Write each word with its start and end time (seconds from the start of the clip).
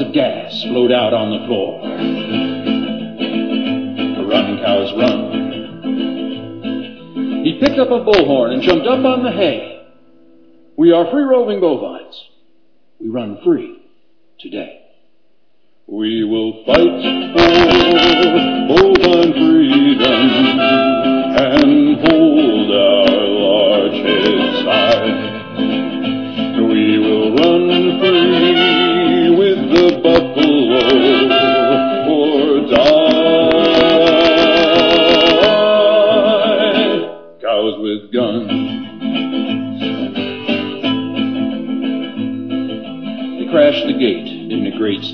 of 0.00 0.12
gas 0.12 0.62
flowed 0.64 0.92
out 0.92 1.14
on 1.14 1.30
the 1.30 1.46
floor. 1.46 1.80
Run, 4.28 4.58
cows, 4.58 4.92
run. 4.96 5.32
He 7.44 7.58
picked 7.60 7.78
up 7.78 7.88
a 7.88 8.04
bullhorn 8.04 8.52
and 8.52 8.62
jumped 8.62 8.86
up 8.86 9.04
on 9.04 9.22
the 9.22 9.30
hay. 9.30 9.86
We 10.76 10.92
are 10.92 11.10
free 11.10 11.22
roving 11.22 11.60
bovines. 11.60 12.28
We 13.00 13.08
run 13.08 13.38
free 13.44 13.82
today. 14.40 14.82
We 15.86 16.24
will 16.24 16.64
fight 16.66 17.02
for 17.36 17.48
bovine 18.68 19.32
freedom 19.32 20.85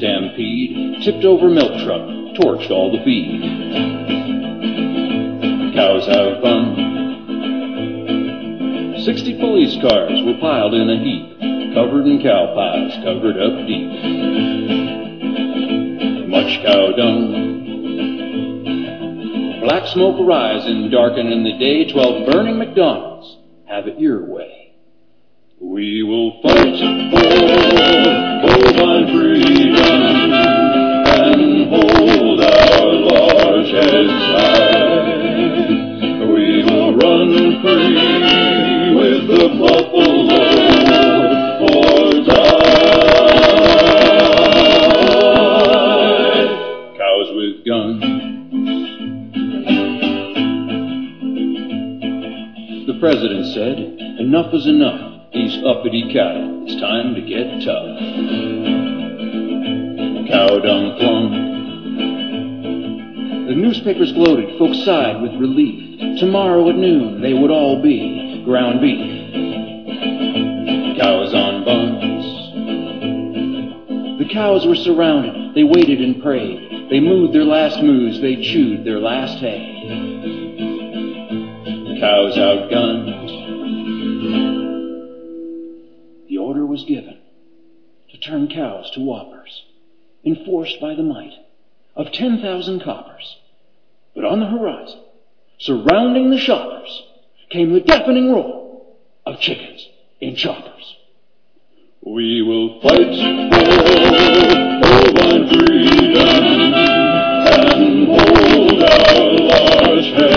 stampede, 0.02 1.00
tipped 1.04 1.24
over 1.24 1.48
milk 1.48 1.70
truck, 1.84 2.02
torched 2.34 2.72
all 2.72 2.90
the 2.90 2.98
feed. 3.04 3.40
Cows 5.76 6.06
have 6.06 6.42
fun. 6.42 6.74
Sixty 9.04 9.38
police 9.38 9.80
cars 9.80 10.20
were 10.24 10.38
piled 10.40 10.74
in 10.74 10.90
a 10.90 10.98
heap, 10.98 11.38
covered 11.72 12.06
in 12.08 12.20
cow 12.20 12.52
pies, 12.52 12.96
covered 13.04 13.38
up 13.38 13.64
deep. 13.64 13.92
Much 16.28 16.60
cow 16.66 16.90
dung. 16.96 17.60
Black 19.60 19.86
smoke 19.86 20.18
arising, 20.20 20.90
darkening 20.90 21.44
the 21.44 21.56
day. 21.58 21.84
Twelve 21.92 22.26
burning 22.28 22.58
McDonald's 22.58 23.38
have 23.66 23.86
it 23.86 24.00
your 24.00 24.24
way. 24.24 24.74
We 25.60 26.02
will 26.02 26.42
fight 26.42 27.01
with 38.94 39.26
the 39.28 39.48
buffalo. 39.58 40.12
Cows 46.98 47.28
with 47.34 47.64
guns. 47.66 48.02
The 52.86 52.94
president 53.00 53.46
said, 53.54 53.78
enough 54.20 54.52
is 54.54 54.66
enough. 54.66 55.32
These 55.32 55.64
uppity 55.64 56.12
cattle, 56.12 56.64
it's 56.66 56.76
time 56.80 57.14
to 57.14 57.20
get 57.22 57.64
tough. 57.64 57.98
Cow 60.28 60.58
dung 60.58 60.98
flung. 60.98 61.32
The 63.46 63.54
newspapers 63.54 64.12
gloated, 64.12 64.58
folks 64.58 64.84
sighed 64.84 65.20
with 65.22 65.32
relief. 65.34 65.91
Tomorrow 66.22 66.68
at 66.68 66.76
noon 66.76 67.20
they 67.20 67.34
would 67.34 67.50
all 67.50 67.82
be 67.82 68.44
ground 68.44 68.80
beef. 68.80 69.34
Cows 70.96 71.34
on 71.34 71.64
buns. 71.64 72.24
The 74.20 74.32
cows 74.32 74.64
were 74.64 74.76
surrounded, 74.76 75.56
they 75.56 75.64
waited 75.64 76.00
and 76.00 76.22
prayed. 76.22 76.88
They 76.90 77.00
moved 77.00 77.34
their 77.34 77.42
last 77.42 77.82
moos, 77.82 78.20
they 78.20 78.36
chewed 78.36 78.84
their 78.84 79.00
last 79.00 79.38
hay. 79.38 79.66
Cows 81.98 82.36
outgunned. 82.36 83.08
The 86.28 86.38
order 86.38 86.64
was 86.64 86.84
given 86.84 87.18
to 88.12 88.16
turn 88.18 88.46
cows 88.46 88.92
to 88.92 89.00
whoppers, 89.00 89.64
enforced 90.24 90.80
by 90.80 90.94
the 90.94 91.02
might 91.02 91.34
of 91.96 92.12
10,000 92.12 92.80
coppers. 92.80 93.38
But 94.14 94.24
on 94.24 94.38
the 94.38 94.46
horizon, 94.46 95.01
surrounding 95.62 96.30
the 96.30 96.38
shoppers, 96.38 97.02
came 97.50 97.72
the 97.72 97.80
deafening 97.80 98.32
roar 98.32 98.82
of 99.24 99.38
chickens 99.38 99.86
in 100.20 100.34
choppers. 100.34 100.96
We 102.04 102.42
will 102.42 102.80
fight 102.80 102.96
for 102.96 103.62
bovine 104.82 105.48
freedom 105.48 106.74
and 107.54 108.06
hold 108.08 108.82
our 108.82 109.32
large 109.38 110.06
heads 110.06 110.31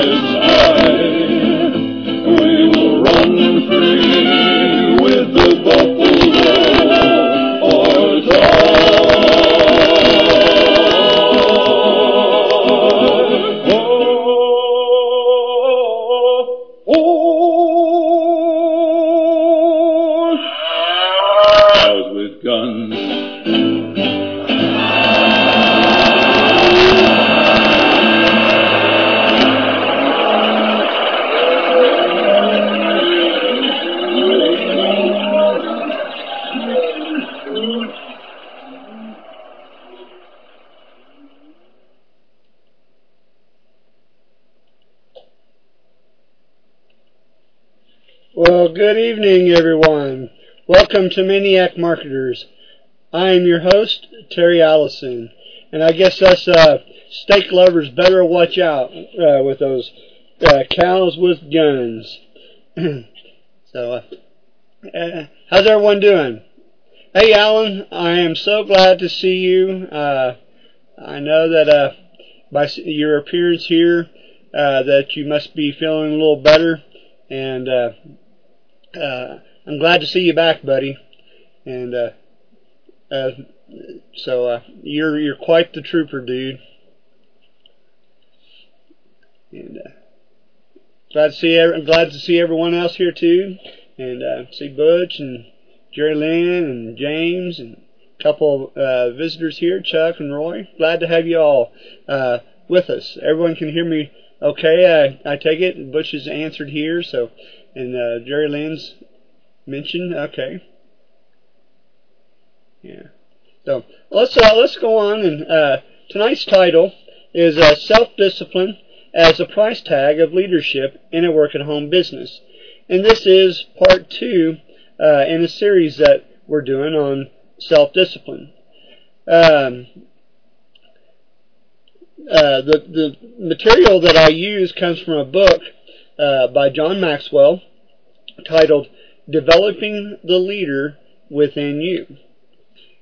evening, 49.26 49.58
everyone. 49.58 50.30
Welcome 50.68 51.10
to 51.10 51.24
Maniac 51.24 51.80
Marketers. 51.80 52.46
I 53.12 53.32
am 53.32 53.48
your 53.48 53.62
host, 53.62 54.06
Terry 54.30 54.62
Allison, 54.62 55.32
and 55.72 55.84
I 55.84 55.94
guess 55.94 56.22
us 56.22 56.48
uh, 56.48 56.84
steak 57.10 57.52
lovers 57.52 57.90
better 57.90 58.24
watch 58.24 58.60
out 58.60 58.92
uh, 58.92 59.42
with 59.44 59.58
those 59.58 59.92
uh, 60.46 60.62
cows 60.70 61.18
with 61.18 61.52
guns. 61.52 62.20
so, 63.74 63.94
uh, 63.94 64.96
uh, 64.96 65.26
how's 65.50 65.66
everyone 65.66 66.02
doing? 66.02 66.44
Hey, 67.12 67.34
Alan, 67.34 67.88
I 67.92 68.12
am 68.20 68.36
so 68.36 68.64
glad 68.64 69.00
to 69.00 69.10
see 69.10 69.38
you. 69.38 69.88
Uh, 69.92 70.36
I 71.04 71.20
know 71.20 71.50
that 71.50 71.96
by 72.52 72.70
your 72.76 73.18
appearance 73.18 73.66
here, 73.66 74.08
that 74.54 75.16
you 75.16 75.26
must 75.26 75.56
be 75.56 75.72
feeling 75.72 76.12
a 76.12 76.16
little 76.16 76.44
better, 76.44 76.84
and 77.32 77.68
uh, 78.96 79.40
I'm 79.68 79.80
glad 79.80 80.02
to 80.02 80.08
see 80.08 80.22
you 80.22 80.34
back, 80.34 80.64
buddy. 80.64 80.98
And 81.66 81.96
uh, 81.96 82.10
uh, 83.12 83.32
so 84.16 84.48
uh, 84.48 84.62
you're 84.82 85.20
you're 85.20 85.36
quite 85.36 85.74
the 85.74 85.82
trooper, 85.82 86.22
dude. 86.22 86.60
And 89.52 89.78
uh, 89.78 89.90
glad 91.12 91.28
to 91.28 91.34
see 91.34 91.56
ev- 91.56 91.86
glad 91.86 92.12
to 92.12 92.20
see 92.20 92.40
everyone 92.40 92.74
else 92.74 92.96
here 92.96 93.12
too, 93.12 93.58
and 93.98 94.22
uh, 94.22 94.52
see 94.52 94.70
Butch 94.70 95.20
and 95.20 95.46
Jerry 95.94 96.16
Lynn 96.16 96.66
and 96.66 96.98
James 96.98 97.60
and 97.60 97.82
a 98.20 98.24
couple 98.24 98.72
uh, 98.76 99.12
visitors 99.12 99.58
here, 99.58 99.82
Chuck 99.82 100.20
and 100.20 100.34
Roy. 100.34 100.68
Glad 100.78 101.00
to 101.00 101.08
have 101.08 101.26
you 101.26 101.40
all 101.40 101.72
uh, 102.08 102.40
with 102.68 102.90
us. 102.90 103.18
Everyone 103.22 103.56
can 103.56 103.70
hear 103.70 103.86
me 103.86 104.12
okay. 104.42 105.18
I 105.26 105.32
I 105.34 105.38
take 105.38 105.62
it. 105.62 105.92
Butch 105.92 106.12
has 106.12 106.28
answered 106.28 106.70
here, 106.70 107.02
so 107.02 107.32
and 107.76 107.96
uh, 107.96 108.20
Jerry 108.26 108.48
Lynn's 108.48 108.96
mentioned. 109.66 110.14
Okay. 110.14 110.64
Yeah. 112.82 113.08
So 113.66 113.84
let's 114.12 114.38
uh, 114.38 114.56
let's 114.56 114.78
go 114.78 114.98
on 114.98 115.22
and 115.22 115.48
uh, 115.48 115.78
tonight's 116.10 116.46
title 116.46 116.94
is 117.34 117.58
uh, 117.58 117.76
self-discipline 117.76 118.78
as 119.14 119.40
a 119.40 119.46
price 119.46 119.82
tag 119.82 120.20
of 120.20 120.34
leadership 120.34 121.02
in 121.12 121.26
a 121.26 121.32
work-at-home 121.32 121.90
business, 121.90 122.42
and 122.88 123.04
this 123.04 123.26
is 123.26 123.66
part 123.78 124.10
two 124.10 124.58
uh, 125.00 125.26
in 125.28 125.42
a 125.42 125.48
series 125.48 125.98
that 125.98 126.24
we're 126.48 126.62
doing 126.62 126.94
on 126.94 127.30
self-discipline. 127.60 128.52
Um, 129.28 129.88
uh, 132.32 132.62
the 132.62 132.84
the 132.88 133.16
material 133.40 134.00
that 134.02 134.16
I 134.16 134.30
use 134.30 134.72
comes 134.72 135.00
from 135.00 135.16
a 135.16 135.26
book 135.26 135.62
uh, 136.20 136.48
by 136.48 136.70
John 136.70 137.00
Maxwell 137.00 137.62
titled 138.48 138.88
"Developing 139.30 140.18
the 140.24 140.40
Leader 140.40 140.98
Within 141.30 141.82
You." 141.82 142.18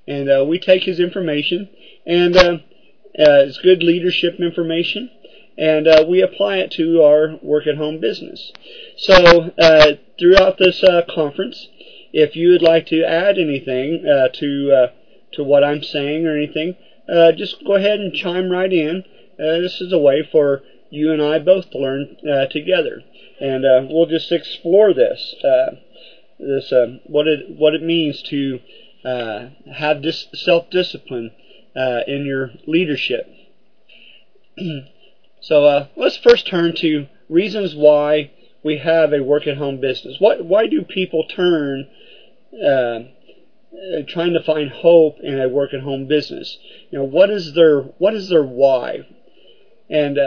and 0.08 0.30
uh, 0.30 0.44
we 0.48 0.60
take 0.60 0.84
his 0.84 1.00
information, 1.00 1.70
and 2.06 2.36
uh, 2.36 2.58
uh, 3.20 3.46
it's 3.46 3.58
good 3.58 3.84
leadership 3.84 4.40
information, 4.40 5.10
and 5.58 5.88
uh, 5.88 6.06
we 6.08 6.22
apply 6.22 6.58
it 6.58 6.72
to 6.72 7.02
our 7.02 7.40
work 7.42 7.68
at 7.68 7.78
home 7.78 8.00
business. 8.00 8.52
So 8.98 9.52
throughout 10.20 10.58
this 10.58 10.84
conference, 11.14 11.68
if 12.12 12.36
you 12.36 12.52
would 12.52 12.62
like 12.62 12.88
to 12.88 13.04
add 13.04 13.38
anything 13.38 14.04
to 14.04 14.90
to 15.34 15.44
what 15.44 15.64
I'm 15.64 15.82
saying 15.82 16.28
or 16.28 16.36
anything, 16.36 16.76
just 17.38 17.64
go 17.66 17.76
ahead 17.76 18.00
and 18.00 18.14
chime 18.14 18.50
right 18.50 18.72
in. 18.72 19.04
This 19.38 19.82
is 19.82 19.94
a 19.94 19.98
way 19.98 20.28
for 20.32 20.64
you 20.94 21.12
and 21.12 21.22
I 21.22 21.40
both 21.40 21.74
learn 21.74 22.18
uh, 22.30 22.46
together, 22.46 23.02
and 23.40 23.66
uh, 23.66 23.82
we'll 23.90 24.06
just 24.06 24.32
explore 24.32 24.94
this 24.94 25.34
uh, 25.44 25.72
this 26.40 26.72
uh, 26.72 27.00
what 27.06 27.28
it 27.28 27.50
what 27.50 27.74
it 27.74 27.82
means 27.82 28.22
to 28.24 28.60
uh, 29.04 29.48
have 29.72 30.04
dis- 30.04 30.28
self 30.36 30.70
discipline 30.70 31.32
uh, 31.76 32.02
in 32.06 32.26
your 32.26 32.52
leadership. 32.68 33.28
so 35.42 35.88
let's 35.96 36.18
first 36.18 36.46
turn 36.46 36.76
to 36.76 37.08
reasons 37.28 37.74
why 37.74 38.30
we 38.62 38.78
have 38.78 39.14
a 39.14 39.24
work 39.24 39.48
at 39.48 39.58
home 39.58 39.80
business. 39.80 40.18
What 40.20 40.46
why 40.46 40.68
do 40.68 40.84
people 40.84 41.24
turn 41.24 41.88
trying 44.08 44.34
to 44.34 44.44
find 44.46 44.70
hope 44.70 45.18
in 45.22 45.42
a 45.42 45.50
work 45.50 45.74
at 45.74 45.82
home 45.82 46.06
business? 46.06 46.60
You 46.92 47.00
know 47.00 47.06
what 47.06 47.32
is 47.32 47.54
their 47.54 47.82
what 47.82 48.14
is 48.14 48.30
their 48.30 48.44
why? 48.44 49.08
And 49.90 50.20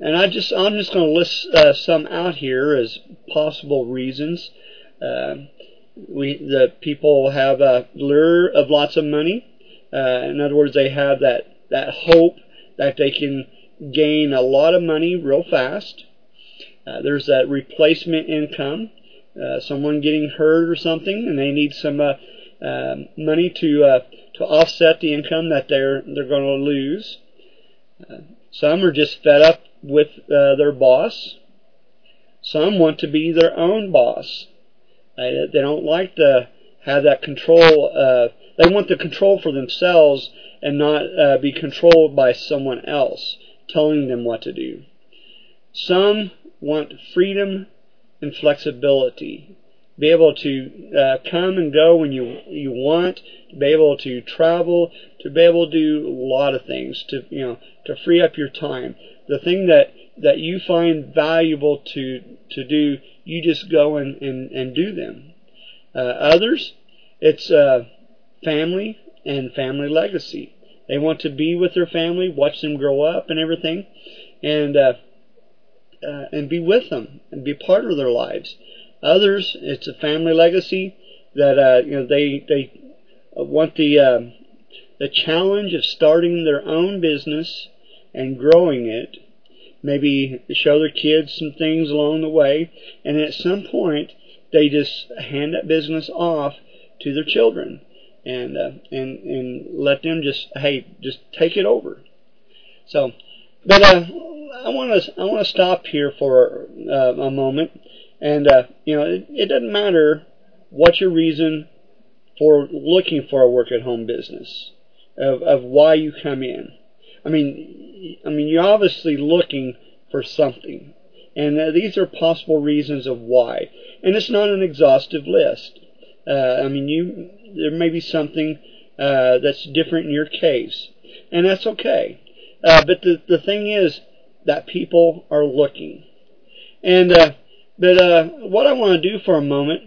and 0.00 0.16
I 0.16 0.26
just 0.28 0.52
I'm 0.52 0.72
just 0.72 0.92
going 0.92 1.06
to 1.06 1.12
list 1.12 1.46
uh, 1.54 1.74
some 1.74 2.06
out 2.06 2.36
here 2.36 2.74
as 2.74 2.98
possible 3.32 3.84
reasons. 3.86 4.50
Uh, 5.00 5.34
we 6.08 6.38
the 6.38 6.72
people 6.80 7.30
have 7.30 7.60
a 7.60 7.86
lure 7.94 8.48
of 8.48 8.70
lots 8.70 8.96
of 8.96 9.04
money. 9.04 9.46
Uh, 9.92 10.22
in 10.24 10.40
other 10.40 10.56
words, 10.56 10.74
they 10.74 10.88
have 10.88 11.20
that 11.20 11.42
that 11.70 11.90
hope 11.90 12.36
that 12.78 12.96
they 12.96 13.10
can 13.10 13.46
gain 13.92 14.32
a 14.32 14.40
lot 14.40 14.72
of 14.74 14.82
money 14.82 15.16
real 15.16 15.44
fast. 15.48 16.04
Uh, 16.86 17.02
there's 17.02 17.26
that 17.26 17.48
replacement 17.48 18.28
income. 18.28 18.90
Uh, 19.40 19.60
someone 19.60 20.00
getting 20.00 20.30
hurt 20.38 20.68
or 20.68 20.76
something, 20.76 21.26
and 21.28 21.38
they 21.38 21.52
need 21.52 21.74
some 21.74 22.00
uh, 22.00 22.14
um, 22.62 23.06
money 23.18 23.50
to 23.50 23.84
uh, 23.84 24.00
to 24.34 24.44
offset 24.44 25.00
the 25.00 25.12
income 25.12 25.50
that 25.50 25.68
they're 25.68 26.02
they're 26.02 26.26
going 26.26 26.42
to 26.42 26.64
lose. 26.64 27.18
Uh, 28.08 28.18
some 28.50 28.82
are 28.82 28.92
just 28.92 29.22
fed 29.22 29.42
up 29.42 29.60
with 29.82 30.08
uh, 30.30 30.54
their 30.56 30.72
boss. 30.72 31.36
Some 32.42 32.78
want 32.78 32.98
to 33.00 33.06
be 33.06 33.32
their 33.32 33.56
own 33.56 33.92
boss. 33.92 34.46
They, 35.16 35.46
they 35.52 35.60
don't 35.60 35.84
like 35.84 36.16
to 36.16 36.48
have 36.84 37.02
that 37.02 37.22
control. 37.22 37.90
Uh, 37.94 38.28
they 38.58 38.72
want 38.72 38.88
the 38.88 38.96
control 38.96 39.40
for 39.40 39.52
themselves 39.52 40.30
and 40.62 40.78
not 40.78 41.02
uh, 41.18 41.38
be 41.38 41.52
controlled 41.52 42.14
by 42.16 42.32
someone 42.32 42.84
else 42.84 43.36
telling 43.68 44.08
them 44.08 44.24
what 44.24 44.42
to 44.42 44.52
do. 44.52 44.82
Some 45.72 46.32
want 46.60 46.94
freedom 47.14 47.66
and 48.20 48.34
flexibility. 48.34 49.56
Be 49.98 50.08
able 50.08 50.34
to 50.34 50.92
uh, 50.98 51.30
come 51.30 51.58
and 51.58 51.72
go 51.72 51.96
when 51.96 52.12
you 52.12 52.40
you 52.48 52.72
want. 52.72 53.20
To 53.50 53.56
be 53.56 53.66
able 53.66 53.96
to 53.98 54.20
travel. 54.22 54.90
To 55.20 55.30
be 55.30 55.40
able 55.42 55.70
to 55.70 55.78
do 55.78 56.08
a 56.08 56.10
lot 56.10 56.54
of 56.54 56.64
things. 56.64 57.04
To 57.08 57.24
you 57.28 57.40
know 57.40 57.58
to 57.86 57.96
free 57.96 58.20
up 58.20 58.36
your 58.36 58.48
time. 58.48 58.96
The 59.30 59.38
thing 59.38 59.66
that 59.66 59.92
that 60.18 60.38
you 60.38 60.58
find 60.58 61.14
valuable 61.14 61.78
to 61.94 62.20
to 62.50 62.64
do, 62.64 62.98
you 63.24 63.40
just 63.40 63.70
go 63.70 63.96
and 63.96 64.20
and, 64.20 64.50
and 64.50 64.74
do 64.74 64.92
them. 64.92 65.34
Uh, 65.94 65.98
others, 65.98 66.72
it's 67.20 67.48
uh, 67.48 67.84
family 68.42 68.98
and 69.24 69.52
family 69.52 69.88
legacy. 69.88 70.52
They 70.88 70.98
want 70.98 71.20
to 71.20 71.30
be 71.30 71.54
with 71.54 71.74
their 71.74 71.86
family, 71.86 72.28
watch 72.28 72.60
them 72.60 72.76
grow 72.76 73.02
up 73.02 73.30
and 73.30 73.38
everything, 73.38 73.86
and 74.42 74.76
uh, 74.76 74.94
uh, 76.02 76.24
and 76.32 76.48
be 76.48 76.58
with 76.58 76.90
them 76.90 77.20
and 77.30 77.44
be 77.44 77.54
part 77.54 77.84
of 77.84 77.96
their 77.96 78.10
lives. 78.10 78.56
Others, 79.00 79.56
it's 79.60 79.86
a 79.86 79.94
family 79.94 80.32
legacy 80.32 80.96
that 81.36 81.56
uh, 81.56 81.82
you 81.86 81.92
know 81.92 82.04
they 82.04 82.44
they 82.48 82.72
want 83.36 83.76
the 83.76 83.96
uh, 83.96 84.20
the 84.98 85.06
challenge 85.08 85.72
of 85.72 85.84
starting 85.84 86.42
their 86.42 86.66
own 86.66 87.00
business 87.00 87.68
and 88.14 88.38
growing 88.38 88.86
it. 88.86 89.16
Maybe 89.82 90.42
show 90.52 90.78
their 90.78 90.90
kids 90.90 91.34
some 91.34 91.52
things 91.52 91.90
along 91.90 92.20
the 92.20 92.28
way, 92.28 92.70
and 93.04 93.16
at 93.18 93.32
some 93.34 93.62
point 93.62 94.12
they 94.52 94.68
just 94.68 95.06
hand 95.18 95.54
that 95.54 95.66
business 95.68 96.10
off 96.12 96.54
to 97.00 97.14
their 97.14 97.24
children 97.24 97.80
and 98.24 98.56
uh, 98.56 98.70
and 98.90 99.18
and 99.20 99.78
let 99.78 100.02
them 100.02 100.22
just 100.22 100.48
hey 100.54 100.86
just 101.00 101.18
take 101.32 101.56
it 101.56 101.64
over. 101.64 102.02
So, 102.86 103.12
but 103.64 103.82
uh, 103.82 104.04
I 104.64 104.68
want 104.70 105.02
to 105.02 105.20
I 105.20 105.24
want 105.24 105.44
to 105.44 105.50
stop 105.50 105.86
here 105.86 106.12
for 106.18 106.66
uh, 106.88 107.14
a 107.14 107.30
moment, 107.30 107.70
and 108.20 108.46
uh, 108.48 108.64
you 108.84 108.96
know 108.96 109.02
it, 109.02 109.26
it 109.30 109.46
doesn't 109.46 109.72
matter 109.72 110.22
what 110.70 111.00
your 111.00 111.10
reason 111.10 111.68
for 112.38 112.66
looking 112.70 113.26
for 113.28 113.42
a 113.42 113.48
work 113.50 113.72
at 113.72 113.82
home 113.82 114.06
business 114.06 114.72
of 115.16 115.42
of 115.42 115.62
why 115.62 115.94
you 115.94 116.12
come 116.12 116.42
in. 116.42 116.72
I 117.24 117.28
mean, 117.28 118.16
I 118.24 118.30
mean 118.30 118.48
you're 118.48 118.62
obviously 118.62 119.16
looking 119.16 119.74
for 120.10 120.22
something, 120.22 120.94
and 121.36 121.58
uh, 121.58 121.70
these 121.70 121.96
are 121.96 122.06
possible 122.06 122.60
reasons 122.60 123.06
of 123.06 123.18
why. 123.18 123.70
And 124.02 124.16
it's 124.16 124.30
not 124.30 124.48
an 124.48 124.62
exhaustive 124.62 125.26
list. 125.26 125.78
Uh, 126.26 126.60
I 126.64 126.68
mean, 126.68 126.88
you 126.88 127.30
there 127.56 127.70
may 127.70 127.88
be 127.88 128.00
something 128.00 128.58
uh, 128.98 129.38
that's 129.38 129.64
different 129.64 130.06
in 130.06 130.12
your 130.12 130.26
case, 130.26 130.88
and 131.32 131.46
that's 131.46 131.66
okay. 131.66 132.20
Uh, 132.64 132.82
but 132.84 133.02
the 133.02 133.20
the 133.28 133.38
thing 133.38 133.68
is 133.68 134.00
that 134.46 134.66
people 134.66 135.24
are 135.30 135.44
looking, 135.44 136.04
and 136.82 137.12
uh, 137.12 137.32
but 137.78 137.98
uh, 137.98 138.24
what 138.24 138.66
I 138.66 138.72
want 138.72 139.02
to 139.02 139.10
do 139.10 139.22
for 139.24 139.36
a 139.36 139.42
moment 139.42 139.82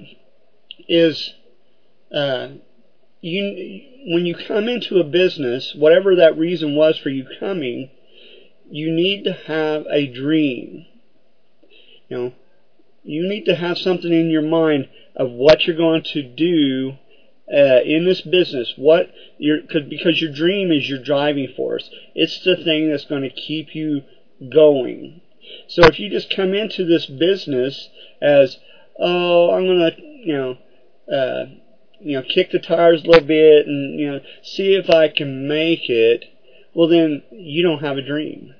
is 0.87 1.33
you 3.21 3.81
when 4.05 4.25
you 4.25 4.35
come 4.35 4.67
into 4.67 4.99
a 4.99 5.03
business, 5.03 5.73
whatever 5.75 6.15
that 6.15 6.37
reason 6.37 6.75
was 6.75 6.97
for 6.97 7.09
you 7.09 7.25
coming, 7.39 7.89
you 8.69 8.91
need 8.91 9.23
to 9.23 9.33
have 9.33 9.85
a 9.89 10.07
dream. 10.07 10.85
You 12.09 12.17
know, 12.17 12.33
you 13.03 13.27
need 13.27 13.45
to 13.45 13.55
have 13.55 13.77
something 13.77 14.11
in 14.11 14.29
your 14.29 14.41
mind 14.41 14.89
of 15.15 15.29
what 15.29 15.65
you're 15.65 15.75
going 15.75 16.03
to 16.13 16.23
do 16.23 16.93
uh, 17.53 17.81
in 17.85 18.05
this 18.05 18.21
business. 18.21 18.73
What 18.77 19.11
your 19.37 19.59
because 19.61 20.21
your 20.21 20.31
dream 20.31 20.71
is 20.71 20.89
your 20.89 21.03
driving 21.03 21.53
force. 21.55 21.89
It's 22.15 22.43
the 22.43 22.55
thing 22.55 22.89
that's 22.89 23.05
going 23.05 23.23
to 23.23 23.29
keep 23.29 23.75
you 23.75 24.01
going. 24.51 25.21
So 25.67 25.83
if 25.83 25.99
you 25.99 26.09
just 26.09 26.33
come 26.35 26.53
into 26.53 26.85
this 26.85 27.05
business 27.05 27.89
as, 28.21 28.57
oh, 28.99 29.51
I'm 29.51 29.65
going 29.65 29.91
to, 29.91 30.01
you 30.01 30.33
know, 30.37 30.57
uh, 31.13 31.45
you 32.03 32.17
know, 32.17 32.23
kick 32.23 32.51
the 32.51 32.59
tires 32.59 33.03
a 33.03 33.07
little 33.07 33.27
bit 33.27 33.65
and 33.67 33.99
you 33.99 34.11
know, 34.11 34.19
see 34.41 34.75
if 34.75 34.89
I 34.89 35.07
can 35.07 35.47
make 35.47 35.89
it. 35.89 36.25
Well, 36.73 36.87
then 36.87 37.23
you 37.31 37.63
don't 37.63 37.83
have 37.83 37.97
a 37.97 38.01
dream. 38.01 38.55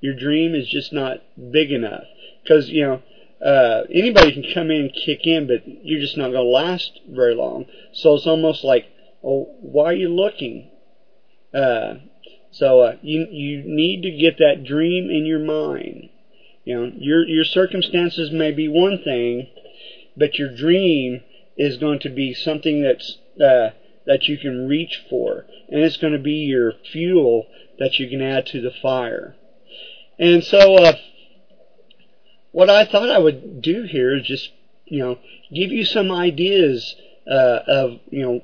Your 0.00 0.14
dream 0.14 0.54
is 0.54 0.68
just 0.68 0.92
not 0.92 1.22
big 1.50 1.72
enough 1.72 2.04
because 2.42 2.68
you 2.68 2.82
know 2.82 3.02
uh, 3.44 3.84
anybody 3.92 4.32
can 4.32 4.44
come 4.54 4.70
in 4.70 4.82
and 4.82 4.92
kick 4.92 5.26
in, 5.26 5.46
but 5.46 5.62
you're 5.66 6.00
just 6.00 6.16
not 6.16 6.32
going 6.32 6.44
to 6.44 6.50
last 6.50 7.00
very 7.08 7.34
long. 7.34 7.66
So 7.92 8.14
it's 8.14 8.26
almost 8.26 8.64
like, 8.64 8.86
oh, 9.22 9.54
why 9.60 9.84
are 9.86 9.94
you 9.94 10.08
looking? 10.08 10.70
Uh, 11.54 11.94
so 12.50 12.80
uh, 12.80 12.96
you 13.02 13.26
you 13.30 13.62
need 13.64 14.02
to 14.02 14.10
get 14.10 14.38
that 14.38 14.64
dream 14.64 15.10
in 15.10 15.26
your 15.26 15.38
mind. 15.38 16.08
You 16.64 16.74
know, 16.74 16.92
your 16.96 17.26
your 17.26 17.44
circumstances 17.44 18.30
may 18.30 18.50
be 18.50 18.68
one 18.68 19.02
thing, 19.02 19.48
but 20.16 20.38
your 20.38 20.54
dream 20.54 21.22
is 21.58 21.76
going 21.76 21.98
to 22.00 22.08
be 22.08 22.32
something 22.32 22.82
that's 22.82 23.18
uh, 23.38 23.70
that 24.06 24.28
you 24.28 24.38
can 24.38 24.66
reach 24.66 25.04
for, 25.10 25.44
and 25.68 25.82
it's 25.82 25.98
going 25.98 26.14
to 26.14 26.18
be 26.18 26.46
your 26.46 26.72
fuel 26.92 27.46
that 27.78 27.98
you 27.98 28.08
can 28.08 28.22
add 28.22 28.46
to 28.46 28.60
the 28.62 28.72
fire. 28.82 29.36
And 30.18 30.42
so. 30.42 30.76
Uh, 30.76 30.94
what 32.52 32.70
I 32.70 32.84
thought 32.84 33.10
I 33.10 33.18
would 33.18 33.62
do 33.62 33.84
here 33.84 34.16
is 34.16 34.26
just, 34.26 34.50
you 34.86 35.00
know, 35.00 35.18
give 35.52 35.70
you 35.70 35.84
some 35.84 36.10
ideas 36.10 36.96
uh, 37.30 37.60
of, 37.66 38.00
you 38.10 38.22
know, 38.22 38.40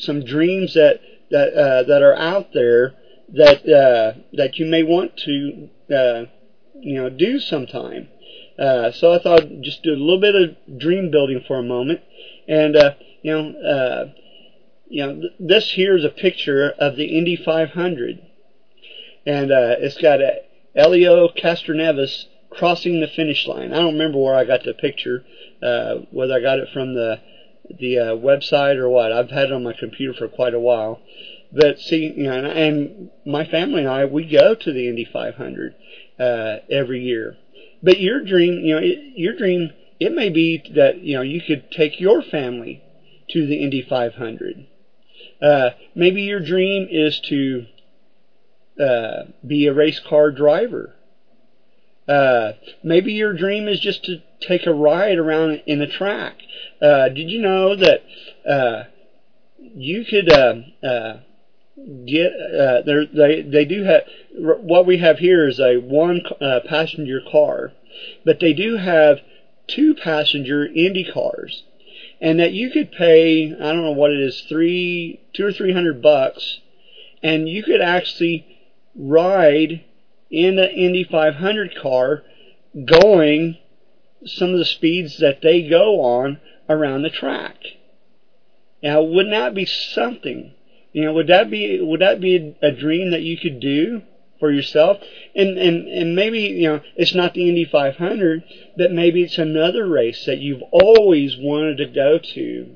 some 0.00 0.24
dreams 0.24 0.74
that 0.74 1.00
that 1.30 1.54
uh, 1.54 1.82
that 1.84 2.02
are 2.02 2.16
out 2.16 2.52
there 2.52 2.94
that 3.34 3.66
uh, 3.66 4.20
that 4.34 4.58
you 4.58 4.66
may 4.66 4.82
want 4.82 5.16
to, 5.18 5.68
uh, 5.94 6.24
you 6.80 7.00
know, 7.00 7.08
do 7.08 7.38
sometime. 7.38 8.08
Uh, 8.60 8.90
so 8.92 9.10
I 9.10 9.18
thought 9.18 9.40
I'd 9.42 9.62
just 9.62 9.82
do 9.82 9.92
a 9.92 9.96
little 9.96 10.20
bit 10.20 10.34
of 10.34 10.78
dream 10.78 11.10
building 11.10 11.42
for 11.46 11.58
a 11.58 11.62
moment, 11.62 12.00
and 12.46 12.76
uh, 12.76 12.92
you 13.22 13.32
know, 13.32 13.58
uh, 13.60 14.04
you 14.88 15.06
know, 15.06 15.14
th- 15.14 15.32
this 15.40 15.70
here 15.70 15.96
is 15.96 16.04
a 16.04 16.10
picture 16.10 16.70
of 16.78 16.96
the 16.96 17.06
Indy 17.06 17.36
500, 17.36 18.20
and 19.24 19.50
uh, 19.50 19.76
it's 19.78 19.96
got 19.96 20.20
a 20.20 20.42
Helio 20.74 21.28
Castroneves 21.28 22.26
crossing 22.50 23.00
the 23.00 23.06
finish 23.08 23.46
line. 23.46 23.72
I 23.72 23.76
don't 23.76 23.94
remember 23.94 24.18
where 24.18 24.34
I 24.34 24.44
got 24.44 24.62
the 24.64 24.74
picture, 24.74 25.24
uh, 25.62 26.00
whether 26.10 26.34
I 26.34 26.40
got 26.40 26.58
it 26.58 26.68
from 26.70 26.94
the 26.94 27.18
the 27.78 27.98
uh, 27.98 28.16
website 28.16 28.76
or 28.76 28.88
what. 28.90 29.12
I've 29.12 29.30
had 29.30 29.48
it 29.48 29.52
on 29.52 29.62
my 29.62 29.72
computer 29.72 30.12
for 30.12 30.28
quite 30.28 30.54
a 30.54 30.60
while. 30.60 31.00
But 31.52 31.80
see, 31.80 32.12
you 32.16 32.24
know, 32.24 32.32
and, 32.32 32.46
and 32.46 33.10
my 33.24 33.44
family 33.44 33.80
and 33.80 33.88
I, 33.88 34.04
we 34.04 34.24
go 34.24 34.54
to 34.54 34.72
the 34.72 34.88
Indy 34.88 35.04
500 35.04 35.74
uh, 36.18 36.56
every 36.68 37.02
year. 37.02 37.36
But 37.82 37.98
your 37.98 38.20
dream, 38.20 38.64
you 38.64 38.74
know, 38.74 38.80
it, 38.82 38.98
your 39.14 39.32
dream, 39.34 39.72
it 39.98 40.12
may 40.12 40.28
be 40.28 40.62
that 40.74 41.02
you 41.02 41.14
know 41.14 41.22
you 41.22 41.40
could 41.40 41.70
take 41.70 42.00
your 42.00 42.22
family 42.22 42.82
to 43.30 43.46
the 43.46 43.62
Indy 43.62 43.82
500. 43.82 44.66
Uh, 45.40 45.70
maybe 45.94 46.22
your 46.22 46.40
dream 46.40 46.86
is 46.90 47.18
to 47.20 47.66
uh, 48.78 49.24
be 49.46 49.66
a 49.66 49.72
race 49.72 50.00
car 50.00 50.30
driver. 50.30 50.94
Uh, 52.08 52.52
maybe 52.82 53.12
your 53.12 53.32
dream 53.32 53.68
is 53.68 53.78
just 53.78 54.04
to 54.04 54.20
take 54.40 54.66
a 54.66 54.72
ride 54.72 55.16
around 55.16 55.62
in 55.66 55.78
the 55.78 55.86
track. 55.86 56.38
Uh, 56.82 57.08
did 57.08 57.30
you 57.30 57.40
know 57.40 57.76
that 57.76 58.00
uh, 58.48 58.84
you 59.58 60.04
could 60.04 60.30
uh, 60.32 60.54
uh, 60.82 61.18
get 62.06 62.32
uh, 62.32 62.82
they 62.82 63.42
they 63.42 63.64
do 63.64 63.82
have 63.84 64.02
what 64.34 64.86
we 64.86 64.98
have 64.98 65.18
here 65.18 65.46
is 65.46 65.58
a 65.60 65.76
one 65.76 66.22
uh, 66.40 66.60
passenger 66.64 67.20
car, 67.20 67.72
but 68.24 68.40
they 68.40 68.52
do 68.52 68.76
have 68.76 69.20
two 69.66 69.94
passenger 69.94 70.66
Indy 70.66 71.04
cars, 71.04 71.62
and 72.20 72.38
that 72.38 72.52
you 72.52 72.70
could 72.70 72.92
pay 72.92 73.52
I 73.52 73.72
don't 73.72 73.82
know 73.82 73.92
what 73.92 74.12
it 74.12 74.20
is 74.20 74.42
three 74.42 75.20
two 75.32 75.46
or 75.46 75.52
three 75.52 75.72
hundred 75.72 76.02
bucks, 76.02 76.60
and 77.22 77.48
you 77.48 77.62
could 77.62 77.80
actually 77.80 78.46
ride 78.94 79.84
in 80.30 80.56
the 80.56 80.72
Indy 80.72 81.04
500 81.04 81.74
car 81.74 82.22
going 82.84 83.56
some 84.24 84.52
of 84.52 84.58
the 84.58 84.64
speeds 84.64 85.18
that 85.18 85.42
they 85.42 85.68
go 85.68 86.00
on 86.00 86.38
around 86.68 87.02
the 87.02 87.10
track. 87.10 87.56
Now, 88.82 89.02
wouldn't 89.02 89.34
that 89.34 89.54
be 89.54 89.66
something? 89.66 90.54
You 90.92 91.04
know, 91.04 91.12
would 91.12 91.28
that 91.28 91.50
be 91.50 91.80
would 91.80 92.00
that 92.00 92.20
be 92.20 92.56
a 92.60 92.70
dream 92.72 93.10
that 93.10 93.22
you 93.22 93.36
could 93.36 93.60
do 93.60 94.02
for 94.38 94.50
yourself? 94.50 94.98
And 95.34 95.56
and 95.56 95.86
and 95.88 96.16
maybe 96.16 96.40
you 96.40 96.68
know 96.68 96.80
it's 96.96 97.14
not 97.14 97.34
the 97.34 97.48
Indy 97.48 97.64
500, 97.64 98.42
but 98.76 98.90
maybe 98.90 99.22
it's 99.22 99.38
another 99.38 99.86
race 99.86 100.24
that 100.26 100.38
you've 100.38 100.62
always 100.72 101.36
wanted 101.36 101.76
to 101.78 101.86
go 101.86 102.18
to. 102.18 102.70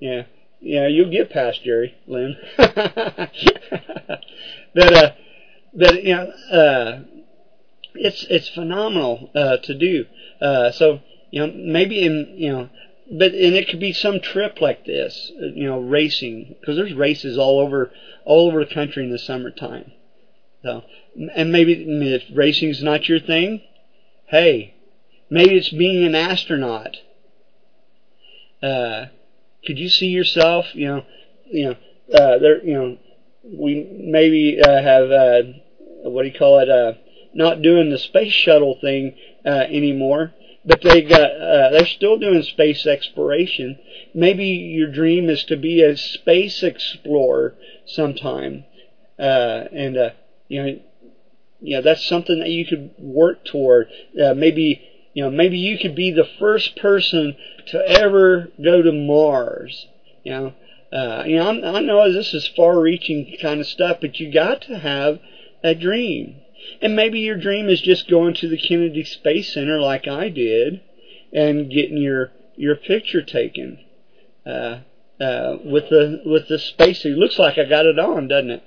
Yeah, 0.00 0.24
yeah, 0.60 0.86
you'll 0.86 1.10
get 1.10 1.30
past 1.30 1.62
Jerry 1.64 1.94
Lynn. 2.06 2.36
but 2.56 2.72
uh, 4.76 5.12
but 5.74 6.02
you 6.04 6.14
know, 6.14 6.30
uh, 6.50 7.00
it's 7.94 8.24
it's 8.28 8.48
phenomenal 8.48 9.30
uh, 9.34 9.56
to 9.58 9.74
do. 9.74 10.06
Uh, 10.40 10.70
so 10.72 11.00
you 11.30 11.46
know, 11.46 11.52
maybe 11.54 12.02
in 12.02 12.34
you 12.36 12.52
know, 12.52 12.68
but 13.10 13.32
and 13.32 13.54
it 13.54 13.68
could 13.68 13.80
be 13.80 13.92
some 13.92 14.20
trip 14.20 14.60
like 14.60 14.84
this, 14.84 15.30
you 15.38 15.66
know, 15.66 15.80
racing 15.80 16.56
because 16.60 16.76
there's 16.76 16.94
races 16.94 17.38
all 17.38 17.58
over 17.58 17.90
all 18.24 18.48
over 18.48 18.64
the 18.64 18.74
country 18.74 19.04
in 19.04 19.10
the 19.10 19.18
summertime. 19.18 19.92
So, 20.62 20.84
and 21.34 21.50
maybe 21.50 21.72
if 22.14 22.22
racing's 22.32 22.82
not 22.82 23.08
your 23.08 23.18
thing, 23.18 23.62
hey, 24.26 24.74
maybe 25.28 25.56
it's 25.56 25.70
being 25.70 26.04
an 26.04 26.14
astronaut. 26.14 26.98
Uh, 28.62 29.06
could 29.66 29.78
you 29.78 29.88
see 29.88 30.06
yourself, 30.06 30.66
you 30.74 30.86
know, 30.86 31.04
you 31.46 31.64
know, 31.64 31.76
uh, 32.14 32.38
there, 32.38 32.64
you 32.64 32.74
know, 32.74 32.98
we 33.44 33.84
maybe 33.90 34.60
uh, 34.60 34.80
have 34.80 35.10
uh, 35.10 35.42
what 36.02 36.22
do 36.22 36.28
you 36.28 36.38
call 36.38 36.60
it? 36.60 36.68
Uh, 36.70 36.92
not 37.34 37.62
doing 37.62 37.90
the 37.90 37.98
space 37.98 38.32
shuttle 38.32 38.78
thing 38.80 39.16
uh, 39.44 39.48
anymore, 39.48 40.32
but 40.64 40.80
they 40.82 41.02
got 41.02 41.30
uh, 41.30 41.70
they're 41.70 41.86
still 41.86 42.16
doing 42.18 42.42
space 42.42 42.86
exploration. 42.86 43.78
Maybe 44.14 44.46
your 44.46 44.90
dream 44.90 45.28
is 45.28 45.44
to 45.44 45.56
be 45.56 45.82
a 45.82 45.96
space 45.96 46.62
explorer 46.62 47.54
sometime, 47.86 48.64
uh, 49.18 49.64
and 49.72 49.96
uh, 49.96 50.10
you 50.48 50.62
know, 50.62 50.80
you 51.60 51.76
know 51.76 51.82
that's 51.82 52.06
something 52.06 52.38
that 52.38 52.50
you 52.50 52.64
could 52.64 52.90
work 52.98 53.44
toward. 53.44 53.88
Uh, 54.20 54.34
maybe 54.34 54.82
you 55.14 55.24
know 55.24 55.30
maybe 55.30 55.58
you 55.58 55.78
could 55.78 55.94
be 55.94 56.10
the 56.10 56.28
first 56.38 56.76
person 56.76 57.36
to 57.66 57.78
ever 57.88 58.48
go 58.62 58.82
to 58.82 58.92
Mars. 58.92 59.86
You 60.22 60.32
know. 60.32 60.52
Uh, 60.92 61.24
you 61.26 61.36
know, 61.36 61.48
I'm, 61.48 61.64
I 61.64 61.80
know 61.80 62.12
this 62.12 62.34
is 62.34 62.46
far-reaching 62.48 63.38
kind 63.40 63.60
of 63.60 63.66
stuff, 63.66 63.96
but 64.02 64.20
you 64.20 64.30
got 64.30 64.60
to 64.60 64.78
have 64.78 65.20
a 65.64 65.74
dream. 65.74 66.41
And 66.80 66.96
maybe 66.96 67.20
your 67.20 67.36
dream 67.36 67.68
is 67.68 67.80
just 67.80 68.08
going 68.08 68.34
to 68.34 68.48
the 68.48 68.58
Kennedy 68.58 69.04
Space 69.04 69.52
Center 69.52 69.78
like 69.80 70.06
I 70.06 70.28
did 70.28 70.80
and 71.32 71.70
getting 71.70 71.96
your 71.96 72.30
your 72.56 72.76
picture 72.76 73.22
taken 73.22 73.78
uh, 74.44 74.78
uh, 75.20 75.56
with 75.64 75.88
the 75.88 76.22
with 76.24 76.48
the 76.48 76.58
spacesuit. 76.58 77.18
Looks 77.18 77.38
like 77.38 77.58
I 77.58 77.64
got 77.64 77.86
it 77.86 77.98
on, 77.98 78.28
doesn't 78.28 78.50
it? 78.50 78.62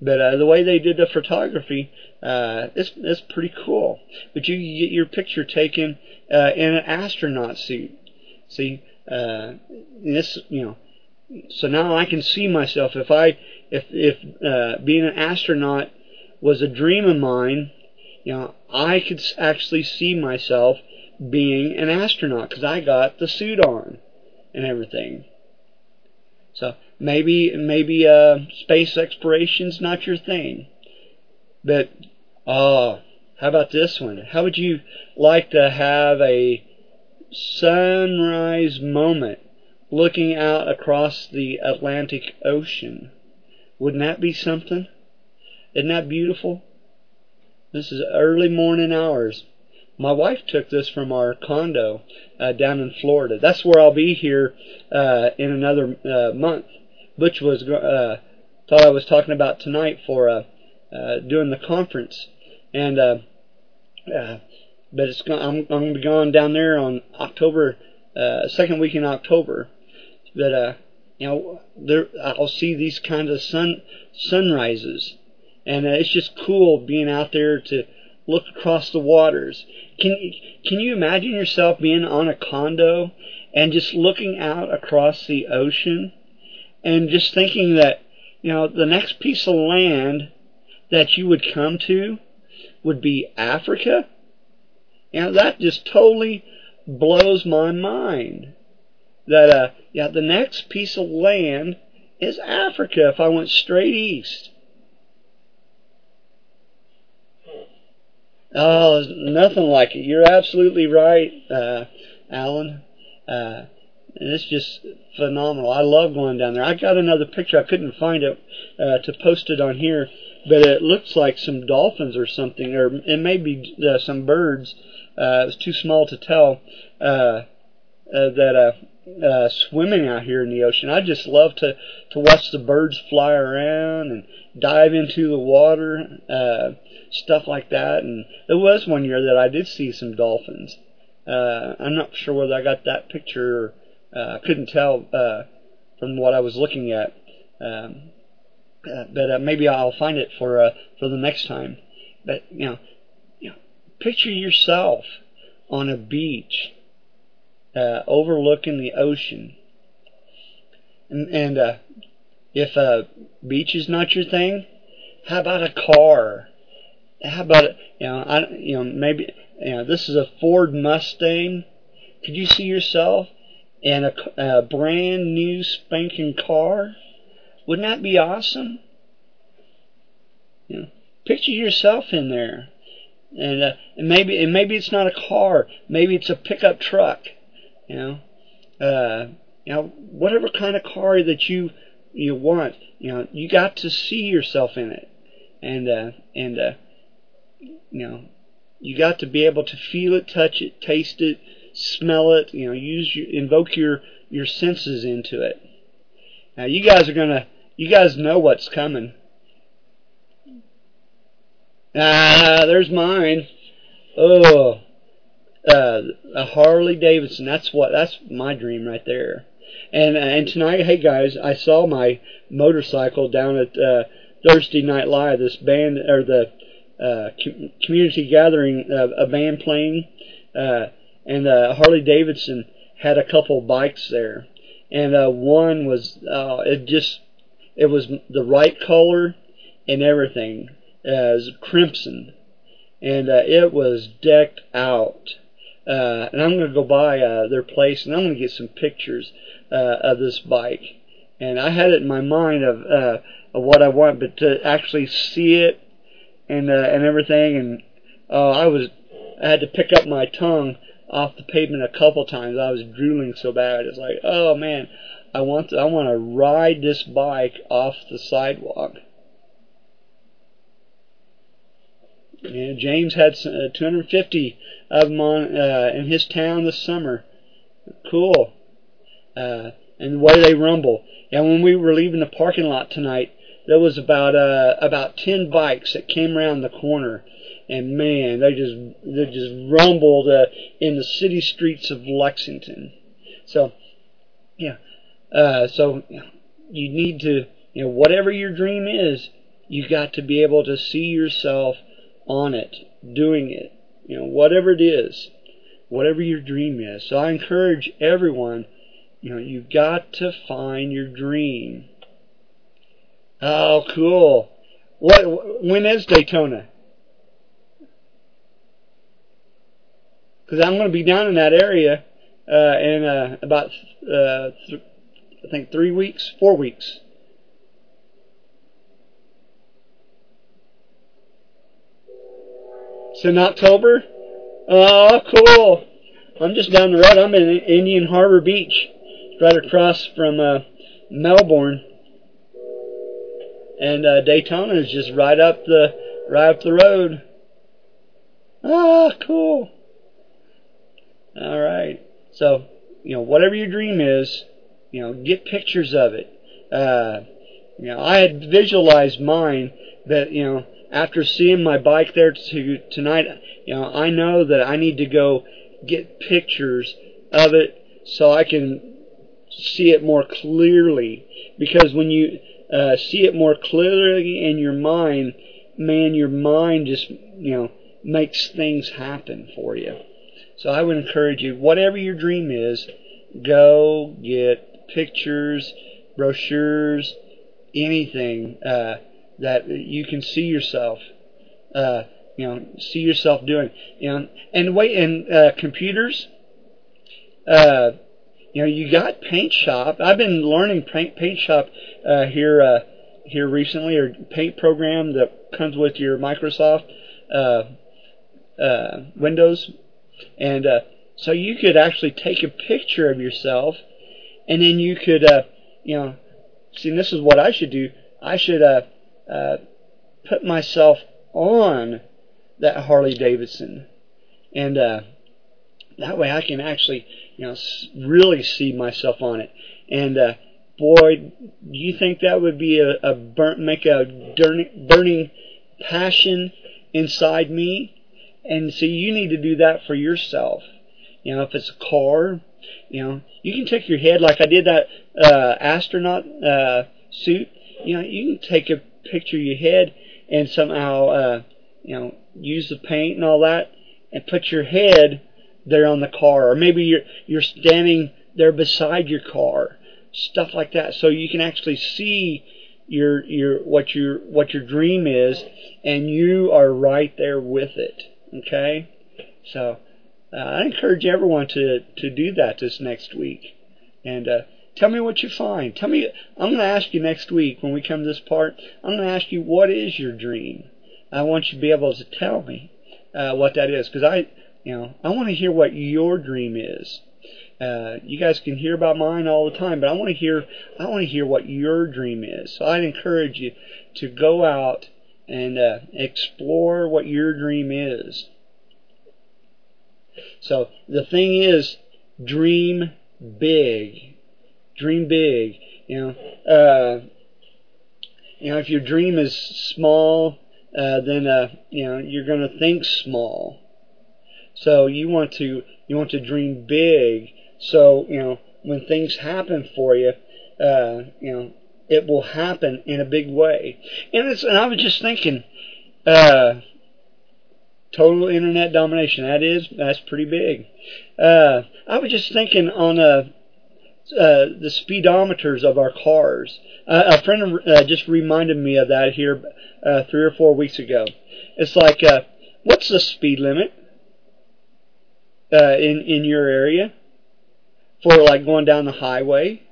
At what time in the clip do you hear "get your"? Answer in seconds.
4.56-5.06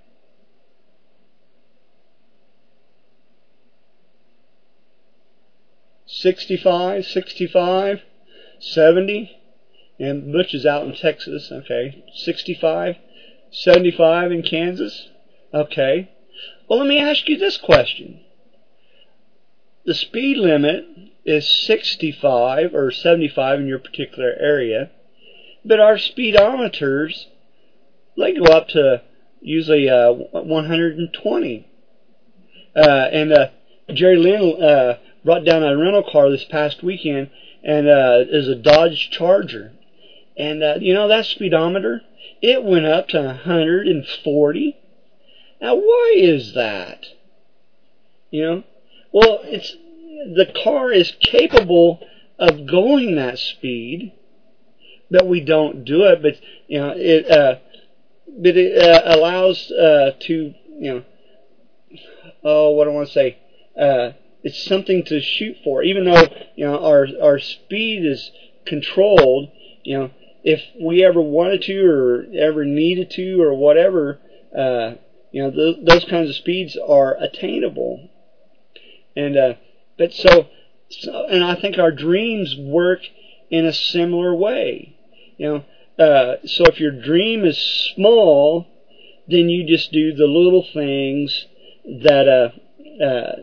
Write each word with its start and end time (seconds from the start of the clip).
Sixty-five, 6.06 7.04
sixty-five, 7.04 8.00
seventy, 8.60 9.36
and 9.98 10.32
Butch 10.32 10.54
is 10.54 10.64
out 10.64 10.86
in 10.86 10.94
Texas. 10.94 11.50
Okay, 11.50 12.04
sixty-five, 12.14 12.96
seventy-five 13.54 14.30
in 14.30 14.42
Kansas. 14.42 15.08
Okay. 15.52 16.10
Well, 16.68 16.80
let 16.80 16.88
me 16.88 16.98
ask 16.98 17.28
you 17.28 17.36
this 17.36 17.56
question. 17.56 18.20
The 19.86 19.94
speed 19.94 20.38
limit 20.38 20.86
is 21.24 21.46
65 21.46 22.74
or 22.74 22.90
75 22.90 23.60
in 23.60 23.66
your 23.66 23.78
particular 23.78 24.34
area, 24.38 24.90
but 25.64 25.78
our 25.78 25.96
speedometers 25.96 27.26
they 28.16 28.32
go 28.32 28.44
up 28.44 28.68
to 28.68 29.02
usually 29.40 29.88
uh, 29.88 30.10
120. 30.10 31.66
Uh, 32.76 32.80
and 32.80 33.32
uh, 33.32 33.46
Jerry 33.92 34.16
Lynn 34.16 34.62
uh, 34.62 34.98
brought 35.24 35.44
down 35.44 35.62
a 35.62 35.76
rental 35.76 36.02
car 36.02 36.30
this 36.30 36.44
past 36.44 36.82
weekend, 36.82 37.30
and 37.62 37.88
uh, 37.88 38.24
is 38.28 38.48
a 38.48 38.54
Dodge 38.54 39.10
Charger. 39.10 39.72
And 40.36 40.62
uh, 40.62 40.74
you 40.80 40.94
know 40.94 41.08
that 41.08 41.26
speedometer? 41.26 42.02
It 42.46 42.62
went 42.62 42.84
up 42.84 43.08
to 43.08 43.22
140. 43.22 44.76
Now, 45.62 45.74
why 45.76 46.12
is 46.14 46.52
that? 46.52 47.06
You 48.30 48.42
know, 48.42 48.64
well, 49.12 49.40
it's 49.44 49.72
the 49.72 50.52
car 50.62 50.92
is 50.92 51.14
capable 51.20 52.06
of 52.38 52.66
going 52.66 53.14
that 53.14 53.38
speed, 53.38 54.12
but 55.10 55.26
we 55.26 55.40
don't 55.40 55.86
do 55.86 56.04
it. 56.04 56.20
But 56.20 56.38
you 56.66 56.80
know, 56.80 56.92
it 56.94 57.30
uh, 57.30 57.56
but 58.28 58.58
it 58.58 58.76
uh, 58.76 59.00
allows 59.06 59.70
uh, 59.70 60.10
to 60.20 60.52
you 60.78 60.92
know 60.92 61.02
oh 62.42 62.72
what 62.72 62.84
do 62.84 62.90
I 62.90 62.92
want 62.92 63.08
to 63.08 63.14
say 63.14 63.38
uh, 63.80 64.10
it's 64.42 64.62
something 64.62 65.02
to 65.04 65.18
shoot 65.22 65.56
for 65.64 65.82
even 65.82 66.04
though 66.04 66.28
you 66.56 66.66
know 66.66 66.78
our 66.78 67.08
our 67.22 67.38
speed 67.38 68.04
is 68.04 68.30
controlled 68.66 69.48
you 69.82 69.96
know 69.96 70.10
if 70.44 70.62
we 70.80 71.04
ever 71.04 71.20
wanted 71.20 71.62
to 71.62 71.84
or 71.84 72.26
ever 72.34 72.64
needed 72.64 73.10
to 73.10 73.40
or 73.42 73.54
whatever 73.54 74.18
uh, 74.56 74.94
you 75.32 75.42
know 75.42 75.50
th- 75.50 75.78
those 75.82 76.04
kinds 76.04 76.28
of 76.28 76.36
speeds 76.36 76.76
are 76.76 77.16
attainable 77.20 78.08
and 79.16 79.36
uh, 79.36 79.54
but 79.98 80.12
so, 80.12 80.48
so 80.90 81.26
and 81.26 81.42
I 81.42 81.54
think 81.54 81.78
our 81.78 81.92
dreams 81.92 82.54
work 82.56 83.00
in 83.50 83.64
a 83.64 83.72
similar 83.72 84.34
way 84.34 84.94
you 85.36 85.46
know 85.48 85.64
uh, 85.98 86.36
so 86.44 86.64
if 86.64 86.80
your 86.80 86.90
dream 86.90 87.44
is 87.44 87.56
small, 87.94 88.66
then 89.28 89.48
you 89.48 89.64
just 89.64 89.92
do 89.92 90.12
the 90.12 90.26
little 90.26 90.62
things 90.62 91.46
that 91.84 92.26
uh, 92.26 93.02
uh, 93.02 93.36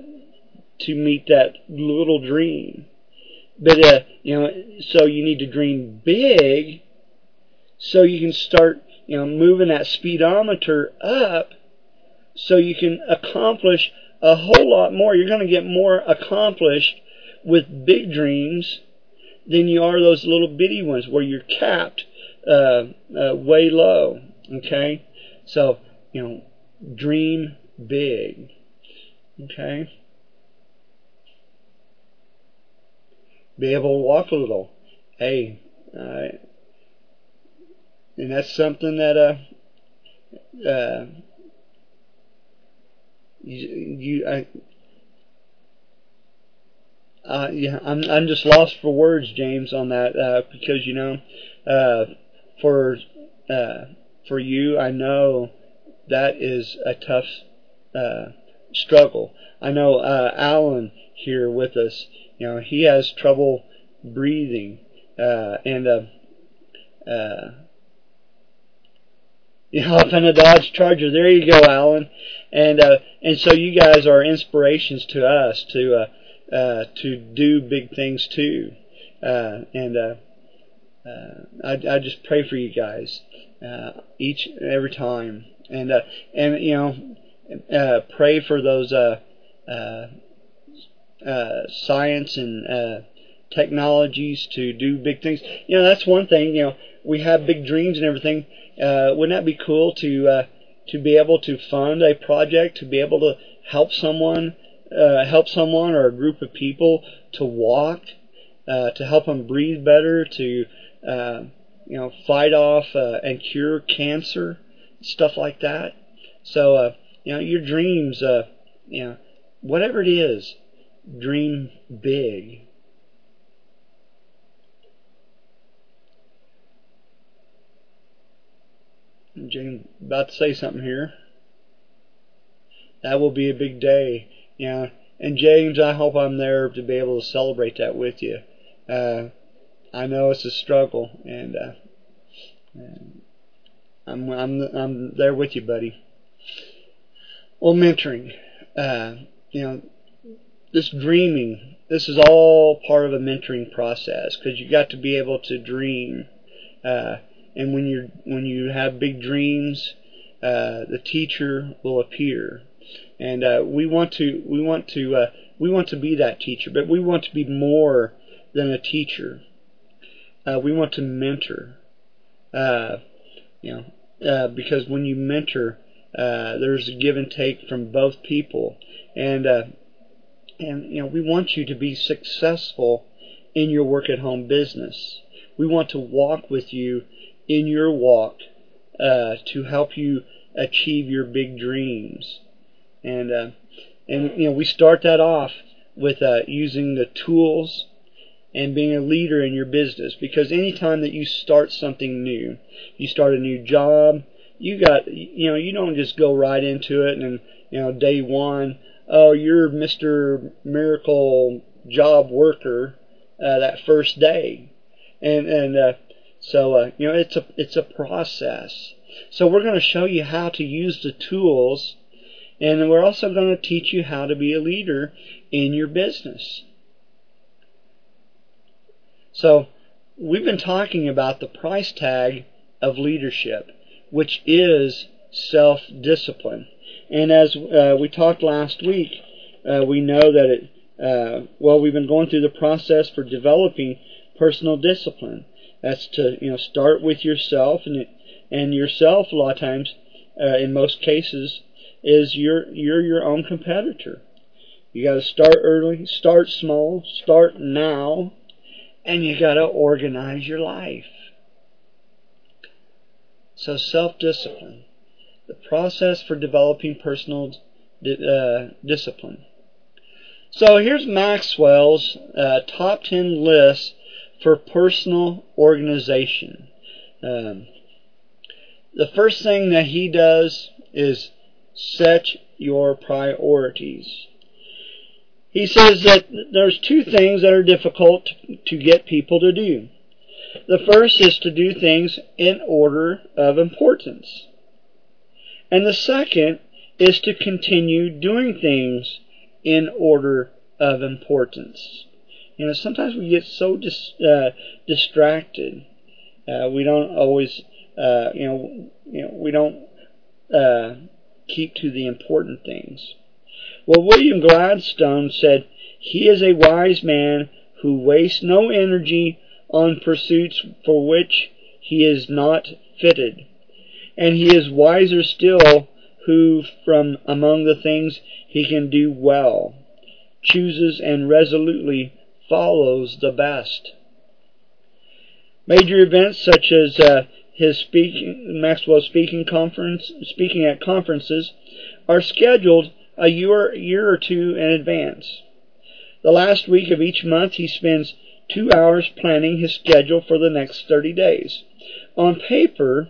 to 0.80 0.96
meet 0.96 1.28
that 1.28 1.54
little 1.70 2.20
dream. 2.20 2.86
But 3.58 3.86
uh, 3.86 4.00
you 4.24 4.38
know, 4.38 4.50
so 4.82 5.06
you 5.06 5.24
need 5.24 5.40
to 5.40 5.46
dream 5.46 6.02
big, 6.04 6.82
so 7.84 8.04
you 8.04 8.20
can 8.20 8.32
start 8.32 8.84
you 9.08 9.18
know 9.18 9.26
moving 9.26 9.70
that 9.70 9.88
speedometer 9.88 10.94
up, 11.02 11.50
so 12.36 12.56
you 12.58 12.76
can 12.76 13.00
accomplish 13.10 13.92
a 14.22 14.36
whole 14.36 14.70
lot 14.70 14.94
more. 14.94 15.16
You're 15.16 15.28
going 15.28 15.46
to 15.46 15.52
get 15.52 15.66
more 15.66 15.98
accomplished 15.98 16.96
with 17.44 17.86
big 17.86 18.14
dreams 18.14 18.82
than 19.48 19.68
you 19.68 19.82
are 19.82 20.00
those 20.00 20.26
little 20.26 20.48
bitty 20.48 20.84
ones 20.84 21.08
where 21.08 21.24
you're 21.24 21.42
capped 21.42 22.06
uh, 22.48 22.84
uh, 23.20 23.36
way 23.36 23.72
low. 23.72 24.22
Okay, 24.58 25.04
so 25.46 25.80
you 26.14 26.22
know, 26.22 26.42
dream 26.96 27.56
big. 27.88 28.52
Okay, 29.42 29.90
be 33.58 33.74
able 33.74 33.98
to 33.98 34.04
walk 34.04 34.30
a 34.30 34.36
little. 34.36 34.70
Hey, 35.18 35.60
uh, 36.00 36.38
and 38.22 38.32
that's 38.32 38.56
something 38.56 38.98
that 38.98 39.18
uh, 39.18 39.36
uh, 40.70 41.06
you, 43.44 43.68
you 44.00 44.28
I, 44.28 44.46
uh, 47.26 47.50
yeah, 47.52 47.80
I'm 47.84 48.04
I'm 48.10 48.28
just 48.28 48.46
lost 48.46 48.78
for 48.80 48.94
words, 48.94 49.32
James, 49.32 49.74
on 49.74 49.90
that 49.90 50.16
uh, 50.16 50.44
because 50.52 50.86
you 50.86 50.94
know, 50.94 51.18
uh, 51.66 52.06
for 52.62 52.98
uh, 53.50 53.86
for 54.28 54.38
you, 54.38 54.78
I 54.78 54.92
know 54.92 55.50
that 56.08 56.36
is 56.36 56.78
a 56.86 56.94
tough 56.94 57.26
uh, 57.96 58.26
struggle. 58.72 59.34
I 59.60 59.72
know 59.72 59.96
uh, 59.96 60.32
Alan 60.36 60.92
here 61.16 61.50
with 61.50 61.76
us. 61.76 62.06
You 62.38 62.48
know 62.50 62.60
he 62.60 62.84
has 62.84 63.12
trouble 63.12 63.64
breathing, 64.04 64.78
uh, 65.18 65.58
and 65.66 65.88
uh, 65.88 66.02
uh, 67.08 67.52
you 69.72 69.82
know, 69.82 69.96
up 69.96 70.14
in 70.14 70.26
a 70.26 70.34
Dodge 70.34 70.72
Charger. 70.74 71.12
There 71.12 71.30
you 71.30 71.50
go, 71.50 71.62
Alan. 71.64 72.10
And 72.52 72.80
uh, 72.82 72.98
and 73.22 73.38
so 73.40 73.54
you 73.54 73.80
guys 73.80 74.06
are 74.06 74.24
inspirations 74.24 75.06
to 75.08 75.26
us 75.26 75.64
to 75.72 75.96
uh, 76.52 76.56
uh, 76.56 76.86
to 76.96 77.16
do 77.18 77.62
big 77.62 77.92
things 77.96 78.28
too. 78.28 78.72
Uh, 79.24 79.62
and 79.74 79.98
uh, 79.98 80.16
uh, 81.06 81.44
I, 81.64 81.72
I 81.90 82.00
just 82.00 82.24
pray 82.24 82.44
for 82.44 82.56
you 82.58 82.72
guys 82.74 83.22
uh, 83.66 83.92
each 84.20 84.48
every 84.62 84.92
time, 84.92 85.46
and 85.70 85.92
uh, 85.92 86.02
and 86.36 86.60
you 86.62 86.74
know, 86.74 86.96
uh, 87.74 88.00
pray 88.16 88.40
for 88.40 88.62
those 88.62 88.92
uh, 88.94 89.18
uh, 89.68 90.08
uh, 91.26 91.62
science 91.70 92.38
and 92.38 92.68
uh, 92.68 93.00
technologies 93.52 94.48
to 94.48 94.74
do 94.74 94.98
big 94.98 95.22
things. 95.22 95.42
You 95.68 95.78
know, 95.78 95.84
that's 95.84 96.06
one 96.06 96.26
thing. 96.28 96.56
You 96.56 96.64
know, 96.64 96.74
we 97.04 97.20
have 97.20 97.46
big 97.46 97.66
dreams 97.66 97.98
and 97.98 98.06
everything. 98.06 98.46
Uh, 98.82 99.14
wouldn't 99.16 99.38
that 99.38 99.46
be 99.46 99.54
cool 99.54 99.92
to 99.94 100.28
uh, 100.28 100.44
to 100.88 100.98
be 100.98 101.16
able 101.16 101.40
to 101.40 101.58
fund 101.70 102.02
a 102.02 102.16
project, 102.16 102.78
to 102.78 102.86
be 102.86 103.00
able 103.00 103.20
to 103.20 103.38
help 103.70 103.92
someone, 103.92 104.56
uh, 104.96 105.24
help 105.26 105.48
someone 105.48 105.94
or 105.94 106.08
a 106.08 106.12
group 106.12 106.42
of 106.42 106.52
people 106.52 107.04
to 107.32 107.46
walk, 107.46 108.02
uh, 108.68 108.90
to 108.92 109.06
help 109.06 109.26
them 109.26 109.46
breathe 109.46 109.84
better, 109.86 110.26
to 110.26 110.66
uh, 111.08 111.42
you 111.86 111.98
know 111.98 112.12
fight 112.26 112.54
off 112.54 112.96
uh, 112.96 113.20
and 113.24 113.40
cure 113.40 113.80
cancer, 113.80 114.58
stuff 115.02 115.38
like 115.38 115.60
that. 115.62 115.94
So 116.44 116.94
you 117.24 117.34
know 117.34 117.40
your 117.40 117.62
dreams, 117.62 118.22
you 118.22 119.04
know 119.04 119.18
whatever 119.62 120.02
it 120.02 120.08
is, 120.08 120.56
dream 121.20 121.70
big. 122.02 122.62
James 129.50 129.88
about 130.06 130.30
to 130.30 130.36
say 130.36 130.54
something 130.54 130.84
here. 130.84 131.14
That 133.04 133.20
will 133.20 133.32
be 133.32 133.50
a 133.50 133.54
big 133.54 133.80
day, 133.80 134.28
know. 134.68 134.92
And 135.20 135.38
James, 135.38 135.80
I 135.80 135.94
hope 135.94 136.16
I'm 136.16 136.38
there 136.38 136.68
to 136.70 136.82
be 136.82 136.96
able 136.96 137.22
to 137.22 137.26
celebrate 137.26 137.78
that 137.78 137.96
with 137.96 138.24
you. 138.24 138.40
Uh, 138.90 139.30
I 139.94 140.08
know 140.08 140.32
it's 140.32 140.46
a 140.46 140.52
struggle, 140.52 141.12
and 141.24 141.56
uh, 141.56 141.72
I'm 144.08 144.30
I'm 144.30 144.62
I'm 144.62 145.16
there 145.16 145.34
with 145.34 145.56
you, 145.56 145.62
buddy. 145.62 145.96
Well, 147.60 147.76
mentoring, 147.76 148.34
uh, 148.76 149.16
you 149.52 149.62
know, 149.62 149.82
this 150.74 150.90
dreaming, 150.90 151.76
this 151.90 152.10
is 152.10 152.18
all 152.18 152.82
part 152.88 153.06
of 153.06 153.14
a 153.14 153.20
mentoring 153.20 153.72
process 153.72 154.36
because 154.36 154.60
you 154.60 154.70
got 154.70 154.90
to 154.90 154.98
be 154.98 155.18
able 155.18 155.38
to 155.40 155.58
dream. 155.58 156.28
Uh, 156.84 157.18
and 157.56 157.74
when 157.74 157.86
you 157.86 158.12
when 158.26 158.46
you 158.46 158.70
have 158.70 159.00
big 159.00 159.22
dreams, 159.22 159.94
uh, 160.42 160.86
the 160.90 161.00
teacher 161.04 161.76
will 161.84 162.00
appear, 162.00 162.62
and 163.20 163.44
uh, 163.44 163.64
we 163.66 163.86
want 163.86 164.12
to 164.14 164.42
we 164.46 164.62
want 164.62 164.88
to 164.90 165.16
uh, 165.16 165.28
we 165.60 165.70
want 165.70 165.88
to 165.90 165.96
be 165.96 166.16
that 166.16 166.40
teacher, 166.40 166.72
but 166.72 166.88
we 166.88 167.00
want 167.00 167.24
to 167.24 167.34
be 167.34 167.44
more 167.44 168.14
than 168.54 168.70
a 168.70 168.78
teacher. 168.78 169.42
Uh, 170.46 170.60
we 170.60 170.72
want 170.72 170.92
to 170.94 171.02
mentor, 171.02 171.76
uh, 172.54 172.98
you 173.62 173.72
know, 173.72 174.28
uh, 174.28 174.48
because 174.48 174.88
when 174.88 175.06
you 175.06 175.16
mentor, 175.16 175.78
there's 176.16 176.90
a 176.90 176.96
give 176.96 177.16
and 177.16 177.30
take 177.30 177.68
from 177.70 177.92
both 177.92 178.24
people, 178.24 178.78
and 179.16 179.46
and 179.46 180.92
you 180.92 181.02
know 181.02 181.06
we 181.06 181.22
want 181.22 181.56
you 181.56 181.66
to 181.66 181.76
be 181.76 181.94
successful 181.94 183.04
in 183.54 183.70
your 183.70 183.84
work 183.84 184.10
at 184.10 184.20
home 184.20 184.48
business. 184.48 185.22
We 185.58 185.68
want 185.68 185.90
to 185.90 186.00
walk 186.00 186.50
with 186.50 186.74
you 186.74 187.04
in 187.58 187.68
your 187.68 187.92
walk 187.92 188.38
uh, 189.00 189.36
to 189.46 189.64
help 189.64 189.98
you 189.98 190.24
achieve 190.56 191.10
your 191.10 191.24
big 191.26 191.58
dreams. 191.58 192.40
And 193.04 193.32
uh, 193.32 193.52
and 194.10 194.32
you 194.38 194.46
know 194.46 194.52
we 194.52 194.66
start 194.66 195.02
that 195.04 195.20
off 195.20 195.52
with 195.96 196.22
uh, 196.22 196.42
using 196.48 196.96
the 196.96 197.06
tools 197.06 197.86
and 198.54 198.76
being 198.76 198.96
a 198.96 199.02
leader 199.02 199.44
in 199.44 199.54
your 199.54 199.66
business 199.66 200.16
because 200.20 200.52
anytime 200.52 201.02
that 201.02 201.14
you 201.14 201.26
start 201.26 201.72
something 201.72 202.24
new, 202.24 202.58
you 202.98 203.08
start 203.08 203.34
a 203.34 203.40
new 203.40 203.58
job, 203.58 204.24
you 204.58 204.78
got 204.84 205.08
you 205.08 205.50
know 205.50 205.56
you 205.56 205.72
don't 205.72 205.96
just 205.96 206.18
go 206.18 206.34
right 206.36 206.64
into 206.64 207.06
it 207.06 207.18
and 207.18 207.40
you 207.70 207.80
know 207.80 207.92
day 207.92 208.22
one 208.22 208.78
oh 209.08 209.32
you're 209.32 209.70
Mr. 209.70 210.52
Miracle 210.64 211.62
job 211.88 212.30
worker 212.30 212.96
uh, 213.44 213.60
that 213.60 213.80
first 213.80 214.20
day 214.20 214.70
and 215.22 215.48
and 215.48 215.76
uh, 215.76 215.94
so 216.42 216.74
uh, 216.74 216.90
you 216.98 217.08
know 217.08 217.14
it's 217.14 217.36
a 217.36 217.46
it's 217.56 217.78
a 217.78 217.84
process. 217.84 218.94
So 219.30 219.48
we're 219.48 219.62
going 219.64 219.76
to 219.76 219.80
show 219.80 220.06
you 220.06 220.24
how 220.24 220.50
to 220.50 220.64
use 220.64 221.02
the 221.02 221.12
tools, 221.12 221.96
and 222.60 222.90
we're 222.90 223.04
also 223.04 223.34
going 223.34 223.56
to 223.56 223.62
teach 223.62 223.94
you 223.94 224.04
how 224.04 224.26
to 224.26 224.36
be 224.36 224.54
a 224.54 224.60
leader 224.60 225.14
in 225.52 225.74
your 225.74 225.88
business. 225.88 226.64
So 229.34 229.68
we've 230.18 230.44
been 230.44 230.58
talking 230.58 231.08
about 231.08 231.40
the 231.40 231.48
price 231.48 231.92
tag 231.92 232.46
of 232.82 232.98
leadership, 232.98 233.70
which 234.10 234.42
is 234.46 235.08
self-discipline. 235.32 236.68
And 237.10 237.32
as 237.32 237.56
uh, 237.56 237.96
we 238.00 238.10
talked 238.10 238.42
last 238.42 238.82
week, 238.82 239.12
uh, 239.70 239.84
we 239.86 240.02
know 240.02 240.32
that 240.32 240.50
it. 240.50 240.70
Uh, 241.02 241.48
well, 241.60 241.80
we've 241.80 241.94
been 241.94 242.08
going 242.08 242.30
through 242.30 242.42
the 242.42 242.50
process 242.50 243.10
for 243.10 243.24
developing 243.24 243.98
personal 244.38 244.78
discipline. 244.78 245.46
That's 245.82 246.08
to 246.08 246.38
you 246.42 246.52
know 246.52 246.58
start 246.58 247.02
with 247.02 247.26
yourself, 247.26 247.82
and 247.86 248.06
and 248.52 248.74
yourself 248.74 249.32
a 249.32 249.36
lot 249.36 249.56
of 249.56 249.60
times, 249.60 249.96
uh, 250.40 250.58
in 250.58 250.74
most 250.74 251.02
cases, 251.02 251.62
is 252.04 252.36
you're 252.36 252.68
you're 252.72 253.02
your 253.02 253.24
own 253.24 253.44
competitor. 253.44 254.22
You 254.94 255.04
got 255.04 255.16
to 255.16 255.22
start 255.22 255.56
early, 255.62 256.06
start 256.06 256.50
small, 256.50 257.04
start 257.06 257.60
now, 257.60 258.34
and 259.06 259.26
you 259.26 259.40
got 259.40 259.54
to 259.54 259.64
organize 259.64 260.48
your 260.48 260.60
life. 260.60 261.06
So 263.56 263.78
self-discipline, 263.78 264.84
the 265.48 265.54
process 265.54 266.22
for 266.24 266.36
developing 266.36 266.96
personal 266.96 267.56
uh, 268.06 268.74
discipline. 268.84 269.46
So 270.50 270.78
here's 270.78 271.06
Maxwell's 271.06 272.18
uh, 272.36 272.62
top 272.68 273.04
10 273.04 273.42
list 273.42 273.94
for 274.42 274.56
personal 274.56 275.46
organization. 275.58 276.68
Um, 277.24 277.68
the 278.94 279.10
first 279.16 279.44
thing 279.44 279.70
that 279.70 279.86
he 279.86 280.10
does 280.10 280.70
is 280.94 281.32
set 281.74 282.28
your 282.58 282.96
priorities. 282.96 284.28
He 285.52 285.66
says 285.66 286.04
that 286.04 286.28
there's 286.52 286.80
two 286.80 287.04
things 287.04 287.42
that 287.42 287.54
are 287.54 287.64
difficult 287.64 288.30
to 288.68 288.78
get 288.78 289.06
people 289.06 289.40
to 289.40 289.52
do. 289.52 289.90
The 290.68 290.80
first 290.80 291.22
is 291.22 291.38
to 291.40 291.52
do 291.52 291.74
things 291.74 292.20
in 292.38 292.62
order 292.66 293.22
of 293.38 293.58
importance. 293.58 294.48
And 295.70 295.86
the 295.86 295.94
second 295.94 296.60
is 297.00 297.20
to 297.22 297.34
continue 297.34 298.10
doing 298.10 298.60
things 298.60 299.20
in 299.64 299.90
order 299.98 300.52
of 300.80 301.02
importance. 301.02 302.06
You 302.62 302.68
know, 302.68 302.74
sometimes 302.74 303.16
we 303.16 303.30
get 303.30 303.46
so 303.46 303.76
dis, 303.76 304.14
uh, 304.22 304.52
distracted. 304.88 305.84
Uh, 306.48 306.70
we 306.70 306.84
don't 306.84 307.18
always, 307.18 307.60
uh, 307.98 308.30
you 308.36 308.46
know, 308.46 308.90
you 309.10 309.22
know, 309.24 309.32
we 309.34 309.50
don't 309.50 309.88
uh, 310.54 310.94
keep 311.48 311.74
to 311.74 311.90
the 311.90 312.06
important 312.06 312.64
things. 312.64 313.16
Well, 313.88 314.06
William 314.06 314.42
Gladstone 314.42 315.32
said, 315.32 315.66
"He 315.98 316.28
is 316.28 316.44
a 316.44 316.54
wise 316.54 317.02
man 317.02 317.50
who 317.82 317.96
wastes 317.96 318.44
no 318.44 318.70
energy 318.70 319.40
on 319.70 320.00
pursuits 320.00 320.64
for 320.86 321.08
which 321.08 321.50
he 321.80 322.06
is 322.06 322.30
not 322.30 322.68
fitted, 323.00 323.44
and 324.16 324.36
he 324.36 324.56
is 324.56 324.70
wiser 324.70 325.24
still 325.24 325.88
who, 326.28 326.64
from 326.86 327.18
among 327.26 327.64
the 327.64 327.82
things 327.82 328.22
he 328.48 328.68
can 328.68 328.92
do 328.92 329.12
well, 329.12 329.74
chooses 330.44 331.00
and 331.00 331.28
resolutely 331.28 332.14
follows 332.52 333.18
the 333.22 333.32
best. 333.32 333.94
Major 335.66 336.00
events 336.00 336.38
such 336.38 336.70
as 336.74 337.00
uh, 337.00 337.24
his 337.54 337.78
speaking, 337.78 338.60
Maxwell 338.60 339.00
speaking 339.00 339.46
conference, 339.46 340.12
speaking 340.24 340.66
at 340.66 340.82
conferences, 340.82 341.54
are 342.10 342.20
scheduled 342.20 342.92
a 343.18 343.30
year, 343.30 343.74
year 343.74 344.10
or 344.10 344.18
two 344.18 344.58
in 344.58 344.70
advance. 344.70 345.44
The 346.24 346.32
last 346.32 346.68
week 346.68 346.92
of 346.92 347.02
each 347.02 347.24
month, 347.24 347.54
he 347.54 347.68
spends 347.68 348.16
two 348.50 348.70
hours 348.70 349.10
planning 349.16 349.60
his 349.60 349.74
schedule 349.74 350.20
for 350.20 350.38
the 350.38 350.50
next 350.50 350.90
30 350.90 351.14
days. 351.14 351.64
On 352.18 352.36
paper, 352.36 353.08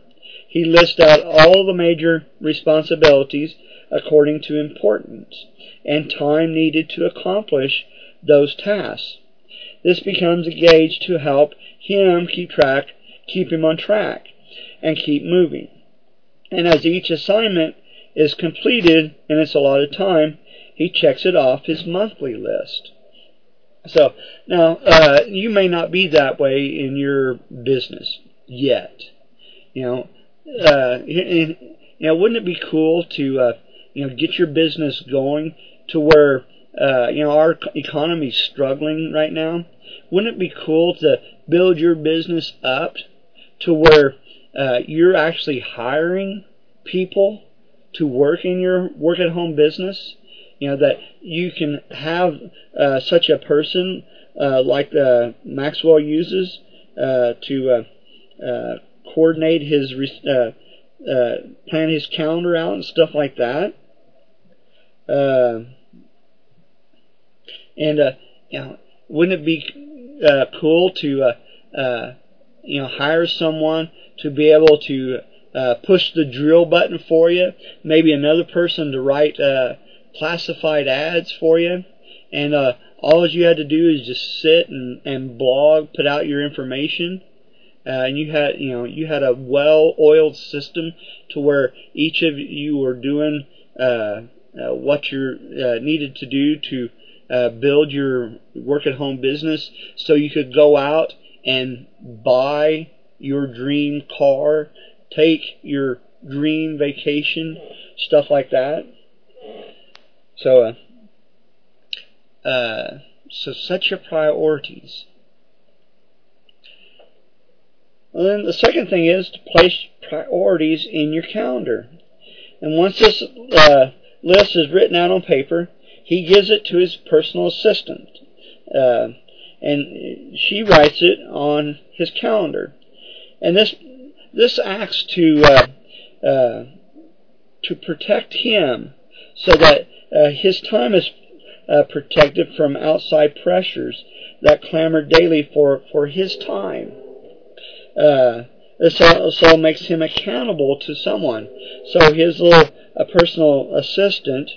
he 0.47 0.65
lists 0.65 0.99
out 0.99 1.23
all 1.23 1.65
the 1.65 1.73
major 1.73 2.27
responsibilities 2.39 3.55
according 3.89 4.41
to 4.41 4.59
importance 4.59 5.45
and 5.83 6.11
time 6.11 6.53
needed 6.53 6.89
to 6.89 7.05
accomplish 7.05 7.85
those 8.21 8.53
tasks. 8.53 9.17
This 9.83 9.99
becomes 9.99 10.47
a 10.47 10.51
gauge 10.51 10.99
to 11.07 11.19
help 11.19 11.53
him 11.79 12.27
keep 12.27 12.51
track, 12.51 12.87
keep 13.27 13.51
him 13.51 13.65
on 13.65 13.77
track, 13.77 14.27
and 14.81 14.97
keep 14.97 15.23
moving. 15.23 15.69
And 16.51 16.67
as 16.67 16.85
each 16.85 17.09
assignment 17.09 17.75
is 18.15 18.33
completed 18.33 19.15
and 19.29 19.39
it's 19.39 19.55
a 19.55 19.59
lot 19.59 19.81
of 19.81 19.95
time, 19.95 20.37
he 20.75 20.89
checks 20.89 21.25
it 21.25 21.35
off 21.35 21.65
his 21.65 21.85
monthly 21.85 22.35
list. 22.35 22.91
So 23.87 24.13
now 24.47 24.75
uh, 24.77 25.21
you 25.27 25.49
may 25.49 25.67
not 25.67 25.91
be 25.91 26.07
that 26.07 26.39
way 26.39 26.65
in 26.65 26.97
your 26.97 27.35
business 27.63 28.19
yet. 28.47 29.01
You 29.73 29.83
know, 29.83 30.09
uh, 30.63 30.99
and, 30.99 31.57
you 31.97 32.07
know, 32.07 32.15
wouldn't 32.15 32.37
it 32.37 32.45
be 32.45 32.59
cool 32.69 33.03
to 33.03 33.39
uh, 33.39 33.53
you 33.93 34.07
know 34.07 34.15
get 34.15 34.37
your 34.37 34.47
business 34.47 35.01
going 35.01 35.55
to 35.89 35.99
where 35.99 36.45
uh, 36.79 37.07
you 37.09 37.23
know, 37.23 37.31
our 37.31 37.57
economy's 37.75 38.37
struggling 38.37 39.11
right 39.11 39.31
now. 39.31 39.65
Wouldn't 40.09 40.35
it 40.35 40.39
be 40.39 40.53
cool 40.65 40.93
to 40.95 41.19
build 41.49 41.77
your 41.77 41.95
business 41.95 42.53
up 42.63 42.95
to 43.59 43.73
where 43.73 44.15
uh, 44.57 44.79
you're 44.87 45.15
actually 45.15 45.59
hiring 45.59 46.45
people 46.85 47.43
to 47.93 48.07
work 48.07 48.45
in 48.45 48.59
your 48.59 48.89
work 48.95 49.19
at 49.19 49.29
home 49.29 49.55
business? 49.55 50.15
You 50.59 50.69
know 50.69 50.75
that 50.77 50.97
you 51.21 51.51
can 51.51 51.81
have 51.89 52.39
uh, 52.79 52.99
such 52.99 53.29
a 53.29 53.37
person 53.37 54.03
uh, 54.39 54.61
like 54.61 54.93
uh, 54.95 55.31
Maxwell 55.43 55.99
uses 55.99 56.59
uh, 56.97 57.33
to 57.41 57.85
coordinate 59.13 59.63
his 59.63 59.93
plan 61.67 61.89
his 61.89 62.05
calendar 62.07 62.55
out 62.55 62.73
and 62.75 62.85
stuff 62.85 63.09
like 63.13 63.35
that. 63.37 63.73
And 67.77 68.17
you 68.49 68.59
know, 68.59 68.77
wouldn't 69.07 69.41
it 69.41 69.45
be 69.45 70.47
cool 70.59 70.91
to 70.91 71.33
you 72.63 72.81
know 72.81 72.87
hire 72.87 73.25
someone 73.25 73.89
to 74.19 74.29
be 74.29 74.51
able 74.51 74.77
to 74.77 75.19
uh, 75.53 75.75
push 75.83 76.13
the 76.13 76.25
drill 76.25 76.65
button 76.65 76.99
for 76.99 77.29
you, 77.29 77.51
maybe 77.83 78.13
another 78.13 78.43
person 78.43 78.91
to 78.91 79.01
write 79.01 79.39
uh, 79.39 79.75
classified 80.17 80.87
ads 80.87 81.31
for 81.31 81.59
you, 81.59 81.83
and 82.31 82.53
uh, 82.53 82.73
all 82.99 83.27
you 83.27 83.43
had 83.43 83.57
to 83.57 83.63
do 83.63 83.89
is 83.89 84.05
just 84.05 84.41
sit 84.41 84.69
and, 84.69 85.01
and 85.05 85.37
blog, 85.37 85.89
put 85.93 86.07
out 86.07 86.27
your 86.27 86.43
information, 86.45 87.21
uh, 87.85 87.89
and 87.89 88.17
you 88.17 88.31
had 88.31 88.59
you 88.59 88.71
know 88.71 88.83
you 88.83 89.07
had 89.07 89.23
a 89.23 89.33
well-oiled 89.33 90.37
system 90.37 90.93
to 91.29 91.39
where 91.39 91.73
each 91.93 92.21
of 92.21 92.37
you 92.37 92.77
were 92.77 92.93
doing 92.93 93.45
uh, 93.79 94.21
uh, 94.61 94.73
what 94.73 95.11
you 95.11 95.37
uh, 95.53 95.79
needed 95.81 96.15
to 96.15 96.25
do 96.25 96.57
to 96.57 96.89
uh, 97.31 97.49
build 97.49 97.91
your 97.91 98.35
work-at-home 98.55 99.21
business, 99.21 99.71
so 99.95 100.13
you 100.13 100.29
could 100.29 100.53
go 100.53 100.75
out 100.77 101.13
and 101.45 101.87
buy 102.23 102.89
your 103.17 103.47
dream 103.47 104.03
car, 104.17 104.69
take 105.11 105.41
your 105.61 105.99
dream 106.27 106.77
vacation, 106.77 107.57
stuff 107.97 108.29
like 108.29 108.49
that. 108.51 108.85
So, 110.35 110.75
uh, 112.43 112.47
uh, 112.47 112.99
so 113.29 113.53
set 113.53 113.89
your 113.89 113.99
priorities. 113.99 115.05
And 118.13 118.25
then 118.25 118.43
the 118.43 118.53
second 118.53 118.89
thing 118.89 119.05
is 119.05 119.29
to 119.29 119.39
place 119.51 119.85
priorities 120.09 120.85
in 120.85 121.13
your 121.13 121.23
calendar. 121.23 121.87
And 122.61 122.77
once 122.77 122.99
this 122.99 123.23
uh, 123.53 123.91
list 124.21 124.55
is 124.55 124.69
written 124.69 124.95
out 124.95 125.11
on 125.11 125.21
paper, 125.21 125.69
he 126.03 126.25
gives 126.25 126.49
it 126.49 126.65
to 126.65 126.77
his 126.77 126.95
personal 126.95 127.47
assistant. 127.47 128.09
Uh, 128.73 129.09
and 129.61 130.37
she 130.37 130.63
writes 130.63 131.01
it 131.01 131.19
on 131.29 131.79
his 131.93 132.09
calendar. 132.11 132.73
And 133.41 133.55
this 133.55 133.75
this 134.33 134.59
acts 134.59 135.03
to 135.03 135.43
uh, 135.43 136.27
uh, 136.27 136.65
to 137.63 137.75
protect 137.75 138.33
him 138.33 138.93
so 139.35 139.53
that 139.53 139.87
uh, 140.15 140.29
his 140.29 140.61
time 140.61 140.93
is 140.93 141.09
uh, 141.69 141.83
protected 141.83 142.53
from 142.55 142.75
outside 142.75 143.35
pressures 143.43 144.03
that 144.41 144.61
clamor 144.61 145.01
daily 145.03 145.49
for, 145.53 145.81
for 145.91 146.07
his 146.07 146.35
time. 146.37 146.91
Uh, 147.97 148.43
this 148.79 148.99
also 148.99 149.55
makes 149.57 149.85
him 149.85 150.01
accountable 150.01 150.77
to 150.79 150.95
someone. 150.95 151.47
So 151.91 152.13
his 152.13 152.39
little 152.39 152.69
personal 153.13 153.75
assistant 153.75 154.49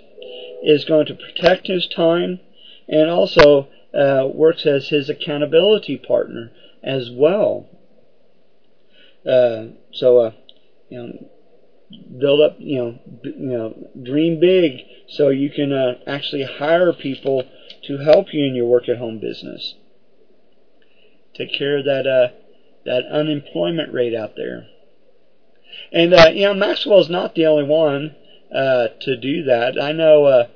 is 0.64 0.84
going 0.84 1.06
to 1.06 1.14
protect 1.14 1.66
his 1.66 1.86
time 1.86 2.40
and 2.88 3.08
also 3.08 3.68
uh, 3.94 4.26
works 4.32 4.66
as 4.66 4.88
his 4.88 5.08
accountability 5.08 5.96
partner 5.96 6.50
as 6.82 7.10
well. 7.10 7.66
Uh, 9.26 9.66
so, 9.92 10.18
uh, 10.18 10.30
you 10.88 10.98
know, 10.98 11.26
build 12.18 12.40
up, 12.40 12.56
you 12.58 12.78
know, 12.78 12.98
b- 13.22 13.34
you 13.36 13.46
know, 13.46 13.88
dream 14.02 14.40
big 14.40 14.82
so 15.06 15.28
you 15.28 15.50
can 15.50 15.72
uh, 15.72 15.94
actually 16.06 16.42
hire 16.42 16.92
people 16.92 17.44
to 17.82 17.98
help 17.98 18.32
you 18.32 18.44
in 18.44 18.54
your 18.54 18.66
work 18.66 18.88
at 18.88 18.96
home 18.98 19.18
business. 19.18 19.74
Take 21.34 21.52
care 21.52 21.78
of 21.78 21.84
that 21.84 22.06
uh, 22.06 22.28
that 22.84 23.04
unemployment 23.06 23.92
rate 23.92 24.14
out 24.14 24.36
there. 24.36 24.66
And 25.92 26.14
uh, 26.14 26.30
you 26.32 26.42
know, 26.42 26.54
Maxwell's 26.54 27.08
not 27.08 27.34
the 27.34 27.46
only 27.46 27.64
one 27.64 28.14
to 28.52 29.16
do 29.16 29.42
that. 29.44 29.80
I 29.80 29.92
know 29.92 30.46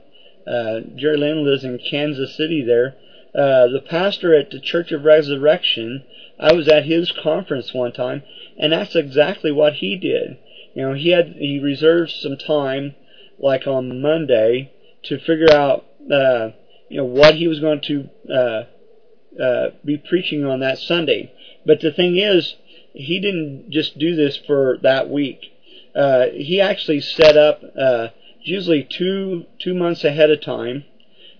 uh, 0.48 0.80
Jerry 0.96 1.16
Lynn 1.16 1.44
lives 1.44 1.64
in 1.64 1.78
Kansas 1.78 2.34
City. 2.36 2.62
There, 2.62 2.94
uh, 3.34 3.68
the 3.68 3.82
pastor 3.84 4.34
at 4.34 4.50
the 4.50 4.60
Church 4.60 4.92
of 4.92 5.04
Resurrection. 5.04 6.04
I 6.40 6.52
was 6.52 6.68
at 6.68 6.84
his 6.84 7.12
conference 7.12 7.74
one 7.74 7.92
time, 7.92 8.22
and 8.58 8.72
that's 8.72 8.94
exactly 8.94 9.50
what 9.50 9.74
he 9.74 9.96
did. 9.96 10.38
You 10.74 10.82
know, 10.82 10.94
he 10.94 11.10
had 11.10 11.34
he 11.36 11.58
reserved 11.58 12.10
some 12.12 12.36
time, 12.36 12.94
like 13.38 13.66
on 13.66 14.00
Monday, 14.00 14.72
to 15.04 15.18
figure 15.18 15.52
out 15.52 15.84
uh, 16.10 16.50
you 16.88 16.96
know 16.96 17.04
what 17.04 17.34
he 17.34 17.48
was 17.48 17.60
going 17.60 17.80
to 17.82 18.08
uh, 18.32 18.64
uh, 19.42 19.70
be 19.84 19.98
preaching 19.98 20.44
on 20.44 20.60
that 20.60 20.78
Sunday. 20.78 21.32
But 21.66 21.80
the 21.80 21.90
thing 21.90 22.16
is, 22.16 22.54
he 22.92 23.20
didn't 23.20 23.70
just 23.70 23.98
do 23.98 24.16
this 24.16 24.36
for 24.36 24.78
that 24.82 25.10
week. 25.10 25.52
Uh, 25.94 26.26
he 26.32 26.60
actually 26.60 27.00
set 27.00 27.36
up 27.36 27.62
uh, 27.78 28.08
usually 28.42 28.82
two 28.82 29.44
two 29.58 29.74
months 29.74 30.04
ahead 30.04 30.30
of 30.30 30.40
time. 30.40 30.84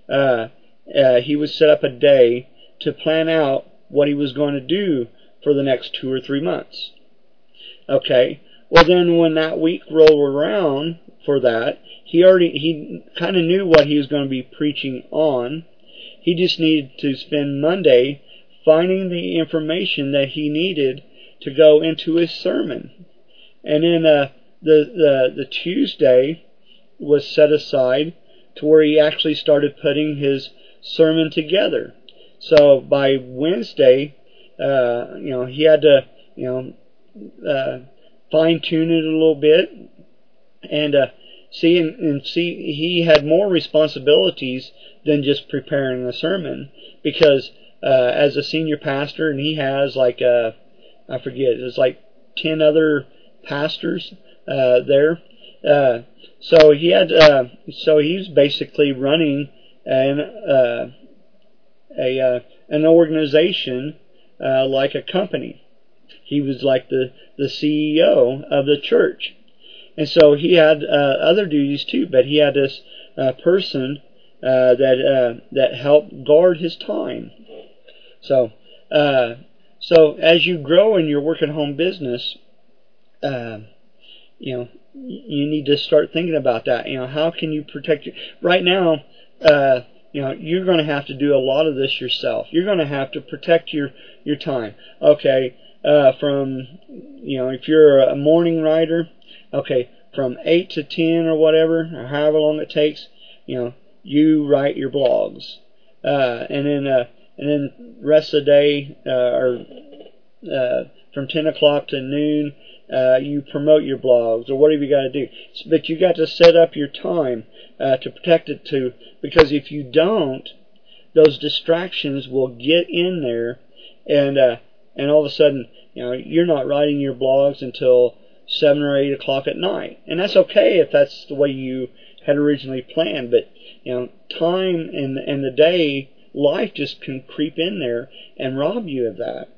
Uh, 0.09 0.49
uh, 0.95 1.21
he 1.21 1.37
would 1.37 1.51
set 1.51 1.69
up 1.69 1.83
a 1.83 1.89
day 1.89 2.49
to 2.81 2.93
plan 2.93 3.29
out 3.29 3.67
what 3.89 4.09
he 4.09 4.15
was 4.15 4.33
going 4.33 4.55
to 4.55 4.61
do 4.61 5.07
for 5.43 5.53
the 5.55 5.63
next 5.63 5.95
two 5.95 6.11
or 6.11 6.21
three 6.21 6.41
months. 6.41 6.93
Okay, 7.89 8.41
well, 8.71 8.85
then 8.85 9.17
when 9.17 9.35
that 9.35 9.59
week 9.59 9.83
rolled 9.91 10.35
around 10.35 10.99
for 11.25 11.41
that, 11.41 11.81
he 12.05 12.25
already 12.25 12.51
he 12.51 13.03
kind 13.19 13.37
of 13.37 13.45
knew 13.45 13.67
what 13.67 13.87
he 13.87 13.97
was 13.97 14.07
going 14.07 14.25
to 14.25 14.29
be 14.29 14.43
preaching 14.43 15.05
on. 15.11 15.65
He 16.21 16.35
just 16.35 16.59
needed 16.59 16.99
to 16.99 17.15
spend 17.15 17.61
Monday 17.61 18.23
finding 18.65 19.09
the 19.09 19.39
information 19.39 20.13
that 20.13 20.29
he 20.29 20.49
needed 20.49 21.03
to 21.41 21.51
go 21.51 21.81
into 21.81 22.17
his 22.17 22.31
sermon, 22.31 22.91
and 23.65 23.85
then 23.85 24.05
uh, 24.05 24.31
the 24.61 24.85
the 24.95 25.33
the 25.37 25.45
Tuesday 25.45 26.45
was 26.99 27.27
set 27.27 27.51
aside 27.51 28.15
to 28.57 28.67
where 28.67 28.83
he 28.83 28.99
actually 28.99 29.35
started 29.35 29.77
putting 29.81 30.17
his 30.17 30.51
sermon 30.81 31.31
together. 31.31 31.95
So 32.39 32.81
by 32.81 33.17
Wednesday, 33.21 34.15
uh, 34.59 35.15
you 35.17 35.31
know, 35.31 35.47
he 35.47 35.63
had 35.63 35.83
to, 35.83 36.07
you 36.35 36.45
know, 36.45 37.49
uh, 37.49 37.79
fine 38.31 38.61
tune 38.61 38.91
it 38.91 39.05
a 39.05 39.11
little 39.11 39.35
bit, 39.35 39.71
and 40.69 40.95
uh, 40.95 41.07
see 41.51 41.79
and, 41.79 41.99
and 41.99 42.27
see 42.27 42.73
he 42.73 43.03
had 43.03 43.25
more 43.25 43.49
responsibilities 43.49 44.73
than 45.05 45.23
just 45.23 45.49
preparing 45.49 46.07
a 46.07 46.13
sermon 46.13 46.71
because 47.03 47.51
uh, 47.83 47.87
as 48.15 48.37
a 48.37 48.43
senior 48.43 48.77
pastor, 48.77 49.31
and 49.31 49.41
he 49.41 49.55
has 49.55 49.97
like 49.97 50.21
uh, 50.21 50.53
I 51.09 51.19
forget, 51.19 51.53
it's 51.53 51.79
like 51.79 51.99
ten 52.37 52.61
other 52.61 53.07
pastors 53.45 54.13
uh, 54.47 54.81
there. 54.81 55.21
Uh, 55.67 56.03
so 56.41 56.73
he 56.73 56.89
had, 56.91 57.11
uh, 57.13 57.45
so 57.73 57.99
he's 57.99 58.29
basically 58.29 58.93
running 58.93 59.49
an 59.85 60.21
uh, 60.21 60.91
a 61.99 62.21
uh, 62.21 62.41
an 62.69 62.87
organization 62.87 63.97
uh, 64.41 64.67
like 64.67 64.95
a 64.95 65.03
company. 65.03 65.63
He 66.25 66.41
was 66.41 66.63
like 66.63 66.89
the, 66.89 67.13
the 67.37 67.47
CEO 67.47 68.45
of 68.45 68.67
the 68.67 68.79
church. 68.81 69.35
And 69.97 70.09
so 70.09 70.35
he 70.35 70.55
had 70.55 70.85
other 70.85 71.47
duties 71.47 71.85
too, 71.85 72.07
but 72.07 72.27
he 72.27 72.37
had 72.37 72.55
this 72.55 72.83
person 73.43 74.01
that 74.41 75.41
that 75.51 75.75
helped 75.75 76.25
guard 76.25 76.59
his 76.59 76.77
time. 76.77 77.33
So 78.21 78.53
so 79.81 80.15
as 80.21 80.47
you 80.47 80.59
grow 80.59 80.97
in 80.97 81.09
your 81.09 81.21
work 81.21 81.43
at 81.43 81.49
home 81.49 81.75
business, 81.75 82.37
you 83.23 84.57
know 84.57 84.69
you 85.07 85.47
need 85.47 85.67
to 85.67 85.77
start 85.77 86.11
thinking 86.13 86.37
about 86.37 86.65
that. 86.67 86.89
You 86.89 86.99
know 86.99 87.07
how 87.07 87.31
can 87.31 87.53
you 87.53 87.63
protect 87.63 88.07
your 88.07 88.15
right 88.43 88.63
now. 88.63 89.03
Uh, 89.41 89.81
you 90.13 90.23
know 90.23 90.33
you're 90.33 90.65
going 90.65 90.79
to 90.79 90.85
have 90.85 91.07
to 91.07 91.15
do 91.15 91.35
a 91.35 91.39
lot 91.39 91.67
of 91.67 91.77
this 91.77 92.01
yourself. 92.01 92.47
You're 92.51 92.65
going 92.65 92.79
to 92.79 92.87
have 92.87 93.13
to 93.13 93.21
protect 93.21 93.73
your 93.73 93.91
your 94.25 94.37
time. 94.37 94.75
Okay, 95.01 95.55
uh, 95.85 96.13
from, 96.19 96.67
you 96.89 97.39
know, 97.39 97.49
if 97.49 97.69
you're 97.69 98.01
a 98.01 98.15
morning 98.15 98.61
rider, 98.63 99.09
okay, 99.53 99.89
from 100.15 100.37
8 100.45 100.71
to 100.71 100.83
10 100.83 101.27
or 101.27 101.37
whatever, 101.37 101.81
or 101.81 102.07
however 102.07 102.39
long 102.39 102.59
it 102.59 102.71
takes, 102.71 103.09
you 103.47 103.57
know, 103.57 103.75
you 104.03 104.47
write 104.47 104.77
your 104.77 104.91
blogs. 104.91 105.57
Uh, 106.05 106.47
and 106.51 106.67
then, 106.67 106.87
uh, 106.87 107.05
and 107.37 107.49
then 107.49 107.97
rest 108.01 108.35
of 108.35 108.45
the 108.45 108.51
day, 108.51 108.97
uh, 109.07 109.11
or, 109.11 109.67
uh, 110.53 110.85
from 111.15 111.29
10 111.29 111.47
o'clock 111.47 111.89
to 111.89 112.01
noon, 112.01 112.55
uh, 112.93 113.19
you 113.21 113.43
promote 113.43 113.83
your 113.83 113.99
blogs 113.99 114.49
or 114.49 114.57
whatever 114.57 114.83
you 114.83 114.91
got 114.91 115.03
to 115.03 115.11
do. 115.11 115.29
But 115.69 115.89
you 115.89 115.99
got 115.99 116.17
to 116.17 116.27
set 116.27 116.57
up 116.57 116.77
your 116.77 116.89
time 116.89 117.45
uh, 117.79 117.97
to 117.99 118.11
protect 118.11 118.49
it 118.49 118.65
to 118.67 118.93
because 119.21 119.53
if 119.53 119.71
you 119.71 119.83
don't, 119.83 120.49
those 121.15 121.39
distractions 121.39 122.29
will 122.29 122.49
get 122.49 122.89
in 122.89 123.23
there, 123.23 123.59
and 124.07 124.39
uh, 124.39 124.57
and 124.97 125.11
all 125.11 125.25
of 125.25 125.31
a 125.31 125.35
sudden, 125.35 125.69
you 125.95 126.03
know, 126.03 126.13
you're 126.13 126.47
not 126.47 126.67
writing 126.67 127.01
your 127.01 127.15
blogs 127.15 127.63
until 127.63 128.15
seven 128.47 128.83
or 128.83 128.97
eight 128.97 129.13
o'clock 129.13 129.47
at 129.47 129.57
night, 129.57 129.99
and 130.07 130.21
that's 130.21 130.37
okay 130.37 130.79
if 130.79 130.91
that's 130.91 131.27
the 131.27 131.35
way 131.35 131.51
you 131.51 131.89
had 132.27 132.37
originally 132.37 132.83
planned. 132.83 133.31
But 133.31 133.51
you 133.83 133.93
know, 133.93 134.09
time 134.39 134.91
and 134.93 135.19
and 135.19 135.45
the 135.45 135.51
day, 135.51 136.11
life 136.35 136.73
just 136.75 137.01
can 137.01 137.23
creep 137.23 137.59
in 137.59 137.81
there 137.81 138.11
and 138.37 138.59
rob 138.59 138.87
you 138.87 139.07
of 139.07 139.17
that. 139.17 139.49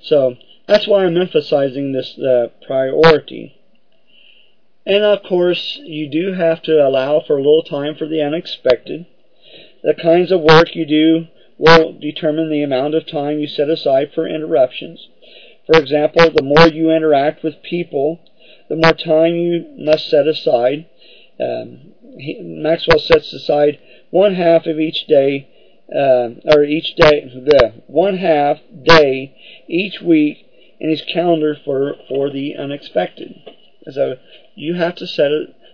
So 0.00 0.36
that's 0.66 0.86
why 0.86 1.04
I'm 1.04 1.16
emphasizing 1.16 1.92
this 1.92 2.18
uh, 2.18 2.48
priority. 2.66 3.56
And 4.86 5.02
of 5.02 5.22
course, 5.22 5.80
you 5.84 6.08
do 6.08 6.32
have 6.34 6.62
to 6.62 6.86
allow 6.86 7.20
for 7.20 7.34
a 7.34 7.42
little 7.42 7.62
time 7.62 7.94
for 7.96 8.06
the 8.06 8.22
unexpected. 8.22 9.06
The 9.82 9.94
kinds 9.94 10.30
of 10.30 10.40
work 10.40 10.74
you 10.74 10.86
do 10.86 11.26
will 11.58 11.92
determine 11.92 12.50
the 12.50 12.62
amount 12.62 12.94
of 12.94 13.06
time 13.06 13.38
you 13.38 13.46
set 13.46 13.70
aside 13.70 14.12
for 14.14 14.26
interruptions. 14.26 15.08
For 15.66 15.78
example, 15.78 16.30
the 16.30 16.42
more 16.42 16.68
you 16.68 16.90
interact 16.90 17.42
with 17.42 17.62
people, 17.62 18.20
the 18.68 18.76
more 18.76 18.92
time 18.92 19.34
you 19.34 19.66
must 19.78 20.08
set 20.08 20.26
aside. 20.26 20.86
Um, 21.40 21.92
he, 22.18 22.38
Maxwell 22.40 22.98
sets 22.98 23.32
aside 23.32 23.78
one 24.10 24.34
half 24.34 24.66
of 24.66 24.78
each 24.78 25.06
day, 25.06 25.48
uh, 25.94 26.30
or 26.54 26.64
each 26.64 26.94
day, 26.96 27.30
the 27.34 27.82
one 27.86 28.18
half 28.18 28.58
day 28.84 29.34
each 29.68 30.00
week 30.00 30.43
in 30.84 30.90
his 30.90 31.00
calendar 31.00 31.56
for, 31.64 31.96
for 32.08 32.28
the 32.28 32.54
unexpected. 32.56 33.34
So 33.90 34.18
you 34.54 34.74
have 34.74 34.94
to 34.96 35.06
set 35.06 35.30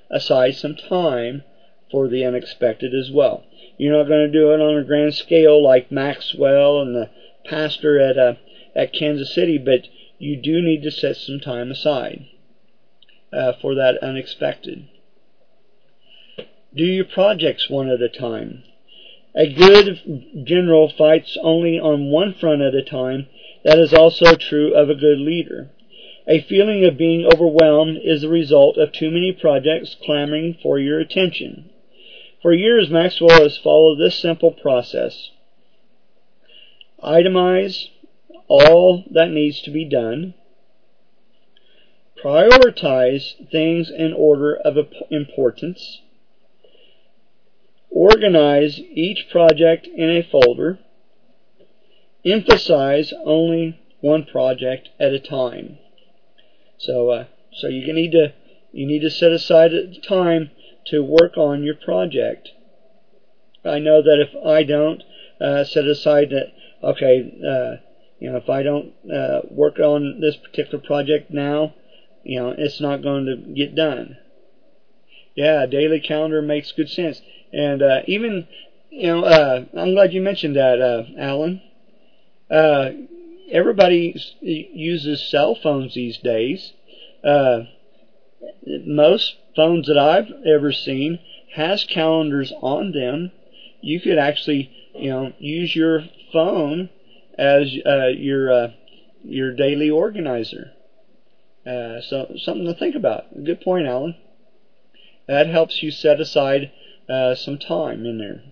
aside 0.09 0.55
some 0.55 0.77
time 0.77 1.43
for 1.91 2.07
the 2.07 2.25
unexpected 2.25 2.95
as 2.95 3.11
well. 3.11 3.43
You're 3.77 3.97
not 3.97 4.07
going 4.07 4.31
to 4.31 4.33
do 4.33 4.53
it 4.53 4.61
on 4.61 4.79
a 4.79 4.85
grand 4.85 5.15
scale 5.15 5.61
like 5.61 5.91
Maxwell 5.91 6.81
and 6.81 6.95
the 6.95 7.11
pastor 7.45 7.99
at 7.99 8.17
uh, 8.17 8.35
at 8.77 8.93
Kansas 8.93 9.35
City, 9.35 9.59
but 9.59 9.89
you 10.21 10.37
do 10.37 10.63
need 10.63 10.85
to 10.85 10.93
set 10.93 11.17
some 11.17 11.41
time 11.41 11.73
aside 11.73 12.27
uh, 13.33 13.55
for 13.61 13.75
that 13.75 14.01
unexpected. 14.01 14.87
Do 16.73 16.85
your 16.85 17.05
projects 17.05 17.69
one 17.69 17.89
at 17.89 18.01
a 18.01 18.09
time. 18.09 18.63
A 19.35 19.53
good 19.53 20.45
general 20.45 20.89
fights 20.89 21.37
only 21.43 21.81
on 21.81 22.13
one 22.13 22.33
front 22.33 22.63
at 22.63 22.77
a 22.77 22.83
time 22.83 23.27
that 23.65 23.79
is 23.79 23.93
also 23.93 24.35
true 24.35 24.75
of 24.75 24.89
a 24.89 24.95
good 24.95 25.19
leader. 25.19 25.71
A 26.27 26.41
feeling 26.41 26.85
of 26.85 26.97
being 26.97 27.27
overwhelmed 27.27 27.99
is 28.03 28.23
the 28.23 28.29
result 28.29 28.77
of 28.77 28.93
too 28.93 29.11
many 29.11 29.33
projects 29.33 29.97
clamoring 30.05 30.59
for 30.63 30.79
your 30.79 31.01
attention. 31.01 31.71
For 32.43 32.53
years, 32.53 32.89
Maxwell 32.89 33.43
has 33.43 33.59
followed 33.59 33.97
this 33.97 34.17
simple 34.17 34.53
process. 34.53 35.31
Itemize 37.03 37.89
all 38.49 39.05
that 39.11 39.31
needs 39.31 39.61
to 39.63 39.71
be 39.71 39.85
done. 39.85 40.35
Prioritize 42.23 43.49
things 43.51 43.91
in 43.91 44.13
order 44.13 44.55
of 44.57 44.77
importance. 45.11 46.01
Organize 47.91 48.79
each 48.79 49.29
project 49.31 49.87
in 49.87 50.11
a 50.11 50.23
folder 50.23 50.79
emphasize 52.25 53.13
only 53.25 53.79
one 54.01 54.25
project 54.25 54.89
at 54.99 55.13
a 55.13 55.21
time. 55.21 55.79
So, 56.79 57.11
uh, 57.11 57.25
so 57.53 57.69
you 57.69 57.93
need 57.93 58.13
to 58.13 58.33
you 58.73 58.87
need 58.87 59.01
to 59.01 59.11
set 59.11 59.33
aside 59.33 59.73
time 60.07 60.51
to 60.87 61.03
work 61.03 61.37
on 61.37 61.63
your 61.63 61.75
project. 61.75 62.51
I 63.65 63.79
know 63.79 64.01
that 64.01 64.21
if 64.21 64.47
I 64.47 64.63
don't 64.63 65.03
uh, 65.41 65.65
set 65.65 65.87
aside 65.87 66.31
that, 66.31 66.53
okay, 66.83 67.33
uh, 67.47 67.83
you 68.19 68.31
know, 68.31 68.39
if 68.39 68.49
I 68.49 68.63
don't 68.63 68.93
uh, 69.13 69.41
work 69.51 69.79
on 69.79 70.21
this 70.21 70.37
particular 70.37 70.83
project 70.83 71.31
now, 71.31 71.75
you 72.23 72.39
know, 72.39 72.55
it's 72.57 72.81
not 72.81 73.03
going 73.03 73.27
to 73.27 73.37
get 73.37 73.75
done. 73.75 74.17
Yeah, 75.35 75.67
daily 75.67 76.01
calendar 76.01 76.41
makes 76.43 76.73
good 76.73 76.89
sense, 76.89 77.21
and 77.53 77.83
uh, 77.83 78.01
even, 78.07 78.47
you 78.91 79.09
know, 79.09 79.25
uh, 79.25 79.65
I'm 79.77 79.95
glad 79.95 80.13
you 80.13 80.21
mentioned 80.21 80.57
that, 80.57 80.81
Alan 81.19 81.61
uh, 82.51 82.91
everybody 83.51 84.15
uses 84.41 85.23
cell 85.23 85.55
phones 85.55 85.95
these 85.95 86.19
days. 86.19 86.73
Uh, 87.25 87.61
most 88.87 89.37
phones 89.55 89.87
that 89.87 89.99
I've 89.99 90.31
ever 90.47 90.73
seen 90.73 91.19
has 91.55 91.85
calendars 91.85 92.53
on 92.63 92.93
them. 92.93 93.31
You 93.81 94.01
could 94.01 94.19
actually, 94.19 94.71
you 94.95 95.11
know, 95.11 95.33
use 95.39 95.75
your 95.75 96.05
phone 96.33 96.89
as 97.39 97.75
uh, 97.87 98.07
your 98.09 98.51
uh, 98.53 98.69
your 99.25 99.53
daily 99.53 99.91
organizer. 99.91 100.73
Uh, 101.67 102.01
so 102.01 102.33
something 102.37 102.67
to 102.67 102.75
think 102.75 102.95
about. 102.95 103.45
Good 103.45 103.61
point, 103.61 103.87
Alan. 103.87 104.15
That 105.27 105.47
helps 105.47 105.83
you 105.83 105.91
set 105.91 106.21
aside 106.21 106.71
uh, 107.09 107.35
some 107.35 107.59
time 107.59 108.05
in 108.05 108.19
there. 108.19 108.43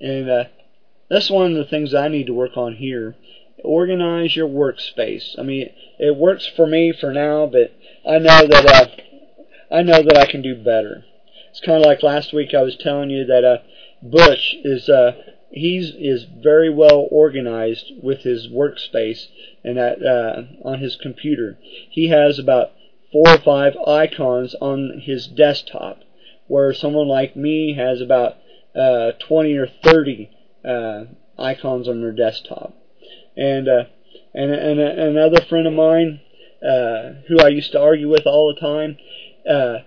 And 0.00 0.28
uh, 0.28 0.44
that's 1.08 1.30
one 1.30 1.52
of 1.52 1.56
the 1.56 1.64
things 1.64 1.94
I 1.94 2.08
need 2.08 2.26
to 2.26 2.34
work 2.34 2.56
on 2.56 2.76
here. 2.76 3.14
Organize 3.62 4.36
your 4.36 4.48
workspace. 4.48 5.38
I 5.38 5.42
mean, 5.42 5.70
it 5.98 6.16
works 6.16 6.46
for 6.46 6.66
me 6.66 6.92
for 6.92 7.12
now, 7.12 7.46
but 7.46 7.72
I 8.06 8.18
know 8.18 8.46
that 8.46 8.66
uh, 8.66 9.74
I 9.74 9.82
know 9.82 10.02
that 10.02 10.16
I 10.16 10.26
can 10.26 10.42
do 10.42 10.54
better. 10.54 11.04
It's 11.50 11.60
kind 11.60 11.82
of 11.82 11.86
like 11.86 12.02
last 12.02 12.32
week 12.32 12.54
I 12.54 12.62
was 12.62 12.76
telling 12.76 13.10
you 13.10 13.24
that 13.24 13.44
uh, 13.44 13.58
Butch 14.02 14.54
is 14.62 14.88
uh, 14.88 15.12
he's 15.50 15.94
is 15.94 16.24
very 16.24 16.68
well 16.68 17.08
organized 17.10 17.92
with 18.02 18.20
his 18.20 18.48
workspace 18.48 19.26
and 19.64 19.78
that 19.78 20.02
uh, 20.04 20.42
on 20.68 20.80
his 20.80 20.96
computer. 20.96 21.56
He 21.90 22.08
has 22.08 22.38
about 22.38 22.72
four 23.10 23.28
or 23.28 23.38
five 23.38 23.76
icons 23.86 24.54
on 24.60 25.00
his 25.02 25.26
desktop, 25.26 26.00
where 26.46 26.74
someone 26.74 27.08
like 27.08 27.36
me 27.36 27.74
has 27.74 28.00
about 28.00 28.36
uh, 28.74 29.12
20 29.12 29.56
or 29.56 29.66
30 29.66 30.30
uh, 30.30 30.35
icons 31.38 31.88
on 31.88 32.00
their 32.00 32.12
desktop. 32.12 32.74
And 33.36 33.68
uh, 33.68 33.84
and 34.34 34.50
and 34.50 34.80
another 34.80 35.40
friend 35.42 35.66
of 35.66 35.72
mine 35.72 36.20
uh, 36.66 37.12
who 37.28 37.38
I 37.38 37.48
used 37.48 37.72
to 37.72 37.80
argue 37.80 38.08
with 38.08 38.26
all 38.26 38.52
the 38.52 38.60
time, 38.60 38.96
uh, 39.48 39.78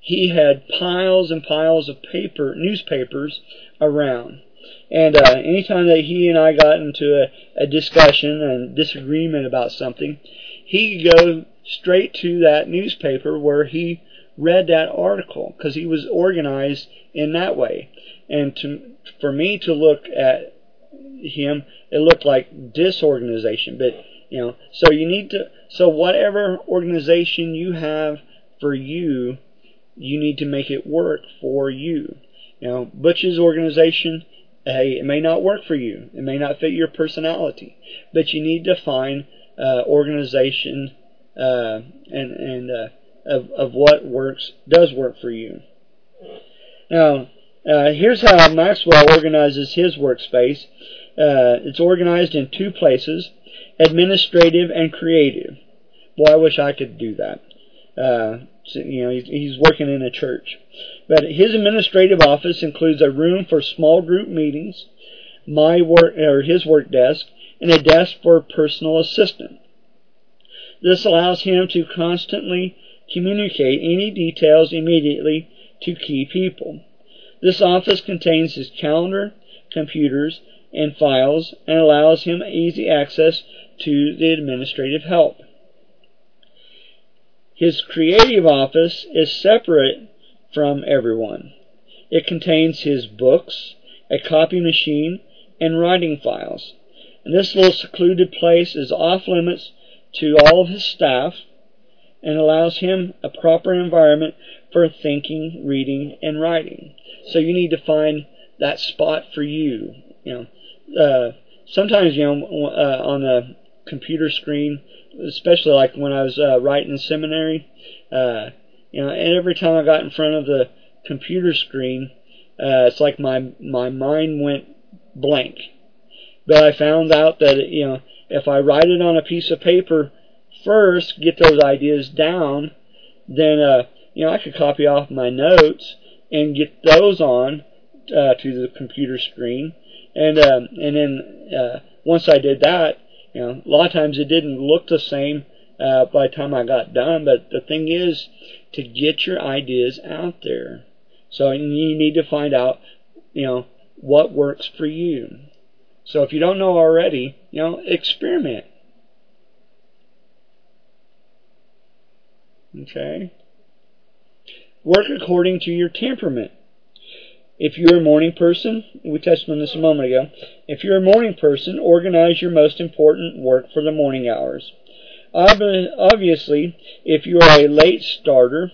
he 0.00 0.28
had 0.28 0.68
piles 0.68 1.30
and 1.30 1.42
piles 1.42 1.88
of 1.88 2.02
paper 2.02 2.54
newspapers 2.56 3.40
around. 3.80 4.42
And 4.90 5.16
uh, 5.16 5.30
anytime 5.36 5.86
that 5.86 6.04
he 6.04 6.28
and 6.28 6.38
I 6.38 6.52
got 6.52 6.80
into 6.80 7.22
a, 7.22 7.62
a 7.62 7.66
discussion 7.66 8.42
and 8.42 8.76
disagreement 8.76 9.46
about 9.46 9.72
something, 9.72 10.18
he 10.64 11.02
could 11.02 11.16
go 11.16 11.44
straight 11.64 12.14
to 12.14 12.40
that 12.40 12.68
newspaper 12.68 13.38
where 13.38 13.64
he 13.64 14.02
read 14.36 14.66
that 14.66 14.88
article 14.88 15.54
because 15.56 15.74
he 15.74 15.86
was 15.86 16.06
organized 16.06 16.88
in 17.14 17.32
that 17.32 17.56
way. 17.56 17.88
And 18.28 18.56
to 18.56 18.92
for 19.20 19.32
me 19.32 19.58
to 19.58 19.72
look 19.72 20.04
at 20.16 20.54
him, 21.20 21.64
it 21.90 21.98
looked 21.98 22.24
like 22.24 22.72
disorganization. 22.72 23.78
But 23.78 23.94
you 24.30 24.38
know, 24.38 24.56
so 24.72 24.90
you 24.90 25.06
need 25.06 25.30
to. 25.30 25.50
So 25.70 25.88
whatever 25.88 26.58
organization 26.68 27.54
you 27.54 27.72
have 27.72 28.18
for 28.60 28.74
you, 28.74 29.38
you 29.96 30.18
need 30.18 30.38
to 30.38 30.44
make 30.44 30.70
it 30.70 30.86
work 30.86 31.20
for 31.40 31.70
you. 31.70 32.16
You 32.60 32.68
know, 32.68 32.90
Butch's 32.92 33.38
organization, 33.38 34.24
hey, 34.64 34.98
it 34.98 35.04
may 35.04 35.20
not 35.20 35.42
work 35.42 35.64
for 35.64 35.74
you. 35.74 36.10
It 36.14 36.22
may 36.22 36.38
not 36.38 36.58
fit 36.58 36.72
your 36.72 36.88
personality, 36.88 37.76
but 38.12 38.32
you 38.32 38.42
need 38.42 38.64
to 38.64 38.74
find 38.74 39.26
uh, 39.58 39.82
organization 39.86 40.94
uh, 41.36 41.80
and 42.06 42.32
and 42.32 42.70
uh, 42.70 42.88
of 43.26 43.50
of 43.50 43.72
what 43.72 44.04
works 44.04 44.52
does 44.68 44.92
work 44.92 45.20
for 45.20 45.30
you. 45.30 45.60
Now, 46.90 47.28
uh, 47.68 47.92
here's 47.92 48.20
how 48.20 48.48
Maxwell 48.48 49.10
organizes 49.10 49.74
his 49.74 49.96
workspace. 49.96 50.64
Uh, 51.18 51.64
it's 51.64 51.80
organized 51.80 52.34
in 52.34 52.48
two 52.48 52.70
places, 52.70 53.30
administrative 53.78 54.70
and 54.70 54.92
creative. 54.92 55.56
Boy, 56.16 56.32
I 56.32 56.36
wish 56.36 56.58
I 56.58 56.72
could 56.72 56.98
do 56.98 57.14
that. 57.16 57.40
Uh, 58.00 58.44
so, 58.64 58.80
you 58.80 59.04
know, 59.04 59.10
he's, 59.10 59.24
he's 59.24 59.58
working 59.58 59.92
in 59.92 60.02
a 60.02 60.10
church. 60.10 60.58
But 61.08 61.24
his 61.24 61.54
administrative 61.54 62.20
office 62.20 62.62
includes 62.62 63.00
a 63.00 63.10
room 63.10 63.44
for 63.44 63.62
small 63.62 64.02
group 64.02 64.28
meetings, 64.28 64.86
my 65.46 65.80
work 65.80 66.16
or 66.16 66.42
his 66.42 66.66
work 66.66 66.90
desk, 66.90 67.26
and 67.60 67.70
a 67.70 67.82
desk 67.82 68.16
for 68.22 68.40
personal 68.40 68.98
assistant. 68.98 69.60
This 70.82 71.04
allows 71.04 71.42
him 71.42 71.68
to 71.68 71.84
constantly 71.84 72.76
communicate 73.12 73.80
any 73.80 74.10
details 74.10 74.72
immediately 74.72 75.48
to 75.82 75.94
key 75.94 76.28
people. 76.30 76.80
This 77.40 77.60
office 77.60 78.00
contains 78.00 78.54
his 78.54 78.70
calendar, 78.70 79.34
computers, 79.70 80.40
and 80.72 80.96
files 80.96 81.54
and 81.66 81.78
allows 81.78 82.24
him 82.24 82.42
easy 82.42 82.88
access 82.88 83.42
to 83.80 84.14
the 84.14 84.30
administrative 84.32 85.02
help. 85.02 85.38
His 87.54 87.80
creative 87.80 88.46
office 88.46 89.06
is 89.12 89.30
separate 89.30 89.98
from 90.52 90.84
everyone. 90.86 91.52
It 92.10 92.26
contains 92.26 92.82
his 92.82 93.06
books, 93.06 93.74
a 94.10 94.18
copy 94.18 94.60
machine, 94.60 95.20
and 95.60 95.80
writing 95.80 96.18
files. 96.18 96.74
And 97.24 97.34
this 97.34 97.54
little 97.54 97.72
secluded 97.72 98.30
place 98.30 98.76
is 98.76 98.92
off 98.92 99.26
limits 99.26 99.72
to 100.14 100.36
all 100.36 100.60
of 100.60 100.68
his 100.68 100.84
staff 100.84 101.34
and 102.22 102.36
allows 102.36 102.78
him 102.78 103.14
a 103.22 103.28
proper 103.28 103.74
environment 103.74 104.34
for 104.72 104.88
thinking, 104.88 105.64
reading, 105.66 106.16
and 106.22 106.40
writing. 106.40 106.94
So 107.28 107.38
you 107.38 107.52
need 107.52 107.70
to 107.70 107.78
find 107.78 108.26
that 108.58 108.80
spot 108.80 109.24
for 109.34 109.42
you. 109.42 109.94
You 110.24 110.46
know, 110.94 111.00
uh, 111.00 111.32
sometimes 111.66 112.16
you 112.16 112.24
know 112.24 112.66
uh, 112.66 113.02
on 113.04 113.22
the 113.22 113.56
computer 113.86 114.30
screen, 114.30 114.80
especially 115.26 115.72
like 115.72 115.94
when 115.94 116.12
I 116.12 116.22
was 116.22 116.38
uh, 116.38 116.60
writing 116.60 116.92
in 116.92 116.98
seminary, 116.98 117.68
uh, 118.10 118.50
you 118.90 119.02
know, 119.02 119.10
and 119.10 119.34
every 119.34 119.54
time 119.54 119.74
I 119.74 119.84
got 119.84 120.02
in 120.02 120.10
front 120.10 120.34
of 120.34 120.46
the 120.46 120.68
computer 121.06 121.54
screen, 121.54 122.10
uh, 122.58 122.88
it's 122.88 123.00
like 123.00 123.18
my 123.18 123.52
my 123.60 123.90
mind 123.90 124.40
went 124.40 124.64
blank. 125.14 125.58
But 126.46 126.62
I 126.62 126.72
found 126.72 127.12
out 127.12 127.40
that 127.40 127.68
you 127.68 127.86
know 127.86 128.00
if 128.28 128.48
I 128.48 128.60
write 128.60 128.88
it 128.88 129.02
on 129.02 129.16
a 129.16 129.22
piece 129.22 129.50
of 129.50 129.60
paper 129.60 130.12
first, 130.66 131.18
get 131.20 131.38
those 131.38 131.60
ideas 131.60 132.10
down, 132.10 132.72
then 133.26 133.58
uh, 133.58 133.84
you 134.12 134.26
know 134.26 134.32
I 134.32 134.38
could 134.38 134.54
copy 134.54 134.86
off 134.86 135.10
my 135.10 135.30
notes 135.30 135.96
and 136.30 136.54
get 136.54 136.82
those 136.82 137.20
on 137.20 137.64
uh, 138.14 138.34
to 138.34 138.60
the 138.60 138.68
computer 138.76 139.16
screen, 139.16 139.72
and 140.14 140.38
um, 140.38 140.68
and 140.82 140.96
then 140.96 141.48
uh, 141.56 141.78
once 142.04 142.28
I 142.28 142.38
did 142.38 142.60
that, 142.60 142.98
you 143.32 143.40
know, 143.40 143.62
a 143.64 143.68
lot 143.68 143.86
of 143.86 143.92
times 143.92 144.18
it 144.18 144.28
didn't 144.28 144.60
look 144.60 144.88
the 144.88 144.98
same 144.98 145.44
uh, 145.80 146.06
by 146.06 146.26
the 146.26 146.34
time 146.34 146.52
I 146.52 146.64
got 146.64 146.92
done. 146.92 147.24
But 147.24 147.50
the 147.50 147.60
thing 147.60 147.88
is, 147.88 148.28
to 148.72 148.82
get 148.82 149.26
your 149.26 149.40
ideas 149.40 150.00
out 150.04 150.36
there, 150.42 150.84
so 151.30 151.52
you 151.52 151.96
need 151.96 152.14
to 152.14 152.22
find 152.22 152.54
out, 152.54 152.80
you 153.32 153.46
know, 153.46 153.66
what 153.96 154.32
works 154.32 154.70
for 154.76 154.86
you. 154.86 155.38
So 156.04 156.22
if 156.22 156.32
you 156.32 156.38
don't 156.38 156.58
know 156.58 156.76
already, 156.76 157.36
you 157.50 157.60
know, 157.60 157.80
experiment. 157.84 158.64
Okay. 162.82 163.32
Work 164.84 165.06
according 165.08 165.60
to 165.60 165.70
your 165.70 165.88
temperament. 165.88 166.50
If 167.58 167.78
you're 167.78 167.96
a 167.96 168.02
morning 168.02 168.32
person, 168.32 168.84
we 169.02 169.18
touched 169.18 169.48
on 169.48 169.58
this 169.58 169.74
a 169.74 169.78
moment 169.78 170.08
ago. 170.08 170.28
If 170.68 170.84
you're 170.84 170.98
a 170.98 171.00
morning 171.00 171.34
person, 171.34 171.78
organize 171.78 172.42
your 172.42 172.50
most 172.50 172.80
important 172.80 173.38
work 173.38 173.72
for 173.72 173.82
the 173.82 173.92
morning 173.92 174.28
hours. 174.28 174.72
Obviously, 175.32 176.76
if 177.04 177.24
you 177.26 177.38
are 177.40 177.60
a 177.60 177.66
late 177.66 178.02
starter, 178.02 178.72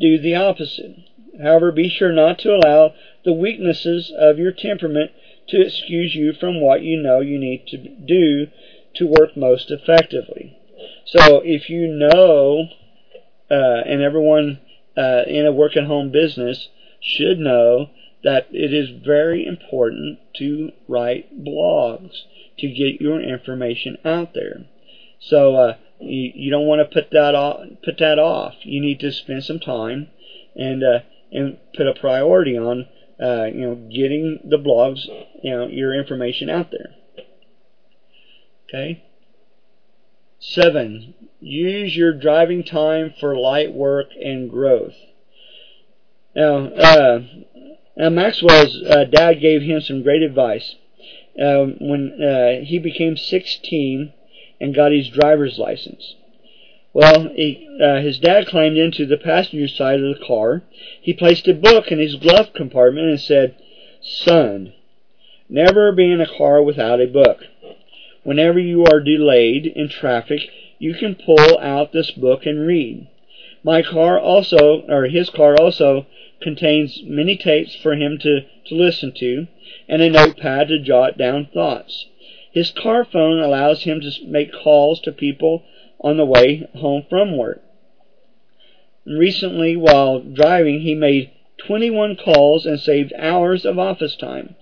do 0.00 0.18
the 0.18 0.34
opposite. 0.34 0.96
However, 1.40 1.70
be 1.70 1.90
sure 1.90 2.12
not 2.12 2.38
to 2.40 2.54
allow 2.54 2.94
the 3.24 3.32
weaknesses 3.32 4.10
of 4.16 4.38
your 4.38 4.52
temperament 4.52 5.10
to 5.48 5.60
excuse 5.60 6.14
you 6.14 6.32
from 6.32 6.62
what 6.62 6.82
you 6.82 7.00
know 7.00 7.20
you 7.20 7.38
need 7.38 7.66
to 7.68 7.76
do 7.76 8.46
to 8.94 9.06
work 9.06 9.36
most 9.36 9.70
effectively. 9.70 10.58
So 11.06 11.40
if 11.44 11.68
you 11.68 11.86
know, 11.86 12.68
uh, 13.50 13.82
and 13.86 14.02
everyone 14.02 14.60
uh, 14.96 15.22
in 15.26 15.46
a 15.46 15.52
work 15.52 15.76
at 15.76 15.84
home 15.84 16.10
business 16.10 16.68
should 17.00 17.38
know 17.38 17.90
that 18.22 18.48
it 18.50 18.72
is 18.72 18.88
very 19.04 19.44
important 19.46 20.18
to 20.36 20.72
write 20.88 21.44
blogs 21.44 22.22
to 22.58 22.68
get 22.68 23.00
your 23.00 23.20
information 23.20 23.98
out 24.04 24.32
there. 24.34 24.64
So 25.20 25.56
uh, 25.56 25.74
you, 26.00 26.32
you 26.34 26.50
don't 26.50 26.66
want 26.66 26.80
to 26.80 26.92
put 26.92 27.10
that 27.10 27.34
off. 27.34 27.60
Put 27.84 27.98
that 27.98 28.18
off. 28.18 28.54
You 28.62 28.80
need 28.80 29.00
to 29.00 29.12
spend 29.12 29.44
some 29.44 29.60
time 29.60 30.08
and 30.56 30.82
uh, 30.82 31.00
and 31.32 31.58
put 31.74 31.86
a 31.86 31.94
priority 31.94 32.56
on 32.56 32.86
uh, 33.20 33.44
you 33.44 33.60
know 33.60 33.74
getting 33.74 34.40
the 34.44 34.58
blogs, 34.58 35.06
you 35.42 35.50
know, 35.50 35.66
your 35.66 35.94
information 35.94 36.48
out 36.48 36.70
there. 36.70 36.94
Okay. 38.68 39.04
Seven, 40.46 41.14
use 41.40 41.96
your 41.96 42.12
driving 42.12 42.64
time 42.64 43.14
for 43.18 43.34
light 43.34 43.72
work 43.72 44.08
and 44.22 44.50
growth. 44.50 44.94
Now, 46.36 46.66
uh, 46.66 47.22
now 47.96 48.10
Maxwell's 48.10 48.76
uh, 48.82 49.04
dad 49.04 49.40
gave 49.40 49.62
him 49.62 49.80
some 49.80 50.02
great 50.02 50.22
advice. 50.22 50.76
Uh, 51.40 51.64
when 51.80 52.22
uh, 52.22 52.62
he 52.62 52.78
became 52.78 53.16
16 53.16 54.12
and 54.60 54.74
got 54.74 54.92
his 54.92 55.08
driver's 55.08 55.58
license. 55.58 56.14
Well, 56.92 57.30
he, 57.34 57.66
uh, 57.82 58.02
his 58.02 58.18
dad 58.18 58.46
climbed 58.46 58.76
into 58.76 59.06
the 59.06 59.16
passenger 59.16 59.66
side 59.66 60.00
of 60.00 60.14
the 60.14 60.24
car. 60.26 60.62
He 61.00 61.14
placed 61.14 61.48
a 61.48 61.54
book 61.54 61.90
in 61.90 61.98
his 61.98 62.16
glove 62.16 62.52
compartment 62.54 63.08
and 63.08 63.20
said, 63.20 63.56
Son, 64.02 64.74
never 65.48 65.90
be 65.90 66.12
in 66.12 66.20
a 66.20 66.36
car 66.36 66.62
without 66.62 67.00
a 67.00 67.06
book. 67.06 67.44
Whenever 68.24 68.58
you 68.58 68.84
are 68.84 69.00
delayed 69.00 69.66
in 69.66 69.88
traffic, 69.88 70.40
you 70.78 70.94
can 70.94 71.14
pull 71.14 71.58
out 71.58 71.92
this 71.92 72.10
book 72.10 72.46
and 72.46 72.66
read. 72.66 73.06
My 73.62 73.82
car 73.82 74.18
also, 74.18 74.82
or 74.88 75.06
his 75.06 75.30
car 75.30 75.56
also, 75.56 76.06
contains 76.40 77.02
many 77.04 77.36
tapes 77.36 77.74
for 77.74 77.94
him 77.94 78.18
to, 78.18 78.40
to 78.66 78.74
listen 78.74 79.12
to 79.12 79.46
and 79.88 80.02
a 80.02 80.10
notepad 80.10 80.68
to 80.68 80.78
jot 80.78 81.16
down 81.16 81.46
thoughts. 81.46 82.06
His 82.52 82.70
car 82.70 83.04
phone 83.04 83.40
allows 83.40 83.84
him 83.84 84.00
to 84.00 84.10
make 84.26 84.52
calls 84.52 85.00
to 85.00 85.12
people 85.12 85.62
on 86.00 86.16
the 86.16 86.24
way 86.24 86.66
home 86.74 87.04
from 87.08 87.36
work. 87.36 87.62
Recently, 89.06 89.76
while 89.76 90.20
driving, 90.20 90.80
he 90.80 90.94
made 90.94 91.30
21 91.58 92.16
calls 92.16 92.64
and 92.64 92.78
saved 92.78 93.12
hours 93.18 93.64
of 93.64 93.78
office 93.78 94.16
time. 94.16 94.54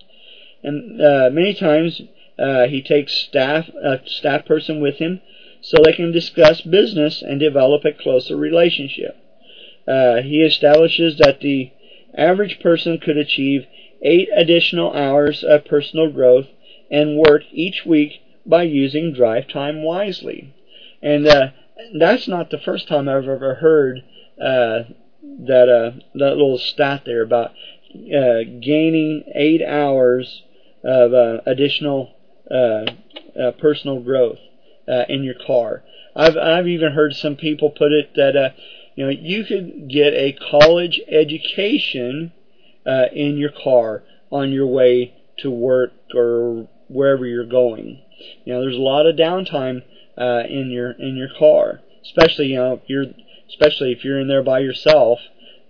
And 0.63 1.01
uh, 1.01 1.29
many 1.31 1.53
times 1.53 2.01
uh, 2.39 2.65
he 2.67 2.81
takes 2.81 3.13
staff 3.13 3.69
a 3.69 3.99
staff 4.05 4.45
person 4.45 4.79
with 4.79 4.95
him 4.97 5.21
so 5.61 5.77
they 5.83 5.93
can 5.93 6.11
discuss 6.11 6.61
business 6.61 7.21
and 7.21 7.39
develop 7.39 7.85
a 7.85 7.91
closer 7.91 8.35
relationship. 8.35 9.15
Uh, 9.87 10.21
he 10.21 10.41
establishes 10.41 11.17
that 11.17 11.39
the 11.39 11.71
average 12.15 12.59
person 12.59 12.97
could 12.97 13.17
achieve 13.17 13.65
eight 14.01 14.29
additional 14.35 14.91
hours 14.91 15.43
of 15.43 15.65
personal 15.65 16.09
growth 16.09 16.47
and 16.91 17.17
work 17.17 17.43
each 17.51 17.85
week 17.85 18.21
by 18.45 18.63
using 18.63 19.13
drive 19.13 19.47
time 19.47 19.83
wisely. 19.83 20.53
And 21.01 21.27
uh, 21.27 21.49
that's 21.97 22.27
not 22.27 22.49
the 22.49 22.57
first 22.57 22.87
time 22.87 23.07
I've 23.07 23.27
ever 23.27 23.55
heard 23.55 24.03
uh, 24.39 24.83
that 25.21 25.69
uh, 25.69 25.91
that 26.15 26.37
little 26.37 26.57
stat 26.57 27.03
there 27.05 27.21
about 27.21 27.51
uh, 27.93 28.43
gaining 28.61 29.23
eight 29.33 29.61
hours 29.61 30.43
of 30.83 31.13
uh, 31.13 31.41
additional 31.45 32.12
uh, 32.49 32.85
uh, 33.39 33.51
personal 33.59 33.99
growth 34.01 34.39
uh, 34.87 35.03
in 35.09 35.23
your 35.23 35.35
car. 35.45 35.83
I've 36.15 36.37
I've 36.37 36.67
even 36.67 36.93
heard 36.93 37.13
some 37.13 37.35
people 37.35 37.69
put 37.69 37.91
it 37.91 38.11
that 38.15 38.35
uh, 38.35 38.49
you 38.95 39.05
know 39.05 39.09
you 39.09 39.43
could 39.43 39.89
get 39.89 40.13
a 40.13 40.33
college 40.33 41.01
education 41.07 42.31
uh, 42.85 43.05
in 43.13 43.37
your 43.37 43.51
car 43.51 44.03
on 44.31 44.51
your 44.51 44.67
way 44.67 45.13
to 45.39 45.49
work 45.49 45.93
or 46.13 46.67
wherever 46.87 47.25
you're 47.25 47.45
going. 47.45 48.01
You 48.45 48.53
know, 48.53 48.61
there's 48.61 48.77
a 48.77 48.81
lot 48.81 49.07
of 49.07 49.15
downtime 49.15 49.83
uh, 50.17 50.43
in 50.47 50.69
your 50.69 50.91
in 50.91 51.15
your 51.15 51.29
car, 51.37 51.81
especially 52.03 52.47
you 52.47 52.55
know 52.55 52.73
if 52.73 52.81
you're 52.87 53.05
especially 53.49 53.91
if 53.91 54.03
you're 54.03 54.19
in 54.19 54.27
there 54.27 54.43
by 54.43 54.59
yourself. 54.59 55.19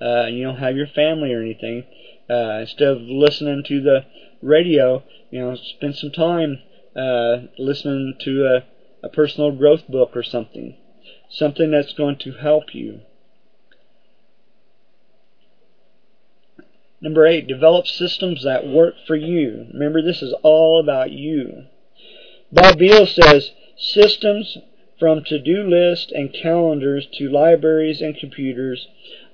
Uh, 0.01 0.26
and 0.28 0.38
you 0.38 0.43
don't 0.43 0.57
have 0.57 0.76
your 0.76 0.88
family 0.88 1.32
or 1.34 1.39
anything. 1.39 1.86
Uh, 2.30 2.59
instead 2.61 2.88
of 2.88 3.01
listening 3.01 3.63
to 3.63 3.82
the 3.82 4.05
radio, 4.41 5.03
you 5.30 5.39
know, 5.39 5.55
spend 5.55 5.95
some 5.95 6.11
time 6.11 6.59
uh, 6.95 7.39
listening 7.57 8.15
to 8.19 8.45
a, 8.45 8.63
a 9.03 9.09
personal 9.09 9.51
growth 9.51 9.88
book 9.88 10.15
or 10.15 10.24
something, 10.24 10.76
something 11.30 11.71
that's 11.71 11.93
going 11.93 12.17
to 12.17 12.32
help 12.32 12.74
you. 12.74 13.01
Number 17.01 17.26
eight, 17.26 17.47
develop 17.47 17.86
systems 17.86 18.43
that 18.43 18.65
work 18.65 18.95
for 19.05 19.15
you. 19.15 19.67
Remember, 19.74 20.01
this 20.01 20.21
is 20.21 20.34
all 20.41 20.80
about 20.80 21.11
you. 21.11 21.65
Bobb 22.49 22.78
Biehl 22.78 23.05
says 23.05 23.51
systems 23.78 24.57
from 24.97 25.24
to-do 25.24 25.67
lists 25.67 26.13
and 26.15 26.32
calendars 26.34 27.07
to 27.17 27.28
libraries 27.30 27.99
and 27.99 28.15
computers 28.15 28.88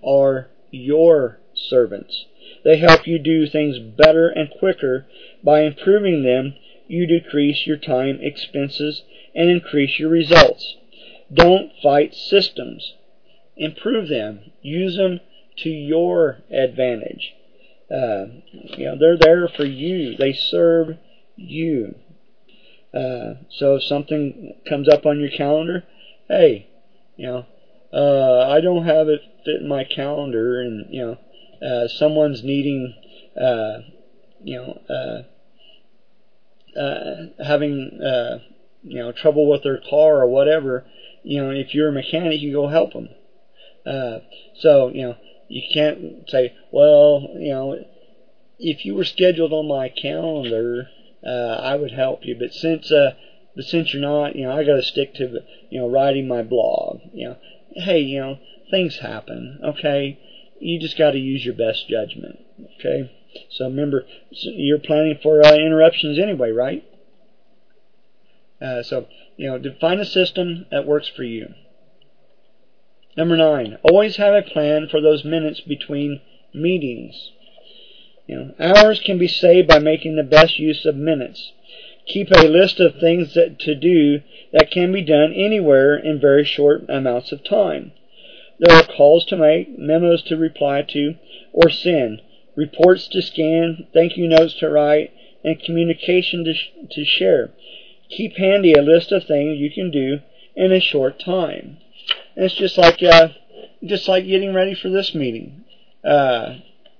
are 0.04 0.48
your 0.72 1.38
servants. 1.54 2.26
They 2.64 2.78
help 2.78 3.08
you 3.08 3.20
do 3.20 3.48
things 3.48 3.80
better 3.80 4.30
and 4.30 4.50
quicker. 4.50 5.08
By 5.44 5.62
improving 5.62 6.24
them, 6.24 6.56
you 6.88 7.06
decrease 7.06 7.66
your 7.66 7.78
time 7.78 8.20
expenses 8.22 9.04
and 9.36 9.50
increase 9.50 10.00
your 10.00 10.10
results. 10.10 10.76
Don't 11.34 11.72
fight 11.82 12.14
systems. 12.16 12.94
Improve 13.56 14.10
them. 14.10 14.52
Use 14.62 14.98
them 14.98 15.20
to 15.58 15.70
your 15.70 16.40
advantage. 16.52 17.34
Uh, 17.92 18.26
you 18.52 18.86
know, 18.86 18.98
they're 18.98 19.18
there 19.18 19.48
for 19.48 19.66
you. 19.66 20.16
They 20.16 20.34
serve 20.34 20.98
you. 21.36 21.96
Uh, 22.94 23.36
so 23.50 23.76
if 23.76 23.84
something 23.84 24.56
comes 24.68 24.88
up 24.90 25.06
on 25.06 25.20
your 25.20 25.30
calendar, 25.30 25.84
hey, 26.28 26.68
you 27.18 27.28
know, 27.28 27.46
uh, 27.94 28.48
I 28.50 28.62
don't 28.62 28.86
have 28.86 29.10
it 29.10 29.22
fit 29.46 29.62
in 29.62 29.68
my 29.68 29.84
calendar, 29.84 30.62
and 30.62 30.94
you 30.94 31.02
know, 31.02 31.18
uh, 31.62 31.88
someone's 31.88 32.44
needing, 32.44 32.94
uh, 33.40 33.80
you 34.44 34.58
know, 34.58 34.82
uh, 34.90 36.80
uh, 36.80 37.28
having, 37.44 38.02
uh, 38.02 38.40
you 38.84 38.96
know, 38.96 39.12
trouble 39.12 39.48
with 39.50 39.64
their 39.64 39.78
car 39.78 40.22
or 40.22 40.28
whatever, 40.28 40.86
you 41.24 41.42
know, 41.42 41.50
if 41.50 41.74
you're 41.74 41.90
a 41.90 41.92
mechanic, 41.92 42.40
you 42.40 42.54
go 42.54 42.68
help 42.68 42.94
them. 42.94 43.10
So, 44.56 44.90
you 44.90 45.02
know, 45.02 45.16
you 45.48 45.62
can't 45.74 46.30
say, 46.30 46.54
well, 46.72 47.28
you 47.34 47.50
know, 47.50 47.84
if 48.60 48.86
you 48.86 48.94
were 48.96 49.06
scheduled 49.06 49.52
on 49.52 49.68
my 49.68 49.90
calendar, 49.90 50.90
I 51.26 51.76
would 51.76 51.92
help 51.92 52.26
you. 52.26 52.36
But 52.38 52.54
since, 52.54 52.90
but 52.90 53.66
since 53.66 53.94
you're 53.94 54.02
not, 54.02 54.36
you 54.36 54.46
know, 54.46 54.52
I 54.52 54.64
got 54.64 54.76
to 54.76 54.84
stick 54.84 55.14
to, 55.16 55.42
you 55.70 55.80
know, 55.80 55.90
writing 55.90 56.28
my 56.28 56.44
blog. 56.44 57.02
You 57.14 57.30
know, 57.30 57.38
hey, 57.72 58.00
you 58.00 58.20
know, 58.20 58.38
things 58.70 58.98
happen. 58.98 59.60
Okay, 59.64 60.20
you 60.60 60.80
just 60.80 60.98
got 60.98 61.12
to 61.12 61.20
use 61.20 61.46
your 61.46 61.54
best 61.54 61.88
judgment. 61.88 62.40
Okay, 62.80 63.12
so 63.50 63.66
remember, 63.66 64.06
you're 64.32 64.80
planning 64.80 65.18
for 65.22 65.46
uh, 65.46 65.56
interruptions 65.56 66.20
anyway, 66.20 66.52
right? 66.52 66.84
Uh, 68.62 68.84
so, 68.84 69.08
you 69.38 69.48
know, 69.48 69.58
define 69.58 70.00
a 70.00 70.06
system 70.06 70.66
that 70.72 70.86
works 70.86 71.08
for 71.08 71.24
you. 71.24 71.54
Number 73.16 73.36
nine, 73.36 73.78
always 73.84 74.18
have 74.18 74.34
a 74.34 74.42
plan 74.42 74.88
for 74.88 75.02
those 75.02 75.24
minutes 75.24 75.62
between 75.62 76.22
meetings. 76.54 77.32
You 78.28 78.36
know, 78.36 78.54
hours 78.60 79.00
can 79.00 79.18
be 79.18 79.28
saved 79.28 79.68
by 79.68 79.80
making 79.80 80.16
the 80.16 80.24
best 80.24 80.60
use 80.60 80.86
of 80.86 80.96
minutes. 80.96 81.52
Keep 82.06 82.32
a 82.32 82.48
list 82.48 82.80
of 82.80 82.96
things 82.96 83.34
that 83.34 83.60
to 83.60 83.76
do 83.76 84.22
that 84.54 84.72
can 84.72 84.92
be 84.92 85.02
done 85.02 85.34
anywhere 85.34 85.96
in 85.96 86.20
very 86.20 86.44
short 86.44 86.86
amounts 86.90 87.32
of 87.32 87.44
time. 87.44 87.92
There 88.60 88.76
are 88.76 88.84
calls 88.84 89.26
to 89.26 89.38
make, 89.38 89.78
memos 89.80 90.22
to 90.24 90.36
reply 90.36 90.82
to 90.90 91.16
or 91.54 91.70
send, 91.70 92.22
reports 92.56 93.08
to 93.10 93.22
scan, 93.22 93.88
thank 93.94 94.18
you 94.18 94.28
notes 94.28 94.54
to 94.56 94.70
write, 94.70 95.12
and 95.44 95.62
communication 95.62 96.44
to, 96.44 96.54
sh- 96.54 96.72
to 96.92 97.06
share. 97.06 97.52
Keep 98.10 98.36
handy 98.36 98.74
a 98.74 98.82
list 98.82 99.12
of 99.12 99.24
things 99.24 99.60
you 99.60 99.72
can 99.72 99.92
do 99.92 100.20
in 100.56 100.72
a 100.72 100.82
short 100.82 101.20
time. 101.20 101.78
And 102.36 102.46
it's 102.46 102.56
just 102.56 102.78
like 102.78 103.02
uh, 103.02 103.30
just 103.84 104.08
like 104.08 104.26
getting 104.26 104.54
ready 104.54 104.74
for 104.74 104.90
this 104.90 105.16
meeting. 105.16 105.64
Uh, 106.04 106.56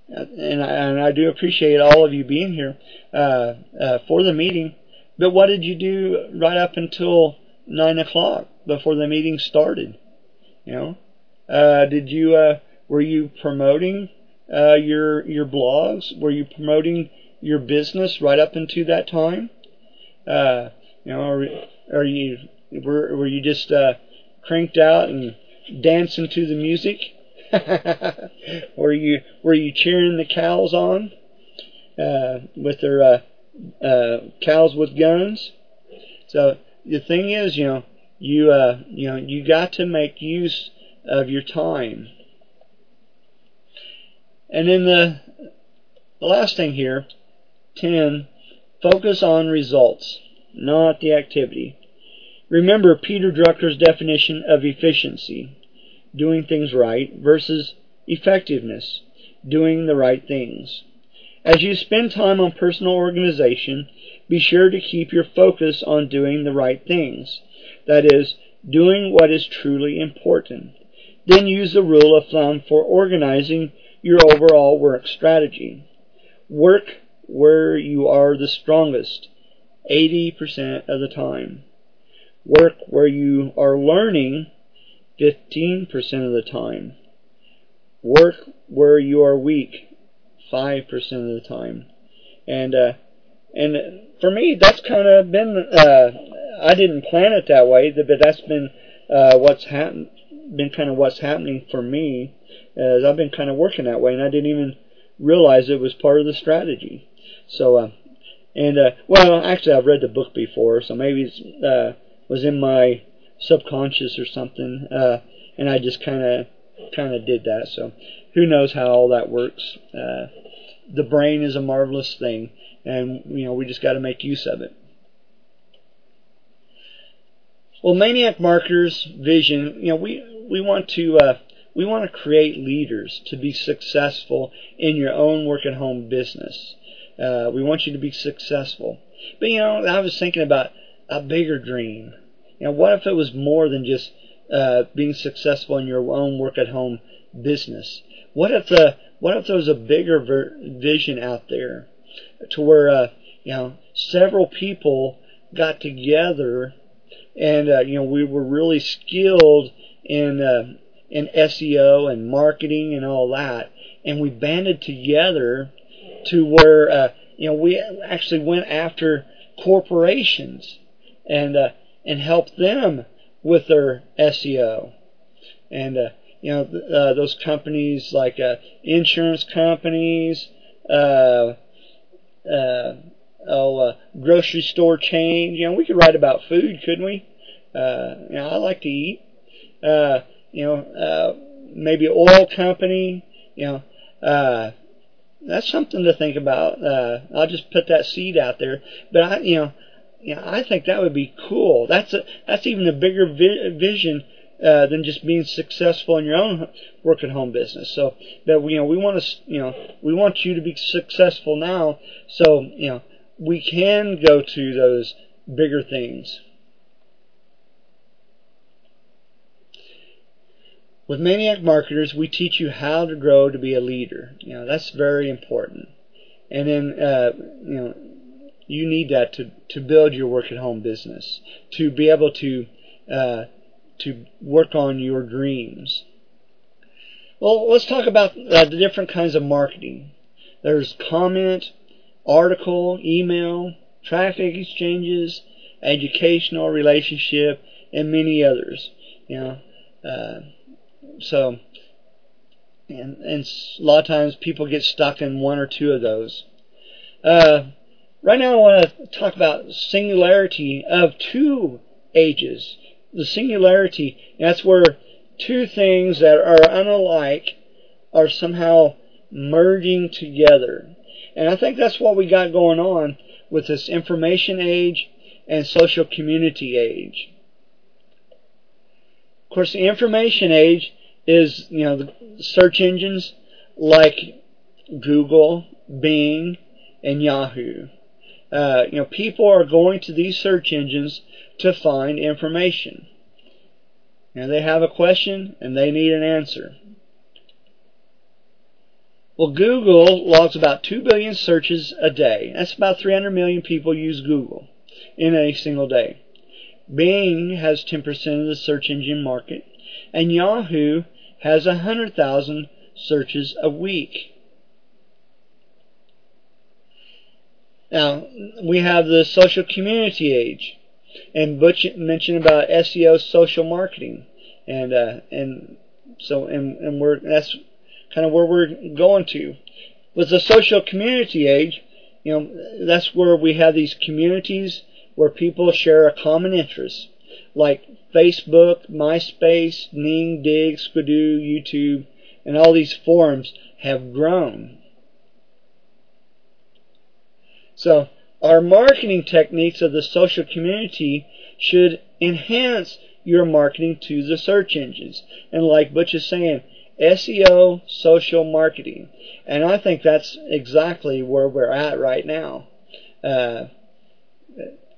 and, 0.08 0.64
I, 0.64 0.68
and 0.68 1.00
I 1.00 1.12
do 1.12 1.30
appreciate 1.30 1.80
all 1.80 2.06
of 2.06 2.14
you 2.14 2.24
being 2.24 2.54
here 2.54 2.78
uh, 3.14 3.54
uh, 3.80 4.00
for 4.08 4.24
the 4.24 4.34
meeting. 4.34 4.76
But 5.18 5.32
what 5.32 5.48
did 5.48 5.64
you 5.64 5.76
do 5.76 6.30
right 6.34 6.58
up 6.58 6.78
until 6.78 7.36
nine 7.68 8.00
o'clock 8.00 8.48
before 8.66 8.96
the 8.96 9.08
meeting 9.08 9.40
started? 9.40 9.98
You 10.64 10.74
know, 10.74 10.98
uh, 11.50 11.86
did 11.86 12.10
you 12.10 12.36
uh, 12.36 12.60
were 12.88 13.02
you 13.02 13.30
promoting 13.42 14.10
uh, 14.54 14.74
your 14.74 15.26
your 15.28 15.46
blogs? 15.46 16.18
Were 16.20 16.32
you 16.32 16.46
promoting 16.46 17.10
your 17.42 17.60
business 17.60 18.22
right 18.22 18.40
up 18.40 18.56
into 18.56 18.84
that 18.86 19.08
time? 19.08 19.50
Uh, 20.28 20.70
you 21.04 21.12
know, 21.12 21.22
are, 21.22 21.48
are 21.94 22.04
you 22.04 22.38
were 22.72 23.16
were 23.16 23.28
you 23.28 23.42
just 23.42 23.72
uh, 23.72 23.94
cranked 24.44 24.78
out 24.78 25.10
and 25.10 25.36
dancing 25.82 26.28
to 26.30 26.46
the 26.46 26.56
music? 26.56 27.00
were 28.78 28.94
you 28.94 29.20
were 29.44 29.54
you 29.54 29.72
cheering 29.72 30.18
the 30.18 30.26
cows 30.26 30.74
on 30.74 31.12
uh, 31.98 32.40
with 32.56 32.80
their 32.82 33.02
uh, 33.02 33.20
uh, 33.84 34.20
cows 34.42 34.76
with 34.76 34.98
guns? 34.98 35.52
So 36.28 36.58
the 36.86 37.00
thing 37.00 37.32
is, 37.32 37.58
you 37.58 37.66
know, 37.66 37.84
you 38.20 38.52
uh, 38.52 38.82
you 38.90 39.08
know 39.10 39.16
you 39.16 39.44
got 39.46 39.74
to 39.74 39.86
make 39.86 40.22
use 40.22 40.70
of 41.06 41.30
your 41.30 41.42
time. 41.42 42.08
And 44.50 44.68
then 44.68 44.86
the, 44.86 45.22
the 46.20 46.26
last 46.26 46.58
thing 46.58 46.74
here, 46.74 47.06
ten, 47.76 48.28
focus 48.82 49.22
on 49.22 49.48
results, 49.48 50.20
not 50.54 51.00
the 51.00 51.14
activity. 51.14 51.78
Remember 52.50 52.96
Peter 52.96 53.32
Drucker's 53.32 53.78
definition 53.78 54.44
of 54.48 54.66
efficiency 54.66 55.56
doing 56.16 56.44
things 56.44 56.74
right, 56.74 57.14
versus 57.18 57.76
effectiveness, 58.08 59.02
doing 59.48 59.86
the 59.86 59.96
right 59.96 60.28
things. 60.28 60.84
As 61.46 61.62
you 61.62 61.76
spend 61.76 62.12
time 62.12 62.40
on 62.40 62.52
personal 62.52 62.94
organization, 62.94 63.88
be 64.28 64.40
sure 64.40 64.70
to 64.70 64.82
keep 64.82 65.14
your 65.14 65.24
focus 65.24 65.84
on 65.84 66.10
doing 66.10 66.44
the 66.44 66.52
right 66.52 66.86
things. 66.86 67.42
That 67.88 68.12
is, 68.12 68.36
doing 68.68 69.14
what 69.14 69.32
is 69.32 69.46
truly 69.46 70.00
important. 70.00 70.72
Then 71.30 71.46
use 71.46 71.74
the 71.74 71.84
rule 71.84 72.18
of 72.18 72.28
thumb 72.28 72.64
for 72.68 72.84
organizing 72.84 73.72
your 74.02 74.18
overall 74.34 74.80
work 74.80 75.06
strategy. 75.06 75.86
Work 76.50 76.86
where 77.28 77.78
you 77.78 78.08
are 78.08 78.36
the 78.36 78.48
strongest 78.48 79.28
80% 79.92 80.90
of 80.90 81.00
the 81.00 81.08
time. 81.08 81.66
Work 82.44 82.78
where 82.88 83.06
you 83.06 83.54
are 83.56 83.78
learning 83.78 84.48
15% 85.20 85.94
of 86.26 86.32
the 86.34 86.50
time. 86.52 86.96
Work 88.02 88.50
where 88.66 88.98
you 88.98 89.22
are 89.22 89.38
weak 89.38 89.88
5% 90.52 90.88
of 90.96 91.44
the 91.44 91.46
time. 91.48 91.86
And, 92.48 92.74
uh, 92.74 92.94
and 93.54 93.78
for 94.20 94.32
me, 94.32 94.58
that's 94.60 94.82
kind 94.82 95.08
of 95.08 95.32
been, 95.32 95.58
uh, 95.58 96.12
I 96.60 96.74
didn't 96.74 97.06
plan 97.06 97.34
it 97.34 97.46
that 97.50 97.68
way, 97.68 97.92
but 97.92 98.08
that's 98.20 98.42
been, 98.42 98.72
uh, 99.14 99.38
what's 99.38 99.66
happened, 99.66 100.10
been 100.56 100.70
kind 100.70 100.90
of 100.90 100.96
what's 100.96 101.20
happening 101.20 101.66
for 101.70 101.82
me, 101.82 102.34
as 102.76 103.04
I've 103.04 103.16
been 103.16 103.30
kind 103.30 103.50
of 103.50 103.56
working 103.56 103.86
that 103.86 104.02
way, 104.02 104.14
and 104.14 104.22
I 104.22 104.30
didn't 104.30 104.50
even 104.50 104.76
realize 105.20 105.70
it 105.70 105.80
was 105.80 105.94
part 105.94 106.20
of 106.20 106.26
the 106.26 106.34
strategy. 106.34 107.08
So, 107.48 107.76
uh, 107.76 107.92
and, 108.56 108.78
uh, 108.78 108.92
well, 109.08 109.44
actually, 109.44 109.74
I've 109.74 109.86
read 109.86 110.02
the 110.02 110.08
book 110.08 110.34
before, 110.34 110.82
so 110.82 110.96
maybe 110.96 111.24
it, 111.24 111.64
uh, 111.64 111.94
was 112.28 112.44
in 112.44 112.60
my 112.60 113.04
subconscious 113.40 114.18
or 114.20 114.26
something, 114.26 114.88
uh, 114.92 115.20
and 115.58 115.70
I 115.70 115.80
just 115.80 116.02
kind 116.02 116.22
of 116.24 116.48
kind 116.94 117.14
of 117.14 117.26
did 117.26 117.44
that. 117.44 117.68
So 117.68 117.92
who 118.34 118.46
knows 118.46 118.74
how 118.74 118.88
all 118.88 119.10
that 119.10 119.30
works? 119.30 119.78
Uh, 119.94 120.28
the 120.94 121.04
brain 121.04 121.44
is 121.44 121.56
a 121.56 121.62
marvelous 121.62 122.16
thing, 122.16 122.52
and 122.86 123.24
you 123.26 123.46
know 123.46 123.54
we 123.54 123.66
just 123.66 123.82
got 123.82 123.94
to 123.94 124.00
make 124.00 124.24
use 124.24 124.46
of 124.46 124.62
it. 124.62 124.74
Well, 127.84 127.94
Maniac 127.94 128.40
Marketers 128.40 129.08
Vision, 129.18 129.78
you 129.80 129.90
know, 129.90 129.96
we 129.96 130.22
we 130.50 130.60
want 130.60 130.88
to 130.90 131.18
uh, 131.18 131.38
we 131.76 131.86
want 131.86 132.04
to 132.04 132.18
create 132.18 132.58
leaders 132.58 133.22
to 133.28 133.38
be 133.38 133.54
successful 133.54 134.52
in 134.78 134.96
your 134.96 135.14
own 135.14 135.46
work 135.46 135.66
at 135.66 135.76
home 135.76 136.10
business. 136.10 136.76
Uh, 137.18 137.50
we 137.54 137.62
want 137.62 137.86
you 137.86 137.94
to 137.94 138.00
be 138.00 138.12
successful. 138.12 138.98
But 139.40 139.50
you 139.50 139.60
know, 139.60 139.86
I 139.86 140.00
was 140.00 140.18
thinking 140.18 140.42
about 140.42 140.72
a 141.08 141.20
bigger 141.20 141.60
dream. 141.60 142.14
You 142.60 142.66
know, 142.66 142.72
what 142.72 142.94
if 142.94 143.06
it 143.06 143.14
was 143.14 143.34
more 143.34 143.70
than 143.70 143.86
just 143.86 144.12
uh, 144.52 144.84
being 144.96 145.14
successful 145.14 145.78
in 145.78 145.88
your 145.88 146.12
own 146.12 146.38
work 146.38 146.58
at 146.58 146.70
home 146.70 147.00
business? 147.40 148.02
What 148.34 148.52
if 148.52 148.68
the 148.68 148.96
what 149.20 149.38
if 149.38 149.48
there 149.48 149.56
was 149.56 149.68
a 149.68 149.76
bigger 149.76 150.20
ver- 150.20 150.56
vision 150.62 151.20
out 151.20 151.44
there 151.50 151.88
to 152.52 152.62
where 152.62 152.90
uh, 152.90 153.08
you 153.44 153.54
know 153.54 153.74
several 153.94 154.48
people 154.48 155.18
got 155.54 155.80
together 155.80 156.74
and 157.36 157.70
uh, 157.70 157.80
you 157.80 157.96
know 157.96 158.04
we 158.04 158.24
were 158.24 158.44
really 158.44 158.80
skilled 158.80 159.72
in 160.04 160.42
uh, 160.42 160.74
in 161.10 161.28
SEO 161.36 162.12
and 162.12 162.30
marketing 162.30 162.94
and 162.94 163.06
all 163.06 163.30
that, 163.30 163.72
and 164.06 164.20
we 164.20 164.30
banded 164.30 164.82
together 164.82 165.70
to 166.26 166.46
where 166.46 166.90
uh, 166.90 167.10
you 167.38 167.48
know 167.50 167.54
we 167.54 167.80
actually 167.80 168.40
went 168.40 168.66
after 168.68 169.26
corporations 169.64 170.80
and 171.28 171.56
uh, 171.56 171.70
and 172.06 172.20
help 172.20 172.56
them 172.56 173.06
with 173.44 173.68
their 173.68 174.04
SEO. 174.18 174.92
And, 175.72 175.98
uh, 175.98 176.10
you 176.42 176.52
know, 176.52 176.62
uh, 176.62 177.14
those 177.14 177.36
companies 177.36 178.12
like 178.14 178.40
uh, 178.40 178.56
insurance 178.84 179.44
companies, 179.44 180.48
uh, 180.90 181.54
uh, 182.50 182.94
oh, 183.48 183.78
uh, 183.78 183.94
grocery 184.20 184.62
store 184.62 184.98
chain. 184.98 185.54
You 185.54 185.68
know, 185.68 185.74
we 185.74 185.86
could 185.86 185.98
write 185.98 186.16
about 186.16 186.44
food, 186.48 186.82
couldn't 186.84 187.06
we? 187.06 187.26
Uh, 187.76 188.16
you 188.30 188.36
know, 188.36 188.48
I 188.50 188.56
like 188.56 188.82
to 188.82 188.90
eat. 188.90 189.22
Uh, 189.84 190.22
you 190.52 190.66
know, 190.66 190.76
uh, 190.78 191.34
maybe 191.74 192.08
oil 192.10 192.46
company. 192.46 193.26
You 193.56 193.66
know, 193.66 193.84
uh, 194.28 194.72
that's 195.42 195.70
something 195.70 196.04
to 196.04 196.14
think 196.14 196.36
about. 196.36 196.84
Uh, 196.84 197.20
I'll 197.34 197.48
just 197.48 197.72
put 197.72 197.88
that 197.88 198.06
seed 198.06 198.38
out 198.38 198.60
there. 198.60 198.82
But 199.12 199.24
I, 199.24 199.40
you 199.40 199.56
know, 199.56 199.72
yeah, 200.22 200.42
I 200.44 200.64
think 200.64 200.86
that 200.86 201.02
would 201.02 201.14
be 201.14 201.34
cool. 201.48 201.88
That's 201.88 202.14
a, 202.14 202.24
that's 202.46 202.68
even 202.68 202.88
a 202.88 202.92
bigger 202.94 203.26
vi- 203.26 203.70
vision 203.78 204.24
uh, 204.64 204.88
than 204.88 205.04
just 205.04 205.26
being 205.26 205.46
successful 205.46 206.18
in 206.18 206.26
your 206.26 206.36
own 206.36 206.68
work 207.04 207.24
at 207.24 207.30
home 207.30 207.52
business. 207.52 207.90
So 207.90 208.16
that 208.46 208.62
we, 208.62 208.74
you 208.74 208.80
know, 208.80 208.86
we 208.86 208.98
want 208.98 209.22
to, 209.22 209.38
you 209.48 209.60
know, 209.60 209.74
we 210.02 210.14
want 210.14 210.44
you 210.44 210.56
to 210.56 210.62
be 210.62 210.76
successful 210.76 211.56
now. 211.56 212.00
So 212.28 212.62
you 212.76 212.90
know, 212.90 213.02
we 213.38 213.62
can 213.62 214.22
go 214.22 214.42
to 214.42 214.74
those 214.74 215.16
bigger 215.54 215.82
things. 215.82 216.42
With 221.10 221.20
Maniac 221.20 221.64
Marketers, 221.64 222.14
we 222.14 222.28
teach 222.28 222.60
you 222.60 222.70
how 222.70 223.08
to 223.08 223.16
grow 223.16 223.50
to 223.50 223.58
be 223.58 223.74
a 223.74 223.82
leader. 223.82 224.36
You 224.42 224.54
know, 224.54 224.66
that's 224.68 224.92
very 224.92 225.28
important. 225.28 225.90
And 226.52 226.68
then, 226.68 227.00
uh, 227.00 227.32
you 227.64 227.74
know, 227.74 227.94
you 228.68 228.88
need 228.88 229.10
that 229.10 229.34
to, 229.34 229.50
to 229.70 229.82
build 229.82 230.14
your 230.14 230.28
work 230.28 230.52
at 230.52 230.60
home 230.60 230.82
business, 230.82 231.42
to 231.72 231.90
be 231.90 232.10
able 232.10 232.30
to, 232.34 232.68
uh, 233.12 233.46
to 233.98 234.28
work 234.40 234.76
on 234.76 235.00
your 235.00 235.24
dreams. 235.24 236.04
Well, 237.40 237.68
let's 237.72 237.88
talk 237.88 238.06
about 238.06 238.38
uh, 238.38 238.66
the 238.66 238.78
different 238.78 239.10
kinds 239.10 239.34
of 239.34 239.42
marketing. 239.42 240.12
There's 240.62 240.96
comment, 241.10 241.72
article, 242.24 243.00
email, 243.04 243.74
traffic 244.04 244.56
exchanges, 244.56 245.42
educational, 245.82 246.70
relationship, 246.70 247.64
and 247.92 248.12
many 248.12 248.44
others. 248.44 248.92
You 249.28 249.40
know, 249.40 249.60
uh, 250.08 250.42
so 251.22 251.60
and 252.90 253.18
and 253.18 253.46
a 253.80 253.84
lot 253.84 254.00
of 254.00 254.06
times 254.06 254.36
people 254.36 254.66
get 254.68 254.84
stuck 254.84 255.22
in 255.22 255.40
one 255.40 255.60
or 255.60 255.68
two 255.68 255.92
of 255.92 256.02
those. 256.02 256.46
Uh, 257.24 257.68
right 258.22 258.40
now, 258.40 258.54
I 258.54 258.56
want 258.56 258.98
to 258.98 259.08
talk 259.08 259.36
about 259.36 259.72
singularity 259.72 260.84
of 260.90 261.18
two 261.18 261.80
ages. 262.16 262.78
The 263.14 263.26
singularity 263.26 264.18
that's 264.40 264.64
where 264.64 264.98
two 265.38 265.68
things 265.68 266.20
that 266.20 266.38
are 266.38 266.70
unlike 266.70 267.58
are 268.14 268.30
somehow 268.30 268.96
merging 269.32 270.10
together. 270.10 270.96
And 271.36 271.48
I 271.48 271.56
think 271.56 271.78
that's 271.78 272.00
what 272.00 272.16
we 272.16 272.28
got 272.28 272.52
going 272.52 272.80
on 272.80 273.18
with 273.50 273.68
this 273.68 273.88
information 273.88 274.60
age 274.60 275.10
and 275.48 275.66
social 275.66 276.06
community 276.06 276.78
age. 276.78 277.32
Of 279.50 279.56
course, 279.56 279.74
the 279.74 279.88
information 279.88 280.52
age 280.52 280.94
is, 281.30 281.68
you 281.70 281.84
know, 281.84 281.96
the 281.96 282.12
search 282.40 282.82
engines 282.82 283.34
like 283.78 284.18
Google, 285.00 285.66
Bing, 285.88 286.58
and 287.04 287.22
Yahoo. 287.22 287.88
Uh, 288.52 288.86
you 288.92 288.98
know, 288.98 289.06
people 289.06 289.46
are 289.46 289.64
going 289.64 290.00
to 290.00 290.12
these 290.12 290.40
search 290.40 290.74
engines 290.74 291.22
to 291.60 291.72
find 291.72 292.18
information. 292.18 293.06
And 294.34 294.52
they 294.52 294.62
have 294.62 294.82
a 294.82 294.88
question 294.88 295.56
and 295.62 295.78
they 295.78 295.92
need 295.92 296.12
an 296.12 296.24
answer. 296.24 296.76
Well, 299.38 299.52
Google 299.52 300.28
logs 300.28 300.56
about 300.56 300.82
2 300.82 301.02
billion 301.04 301.36
searches 301.36 301.94
a 302.02 302.10
day. 302.10 302.52
That's 302.56 302.74
about 302.74 302.98
300 302.98 303.30
million 303.30 303.62
people 303.62 303.94
use 303.94 304.22
Google 304.22 304.68
in 305.16 305.36
a 305.36 305.54
single 305.54 305.88
day. 305.88 306.22
Bing 306.94 307.56
has 307.56 307.86
10% 307.86 308.42
of 308.42 308.48
the 308.48 308.56
search 308.56 308.90
engine 308.90 309.22
market, 309.22 309.64
and 310.12 310.32
Yahoo 310.32 311.04
has 311.40 311.66
100,000 311.66 312.70
searches 312.96 313.56
a 313.62 313.70
week. 313.70 314.34
Now, 317.92 318.28
we 318.64 318.80
have 318.80 319.08
the 319.08 319.26
social 319.26 319.64
community 319.64 320.32
age, 320.32 320.78
and 321.34 321.60
Butch 321.60 321.88
mentioned 321.96 322.38
about 322.38 322.70
SEO 322.70 323.20
social 323.20 323.64
marketing, 323.64 324.26
and 324.68 324.94
uh, 324.94 325.22
and 325.32 325.78
so 326.20 326.46
and, 326.46 326.78
and 326.78 327.02
we're 327.02 327.20
that's 327.20 327.56
kind 328.14 328.28
of 328.28 328.32
where 328.32 328.46
we're 328.46 328.94
going 328.96 329.26
to. 329.26 329.56
With 330.14 330.30
the 330.30 330.40
social 330.40 330.82
community 330.82 331.48
age, 331.48 331.82
you 332.24 332.34
know, 332.34 332.86
that's 332.86 333.16
where 333.16 333.36
we 333.36 333.54
have 333.56 333.74
these 333.74 333.96
communities 333.96 334.84
where 335.16 335.30
people 335.30 335.72
share 335.72 336.08
a 336.08 336.14
common 336.14 336.54
interest, 336.54 337.10
like 337.56 337.84
Facebook, 338.14 338.90
MySpace, 338.90 339.92
Ning, 339.94 340.42
Digg, 340.42 340.78
Squidoo, 340.78 341.40
YouTube, 341.40 342.06
and 342.46 342.58
all 342.58 342.74
these 342.74 342.94
forums 342.94 343.54
have 343.80 344.14
grown. 344.14 344.78
So, 347.76 348.10
our 348.42 348.62
marketing 348.62 349.24
techniques 349.24 349.82
of 349.82 349.92
the 349.92 350.02
social 350.02 350.44
community 350.44 351.26
should 351.58 352.00
enhance 352.20 352.98
your 353.24 353.46
marketing 353.46 353.98
to 354.02 354.24
the 354.24 354.38
search 354.38 354.76
engines. 354.76 355.24
And 355.52 355.64
like 355.64 355.94
Butch 355.94 356.14
is 356.14 356.26
saying, 356.26 356.62
SEO, 357.00 357.82
social 357.88 358.44
marketing. 358.44 359.10
And 359.46 359.64
I 359.64 359.78
think 359.78 360.02
that's 360.02 360.38
exactly 360.48 361.22
where 361.22 361.48
we're 361.48 361.72
at 361.72 362.00
right 362.00 362.26
now. 362.26 362.68
Uh, 363.24 363.68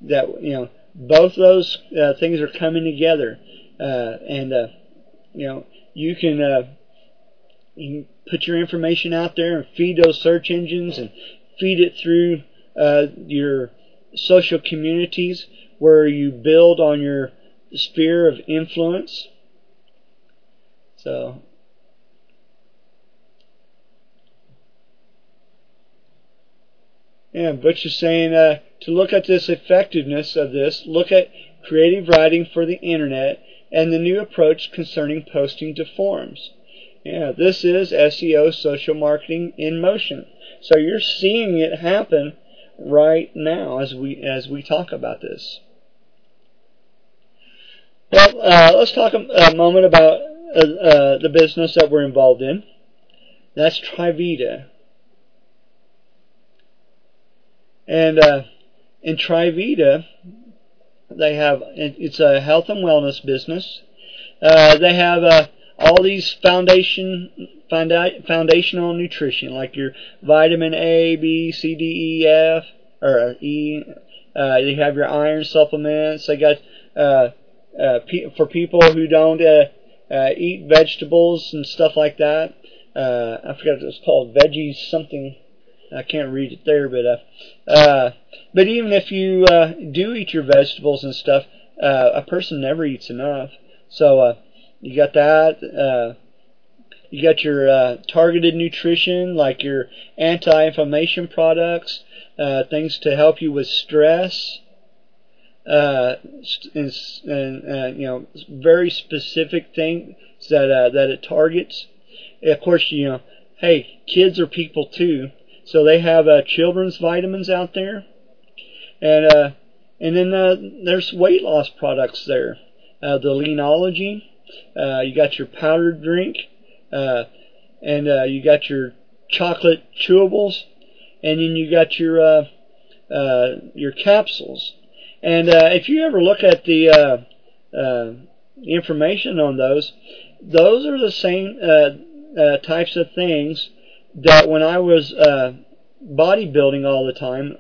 that, 0.01 0.41
you 0.41 0.53
know, 0.53 0.70
both 0.93 1.35
those 1.35 1.77
uh, 1.99 2.13
things 2.13 2.39
are 2.39 2.47
coming 2.47 2.83
together. 2.83 3.39
Uh, 3.79 4.17
and, 4.27 4.53
uh, 4.53 4.67
you 5.33 5.47
know, 5.47 5.65
you 5.93 6.15
can, 6.15 6.41
uh, 6.41 6.63
you 7.75 8.03
can 8.03 8.07
put 8.29 8.47
your 8.47 8.59
information 8.59 9.13
out 9.13 9.35
there 9.35 9.57
and 9.57 9.65
feed 9.75 9.97
those 9.97 10.19
search 10.19 10.51
engines 10.51 10.97
and 10.97 11.09
feed 11.59 11.79
it 11.79 11.95
through 11.95 12.41
uh, 12.75 13.07
your 13.27 13.71
social 14.15 14.59
communities 14.59 15.45
where 15.79 16.05
you 16.07 16.31
build 16.31 16.79
on 16.79 17.01
your 17.01 17.31
sphere 17.73 18.27
of 18.27 18.39
influence. 18.47 19.27
So 20.97 21.41
And 27.33 27.61
Butch 27.61 27.85
is 27.85 27.95
saying 27.95 28.33
uh, 28.33 28.57
to 28.82 28.91
look 28.91 29.13
at 29.13 29.25
this 29.25 29.49
effectiveness 29.49 30.36
of 30.36 30.51
this, 30.51 30.84
look 30.86 31.11
at 31.11 31.29
creative 31.63 32.07
writing 32.07 32.45
for 32.45 32.65
the 32.65 32.79
internet 32.82 33.41
and 33.71 33.91
the 33.93 33.99
new 33.99 34.19
approach 34.19 34.71
concerning 34.71 35.23
posting 35.23 35.73
to 35.75 35.86
forums. 35.86 36.51
Yeah, 37.03 37.32
this 37.32 37.63
is 37.63 37.91
SEO 37.91 38.53
social 38.53 38.93
marketing 38.93 39.53
in 39.57 39.82
motion. 39.82 40.25
So 40.61 40.77
you're 40.77 40.99
seeing 40.99 41.57
it 41.57 41.79
happen 41.79 42.34
right 42.77 43.32
now 43.36 43.79
as 43.79 43.95
we 43.95 44.21
as 44.21 44.47
we 44.47 44.61
talk 44.61 44.91
about 44.91 45.21
this. 45.21 45.59
Well, 48.11 48.41
uh, 48.41 48.73
let's 48.75 48.91
talk 48.91 49.13
a, 49.13 49.17
a 49.17 49.55
moment 49.55 49.86
about 49.86 50.21
uh, 50.55 50.59
uh, 50.59 51.17
the 51.17 51.29
business 51.29 51.75
that 51.75 51.89
we're 51.89 52.03
involved 52.03 52.41
in. 52.41 52.63
That's 53.55 53.79
Trivita. 53.79 54.65
And 57.88 58.19
uh, 58.19 58.43
in 59.02 59.18
Trivita, 59.18 60.06
they 61.10 61.36
have 61.36 61.62
it's 61.76 62.20
a 62.20 62.39
health 62.39 62.70
and 62.70 62.84
wellness 62.84 63.24
business. 63.24 63.82
Uh, 64.41 64.78
they 64.78 64.93
have 64.93 65.24
uh, 65.24 65.47
all 65.78 66.02
these 66.04 66.32
foundation 66.43 67.49
foundational 67.70 68.93
nutrition 68.93 69.54
like 69.54 69.76
your 69.76 69.91
vitamin 70.22 70.74
A, 70.74 71.16
B, 71.16 71.52
C, 71.52 71.76
D, 71.76 72.24
E, 72.24 72.28
F, 72.28 72.66
or 73.02 73.20
uh, 73.20 73.34
E. 73.39 73.84
Uh, 74.36 74.62
they 74.62 74.76
have 74.76 74.95
your 74.95 75.08
iron 75.08 75.43
supplements. 75.43 76.28
They 76.28 76.38
got 76.38 76.58
uh, 76.95 77.30
uh, 77.80 77.99
for 78.36 78.45
people 78.47 78.82
who 78.82 79.08
don't 79.08 79.41
eat 79.41 80.66
vegetables 80.68 81.54
and 81.54 81.66
stuff 81.66 81.95
like 81.95 82.18
that. 82.18 82.54
Uh, 82.95 83.38
I 83.43 83.54
forgot 83.54 83.80
what 83.80 83.84
it's 83.84 83.99
called, 84.04 84.36
veggies 84.36 84.76
something 84.89 85.36
I 85.93 86.03
can't 86.03 86.29
read 86.29 86.51
it 86.51 86.65
there, 86.65 86.87
but 86.89 87.05
uh, 87.05 87.17
uh, 87.67 88.11
but 88.53 88.67
even 88.67 88.91
if 88.93 89.11
you 89.11 89.45
uh, 89.45 89.73
do 89.91 90.13
eat 90.13 90.33
your 90.33 90.43
vegetables 90.43 91.03
and 91.03 91.13
stuff, 91.15 91.45
uh, 91.81 92.11
a 92.13 92.21
person 92.21 92.61
never 92.61 92.85
eats 92.85 93.09
enough. 93.09 93.51
So 93.89 94.19
uh, 94.19 94.35
you 94.81 94.95
got 94.95 95.13
that. 95.13 95.63
Uh, 95.63 96.13
you 97.09 97.21
got 97.21 97.43
your 97.43 97.69
uh, 97.69 97.97
targeted 98.07 98.55
nutrition, 98.55 99.35
like 99.35 99.63
your 99.63 99.89
anti-inflammation 100.17 101.27
products, 101.27 102.03
uh, 102.39 102.63
things 102.63 102.97
to 102.99 103.15
help 103.15 103.41
you 103.41 103.51
with 103.51 103.67
stress, 103.67 104.59
uh, 105.67 106.15
and, 106.73 106.91
and 107.25 107.69
uh, 107.69 107.87
you 107.87 108.05
know 108.05 108.25
very 108.49 108.89
specific 108.89 109.67
things 109.75 110.15
that 110.49 110.71
uh, 110.71 110.89
that 110.89 111.09
it 111.09 111.21
targets. 111.21 111.87
Of 112.41 112.59
course, 112.61 112.91
you 112.91 113.05
know, 113.05 113.21
hey, 113.57 113.99
kids 114.07 114.39
are 114.39 114.47
people 114.47 114.85
too. 114.85 115.29
So 115.72 115.86
they 115.86 115.99
have 115.99 116.28
uh, 116.28 116.41
children's 116.41 116.97
vitamins 116.97 117.49
out 117.49 117.74
there, 117.74 118.03
and 119.01 119.26
uh, 119.26 119.51
and 120.01 120.17
then 120.17 120.34
uh, 120.34 120.55
there's 120.84 121.13
weight 121.13 121.43
loss 121.43 121.69
products 121.69 122.26
there. 122.26 122.57
Uh, 123.01 123.17
the 123.19 123.30
Leanology, 123.30 124.22
uh, 124.76 124.99
you 124.99 125.15
got 125.15 125.38
your 125.38 125.47
powdered 125.47 126.03
drink, 126.03 126.36
uh, 126.91 127.24
and 127.82 128.05
uh, 128.05 128.24
you 128.24 128.43
got 128.43 128.69
your 128.69 128.91
chocolate 129.30 129.82
chewables, 129.97 130.61
and 131.24 131.39
then 131.39 131.55
you 131.55 131.72
got 131.72 131.97
your 131.97 132.19
uh, 132.19 132.43
uh, 133.09 133.55
your 133.74 133.93
capsules. 133.93 134.74
And 135.24 135.49
uh, 135.49 135.69
if 135.72 135.88
you 135.88 136.03
ever 136.03 136.22
look 136.22 136.43
at 136.43 136.65
the 136.65 136.89
uh, 136.89 137.78
uh, 137.78 138.13
information 138.61 139.39
on 139.39 139.55
those, 139.55 139.93
those 140.41 140.86
are 140.86 140.99
the 140.99 141.11
same 141.11 141.57
uh, 141.63 141.91
uh, 142.38 142.57
types 142.57 142.97
of 142.97 143.13
things 143.13 143.69
that 144.16 144.49
when 144.49 144.62
I 144.62 144.80
was 144.80 145.14
uh, 145.14 145.53
bodybuilding 146.03 146.86
all 146.86 147.05
the 147.05 147.14
time, 147.14 147.55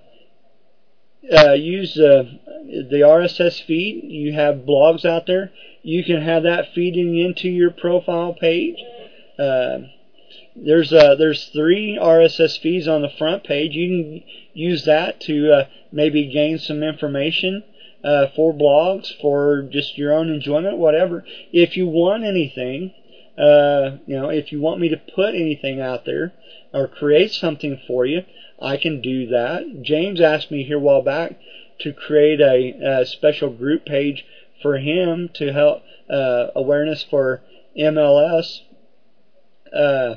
uh 1.33 1.53
use 1.53 1.99
uh, 1.99 2.25
the 2.91 3.03
RSS 3.05 3.65
feed. 3.65 4.05
You 4.05 4.33
have 4.33 4.67
blogs 4.67 5.05
out 5.05 5.27
there. 5.27 5.51
You 5.83 6.05
can 6.05 6.21
have 6.21 6.43
that 6.45 6.73
feeding 6.75 7.17
into 7.17 7.49
your 7.49 7.71
profile 7.71 8.35
page 8.35 8.79
uh, 9.39 9.79
there's 10.55 10.93
uh, 10.93 11.15
there's 11.15 11.49
three 11.49 11.99
RSS 12.01 12.61
feeds 12.61 12.87
on 12.87 13.03
the 13.03 13.09
front 13.09 13.45
page. 13.45 13.75
You 13.75 13.89
can 13.89 14.25
use 14.53 14.85
that 14.85 15.21
to 15.23 15.65
maybe 15.91 16.27
gain 16.27 16.59
some 16.59 16.83
information 16.83 17.65
for 18.03 18.53
blogs, 18.53 19.13
for 19.21 19.63
just 19.63 19.97
your 19.97 20.13
own 20.13 20.29
enjoyment, 20.29 20.77
whatever. 20.77 21.25
If 21.53 21.77
you 21.77 21.87
want 21.87 22.25
anything, 22.25 22.93
uh, 23.39 23.97
you 24.07 24.17
know, 24.17 24.29
if 24.29 24.53
you 24.53 24.61
want 24.61 24.81
me 24.81 24.89
to 24.89 24.97
put 24.97 25.35
anything 25.35 25.81
out 25.81 26.05
there 26.05 26.33
or 26.73 26.87
create 26.87 27.33
something 27.33 27.81
for 27.87 28.05
you, 28.07 28.23
I 28.61 28.77
can 28.77 29.01
do 29.01 29.27
that. 29.29 29.83
James 29.83 30.21
asked 30.21 30.51
me 30.51 30.65
here 30.65 30.77
a 30.77 30.81
while 30.81 31.03
back 31.03 31.39
to 31.81 31.93
create 31.93 32.41
a, 32.41 33.01
a 33.01 33.07
special 33.07 33.51
group 33.51 33.85
page 33.85 34.25
for 34.61 34.79
him 34.79 35.31
to 35.35 35.53
help 35.53 35.83
uh, 36.09 36.49
awareness 36.55 37.03
for 37.03 37.41
MLS 37.77 38.61
uh, 39.73 40.17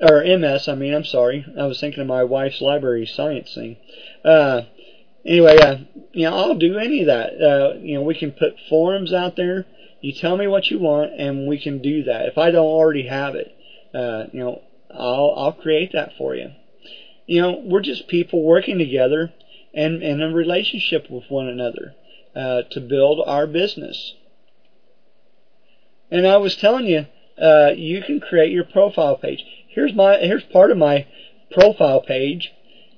or 0.00 0.24
MS, 0.24 0.68
I 0.68 0.74
mean, 0.74 0.94
I'm 0.94 1.04
sorry. 1.04 1.44
I 1.58 1.66
was 1.66 1.80
thinking 1.80 2.00
of 2.00 2.06
my 2.06 2.24
wife's 2.24 2.60
library 2.60 3.06
science 3.06 3.54
thing. 3.54 3.76
Uh, 4.24 4.62
anyway, 5.26 5.58
uh, 5.58 5.76
you 6.12 6.24
know, 6.24 6.34
I'll 6.34 6.54
do 6.54 6.78
any 6.78 7.00
of 7.00 7.06
that. 7.06 7.40
Uh, 7.40 7.74
you 7.80 7.94
know, 7.94 8.02
we 8.02 8.14
can 8.14 8.32
put 8.32 8.54
forums 8.68 9.12
out 9.12 9.36
there. 9.36 9.66
You 10.00 10.12
tell 10.12 10.36
me 10.36 10.46
what 10.46 10.70
you 10.70 10.78
want, 10.78 11.12
and 11.16 11.46
we 11.46 11.58
can 11.58 11.82
do 11.82 12.04
that. 12.04 12.26
If 12.26 12.38
I 12.38 12.50
don't 12.50 12.66
already 12.66 13.06
have 13.06 13.34
it, 13.34 13.54
uh, 13.92 14.24
you 14.32 14.40
know, 14.40 14.62
I'll 14.90 15.34
I'll 15.36 15.52
create 15.52 15.92
that 15.92 16.12
for 16.16 16.34
you. 16.34 16.50
You 17.26 17.42
know, 17.42 17.62
we're 17.64 17.80
just 17.80 18.08
people 18.08 18.42
working 18.42 18.78
together 18.78 19.32
and 19.74 20.02
in 20.02 20.20
a 20.20 20.32
relationship 20.32 21.10
with 21.10 21.24
one 21.28 21.48
another 21.48 21.94
uh, 22.34 22.62
to 22.70 22.80
build 22.80 23.22
our 23.24 23.46
business. 23.46 24.14
And 26.10 26.26
I 26.26 26.38
was 26.38 26.56
telling 26.56 26.86
you, 26.86 27.06
uh, 27.40 27.72
you 27.76 28.02
can 28.02 28.20
create 28.20 28.52
your 28.52 28.64
profile 28.64 29.16
page. 29.16 29.44
Here's 29.68 29.94
my 29.94 30.16
here's 30.16 30.42
part 30.44 30.70
of 30.70 30.76
my 30.76 31.06
profile 31.50 32.00
page. 32.00 32.52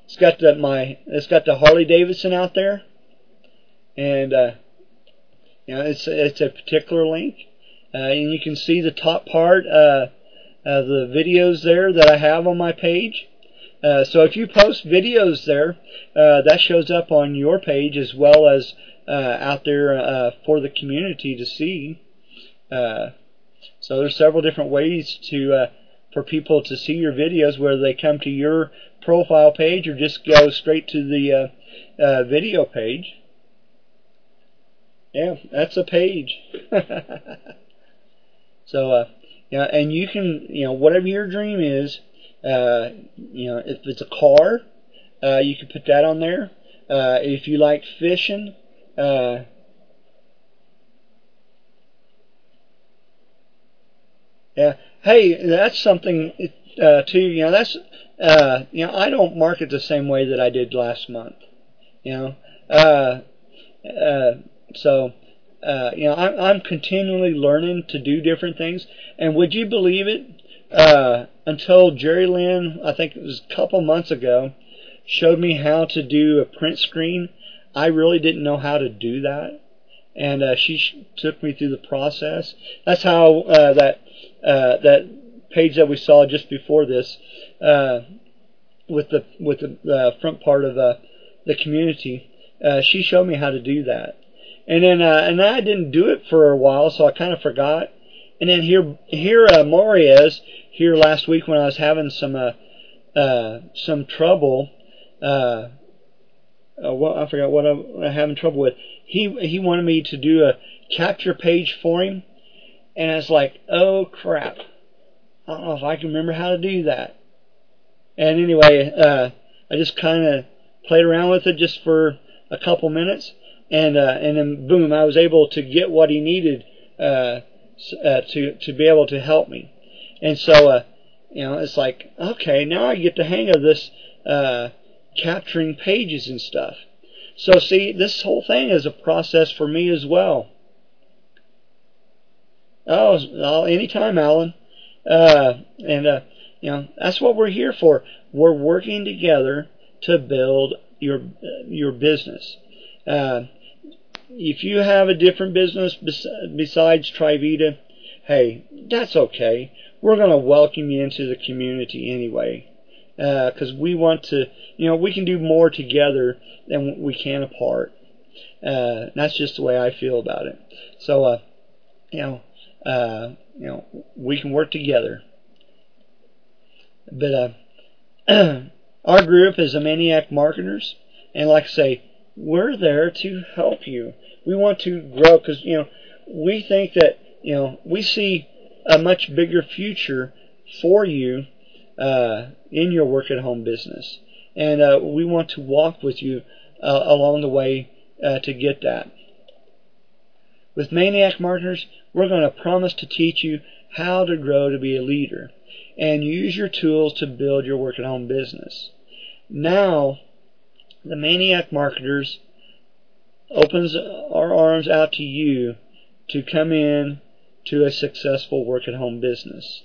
It's 0.05 0.16
got 0.16 0.38
the 0.38 0.55
my 0.55 0.98
it's 1.07 1.26
got 1.26 1.44
the 1.44 1.57
Harley 1.57 1.84
Davidson 1.84 2.32
out 2.32 2.55
there, 2.55 2.82
and 3.96 4.32
uh, 4.32 4.53
you 5.72 5.78
know 5.78 5.84
it's 5.84 6.06
it's 6.06 6.42
a 6.42 6.50
particular 6.50 7.06
link, 7.06 7.34
uh, 7.94 7.96
and 7.96 8.30
you 8.30 8.38
can 8.38 8.56
see 8.56 8.82
the 8.82 8.90
top 8.90 9.24
part 9.24 9.66
uh, 9.66 10.08
of 10.66 10.86
the 10.86 11.10
videos 11.16 11.62
there 11.62 11.90
that 11.94 12.10
I 12.10 12.18
have 12.18 12.46
on 12.46 12.58
my 12.58 12.72
page. 12.72 13.26
Uh, 13.82 14.04
so 14.04 14.22
if 14.22 14.36
you 14.36 14.46
post 14.46 14.86
videos 14.86 15.46
there, 15.46 15.78
uh, 16.14 16.42
that 16.42 16.60
shows 16.60 16.90
up 16.90 17.10
on 17.10 17.34
your 17.34 17.58
page 17.58 17.96
as 17.96 18.14
well 18.14 18.46
as 18.48 18.74
uh, 19.08 19.12
out 19.40 19.64
there 19.64 19.98
uh, 19.98 20.32
for 20.44 20.60
the 20.60 20.68
community 20.68 21.34
to 21.36 21.46
see. 21.46 22.02
So 22.70 23.98
there's 23.98 24.16
several 24.16 24.42
different 24.42 24.68
ways 24.68 25.18
to 25.30 25.68
for 26.12 26.22
people 26.22 26.62
to 26.64 26.76
see 26.76 26.94
your 26.94 27.14
videos, 27.14 27.58
whether 27.58 27.80
they 27.80 27.94
come 27.94 28.18
to 28.18 28.30
your 28.30 28.72
profile 29.00 29.52
page 29.52 29.88
or 29.88 29.96
just 29.96 30.26
go 30.26 30.50
straight 30.50 30.86
to 30.88 31.02
the 31.02 31.50
video 32.28 32.66
page. 32.66 33.21
Yeah, 35.14 35.36
that's 35.50 35.76
a 35.78 35.84
page. 35.84 36.38
so, 38.64 38.90
uh 38.92 39.04
yeah, 39.50 39.64
and 39.64 39.92
you 39.92 40.08
can, 40.08 40.46
you 40.48 40.64
know, 40.64 40.72
whatever 40.72 41.06
your 41.06 41.26
dream 41.26 41.60
is, 41.60 42.00
uh, 42.42 42.88
you 43.16 43.50
know, 43.50 43.58
if 43.58 43.80
it's 43.84 44.00
a 44.00 44.06
car, 44.06 44.62
uh, 45.22 45.38
you 45.38 45.56
can 45.56 45.68
put 45.68 45.84
that 45.86 46.04
on 46.04 46.20
there. 46.20 46.50
Uh, 46.88 47.18
if 47.22 47.46
you 47.48 47.58
like 47.58 47.84
fishing, 47.98 48.54
uh, 48.96 49.40
yeah. 54.56 54.74
Hey, 55.02 55.34
that's 55.46 55.78
something 55.78 56.32
uh, 56.80 57.02
too. 57.02 57.20
You 57.20 57.44
know, 57.44 57.50
that's 57.50 57.76
uh, 58.20 58.64
you 58.70 58.86
know, 58.86 58.94
I 58.94 59.10
don't 59.10 59.36
market 59.36 59.70
the 59.70 59.80
same 59.80 60.08
way 60.08 60.26
that 60.26 60.40
I 60.40 60.50
did 60.50 60.74
last 60.74 61.08
month. 61.08 61.36
You 62.02 62.12
know, 62.12 62.36
uh, 62.70 63.20
uh, 63.88 64.34
so 64.74 65.12
uh, 65.62 65.90
you 65.96 66.04
know, 66.04 66.14
I'm, 66.14 66.38
I'm 66.38 66.60
continually 66.60 67.34
learning 67.34 67.84
to 67.88 67.98
do 67.98 68.20
different 68.20 68.58
things. 68.58 68.86
And 69.18 69.34
would 69.36 69.54
you 69.54 69.66
believe 69.66 70.08
it? 70.08 70.26
Uh, 70.72 71.26
until 71.46 71.90
Jerry 71.90 72.26
Lynn, 72.26 72.80
I 72.84 72.92
think 72.92 73.14
it 73.14 73.22
was 73.22 73.42
a 73.48 73.54
couple 73.54 73.80
months 73.80 74.10
ago, 74.10 74.52
showed 75.04 75.38
me 75.38 75.54
how 75.54 75.84
to 75.86 76.02
do 76.02 76.40
a 76.40 76.44
print 76.44 76.78
screen. 76.78 77.28
I 77.74 77.86
really 77.86 78.18
didn't 78.18 78.42
know 78.42 78.56
how 78.56 78.78
to 78.78 78.88
do 78.88 79.20
that, 79.22 79.60
and 80.16 80.42
uh, 80.42 80.56
she 80.56 80.78
sh- 80.78 80.96
took 81.16 81.42
me 81.42 81.52
through 81.52 81.70
the 81.70 81.76
process. 81.76 82.54
That's 82.86 83.02
how 83.02 83.42
uh, 83.42 83.72
that 83.74 84.00
uh, 84.44 84.76
that 84.78 85.50
page 85.50 85.76
that 85.76 85.88
we 85.88 85.96
saw 85.96 86.26
just 86.26 86.48
before 86.48 86.86
this, 86.86 87.18
uh, 87.60 88.00
with 88.88 89.10
the 89.10 89.24
with 89.40 89.60
the 89.60 89.92
uh, 89.92 90.10
front 90.20 90.40
part 90.40 90.64
of 90.64 90.78
uh, 90.78 90.94
the 91.44 91.54
community, 91.54 92.30
she 92.82 93.02
showed 93.02 93.26
me 93.26 93.34
how 93.34 93.50
to 93.50 93.60
do 93.60 93.84
that, 93.84 94.16
and 94.66 94.82
then 94.82 95.02
uh, 95.02 95.22
and 95.24 95.42
I 95.42 95.60
didn't 95.60 95.90
do 95.90 96.08
it 96.10 96.24
for 96.28 96.50
a 96.50 96.56
while, 96.56 96.90
so 96.90 97.06
I 97.06 97.12
kind 97.12 97.32
of 97.32 97.40
forgot. 97.40 97.88
And 98.40 98.50
then 98.50 98.62
here 98.62 98.98
here 99.06 99.46
uh, 99.46 99.64
Moriez 99.64 100.40
here 100.70 100.96
last 100.96 101.28
week 101.28 101.46
when 101.46 101.58
I 101.58 101.66
was 101.66 101.76
having 101.76 102.10
some 102.10 102.34
uh, 102.34 102.52
uh, 103.16 103.60
some 103.74 104.06
trouble. 104.06 104.70
Uh, 105.20 105.68
uh, 106.82 106.92
well, 106.92 107.16
I 107.16 107.28
forgot 107.28 107.50
what 107.50 107.66
I'm 107.66 108.02
having 108.02 108.34
trouble 108.34 108.60
with. 108.60 108.74
He 109.04 109.28
he 109.46 109.58
wanted 109.58 109.84
me 109.84 110.02
to 110.02 110.16
do 110.16 110.44
a 110.44 110.58
capture 110.96 111.34
page 111.34 111.78
for 111.80 112.02
him, 112.02 112.22
and 112.96 113.10
I 113.10 113.16
was 113.16 113.30
like, 113.30 113.60
oh 113.70 114.06
crap, 114.06 114.56
I 115.46 115.52
don't 115.52 115.64
know 115.64 115.76
if 115.76 115.82
I 115.82 115.96
can 115.96 116.08
remember 116.08 116.32
how 116.32 116.50
to 116.50 116.58
do 116.58 116.84
that. 116.84 117.16
And 118.16 118.40
anyway, 118.40 118.92
uh, 118.96 119.30
I 119.70 119.76
just 119.76 119.96
kind 119.96 120.24
of 120.24 120.44
played 120.86 121.04
around 121.04 121.30
with 121.30 121.46
it 121.46 121.56
just 121.56 121.82
for 121.82 122.18
a 122.50 122.58
couple 122.58 122.88
minutes, 122.88 123.32
and 123.72 123.96
uh, 123.96 124.18
and 124.20 124.36
then 124.36 124.68
boom, 124.68 124.92
I 124.92 125.04
was 125.04 125.16
able 125.16 125.48
to 125.48 125.62
get 125.62 125.90
what 125.90 126.10
he 126.10 126.20
needed 126.20 126.64
uh, 127.00 127.40
uh, 128.04 128.20
to 128.32 128.54
to 128.60 128.72
be 128.72 128.86
able 128.86 129.06
to 129.06 129.18
help 129.18 129.48
me. 129.48 129.72
And 130.20 130.38
so, 130.38 130.68
uh, 130.70 130.84
you 131.32 131.42
know, 131.42 131.58
it's 131.58 131.76
like, 131.76 132.12
okay, 132.18 132.64
now 132.64 132.86
I 132.86 132.96
get 132.96 133.16
the 133.16 133.24
hang 133.24 133.48
of 133.48 133.62
this 133.62 133.90
uh, 134.24 134.68
capturing 135.20 135.74
pages 135.74 136.28
and 136.28 136.40
stuff. 136.40 136.76
So, 137.34 137.58
see, 137.58 137.92
this 137.92 138.22
whole 138.22 138.42
thing 138.42 138.68
is 138.68 138.86
a 138.86 138.90
process 138.90 139.50
for 139.50 139.66
me 139.66 139.88
as 139.88 140.06
well. 140.06 140.50
Oh, 142.86 143.18
oh 143.36 143.64
anytime, 143.64 144.18
Alan. 144.18 144.54
Uh, 145.04 145.54
and, 145.78 146.06
uh, 146.06 146.20
you 146.60 146.70
know, 146.70 146.88
that's 146.96 147.20
what 147.20 147.34
we're 147.34 147.48
here 147.48 147.72
for. 147.72 148.04
We're 148.32 148.52
working 148.52 149.04
together 149.04 149.68
to 150.02 150.18
build 150.18 150.74
your 151.00 151.22
your 151.66 151.90
business. 151.90 152.56
Uh, 153.06 153.42
if 154.38 154.64
you 154.64 154.78
have 154.78 155.08
a 155.08 155.14
different 155.14 155.54
business 155.54 155.96
besides 155.96 157.10
Trivita, 157.10 157.76
hey, 158.24 158.64
that's 158.88 159.16
okay 159.16 159.72
we're 160.02 160.16
going 160.16 160.30
to 160.30 160.36
welcome 160.36 160.90
you 160.90 161.02
into 161.02 161.26
the 161.26 161.36
community 161.36 162.12
anyway. 162.12 162.68
Because 163.16 163.70
uh, 163.70 163.76
we 163.78 163.94
want 163.94 164.24
to, 164.24 164.46
you 164.76 164.86
know, 164.86 164.96
we 164.96 165.12
can 165.12 165.24
do 165.24 165.38
more 165.38 165.70
together 165.70 166.36
than 166.66 167.00
we 167.00 167.14
can 167.14 167.42
apart. 167.42 167.92
Uh, 168.66 169.06
that's 169.14 169.36
just 169.36 169.56
the 169.56 169.62
way 169.62 169.78
I 169.78 169.90
feel 169.90 170.18
about 170.18 170.46
it. 170.46 170.58
So, 170.98 171.24
uh, 171.24 171.38
you 172.10 172.20
know, 172.20 172.40
uh, 172.84 173.34
you 173.56 173.66
know, 173.66 173.84
we 174.16 174.40
can 174.40 174.50
work 174.50 174.70
together. 174.70 175.22
But 177.10 177.56
uh, 178.28 178.60
our 179.04 179.22
group 179.24 179.58
is 179.58 179.74
a 179.74 179.80
Maniac 179.80 180.32
Marketers, 180.32 180.96
and 181.34 181.48
like 181.48 181.64
I 181.64 181.68
say, 181.68 182.02
we're 182.36 182.76
there 182.76 183.10
to 183.10 183.42
help 183.54 183.86
you. 183.86 184.14
We 184.46 184.54
want 184.54 184.80
to 184.80 185.00
grow 185.00 185.38
because 185.38 185.62
you 185.62 185.76
know 185.76 185.88
we 186.28 186.62
think 186.62 186.94
that 186.94 187.18
you 187.42 187.54
know 187.54 187.80
we 187.84 188.02
see 188.02 188.48
a 188.86 188.98
much 188.98 189.34
bigger 189.34 189.62
future 189.62 190.32
for 190.80 191.04
you 191.04 191.46
uh, 191.98 192.46
in 192.70 192.92
your 192.92 193.04
work 193.04 193.30
at 193.30 193.38
home 193.38 193.64
business. 193.64 194.18
And 194.54 194.80
uh, 194.80 195.00
we 195.02 195.24
want 195.24 195.50
to 195.50 195.60
walk 195.60 196.02
with 196.02 196.22
you 196.22 196.42
uh, 196.82 197.02
along 197.04 197.40
the 197.40 197.48
way 197.48 197.90
uh, 198.22 198.38
to 198.40 198.52
get 198.52 198.82
that. 198.82 199.10
With 200.74 200.92
Maniac 200.92 201.38
Marketers, 201.38 201.86
we're 202.12 202.28
going 202.28 202.42
to 202.42 202.50
promise 202.50 202.94
to 202.94 203.06
teach 203.06 203.44
you 203.44 203.60
how 203.96 204.24
to 204.24 204.36
grow 204.36 204.70
to 204.70 204.78
be 204.78 204.96
a 204.96 205.02
leader 205.02 205.50
and 205.98 206.24
use 206.24 206.56
your 206.56 206.68
tools 206.68 207.12
to 207.14 207.26
build 207.26 207.66
your 207.66 207.76
work 207.76 207.98
at 207.98 208.04
home 208.04 208.26
business. 208.26 208.90
Now, 209.50 210.18
the 211.05 211.16
Maniac 211.16 211.72
Marketers 211.72 212.38
opens 213.50 213.96
our 213.96 214.55
arms 214.55 214.88
out 214.88 215.12
to 215.12 215.22
you 215.22 215.76
to 216.28 216.42
come 216.42 216.72
in 216.72 217.20
to 217.66 217.84
a 217.84 217.90
successful 217.90 218.64
work 218.64 218.88
at 218.88 218.94
home 218.94 219.20
business 219.20 219.82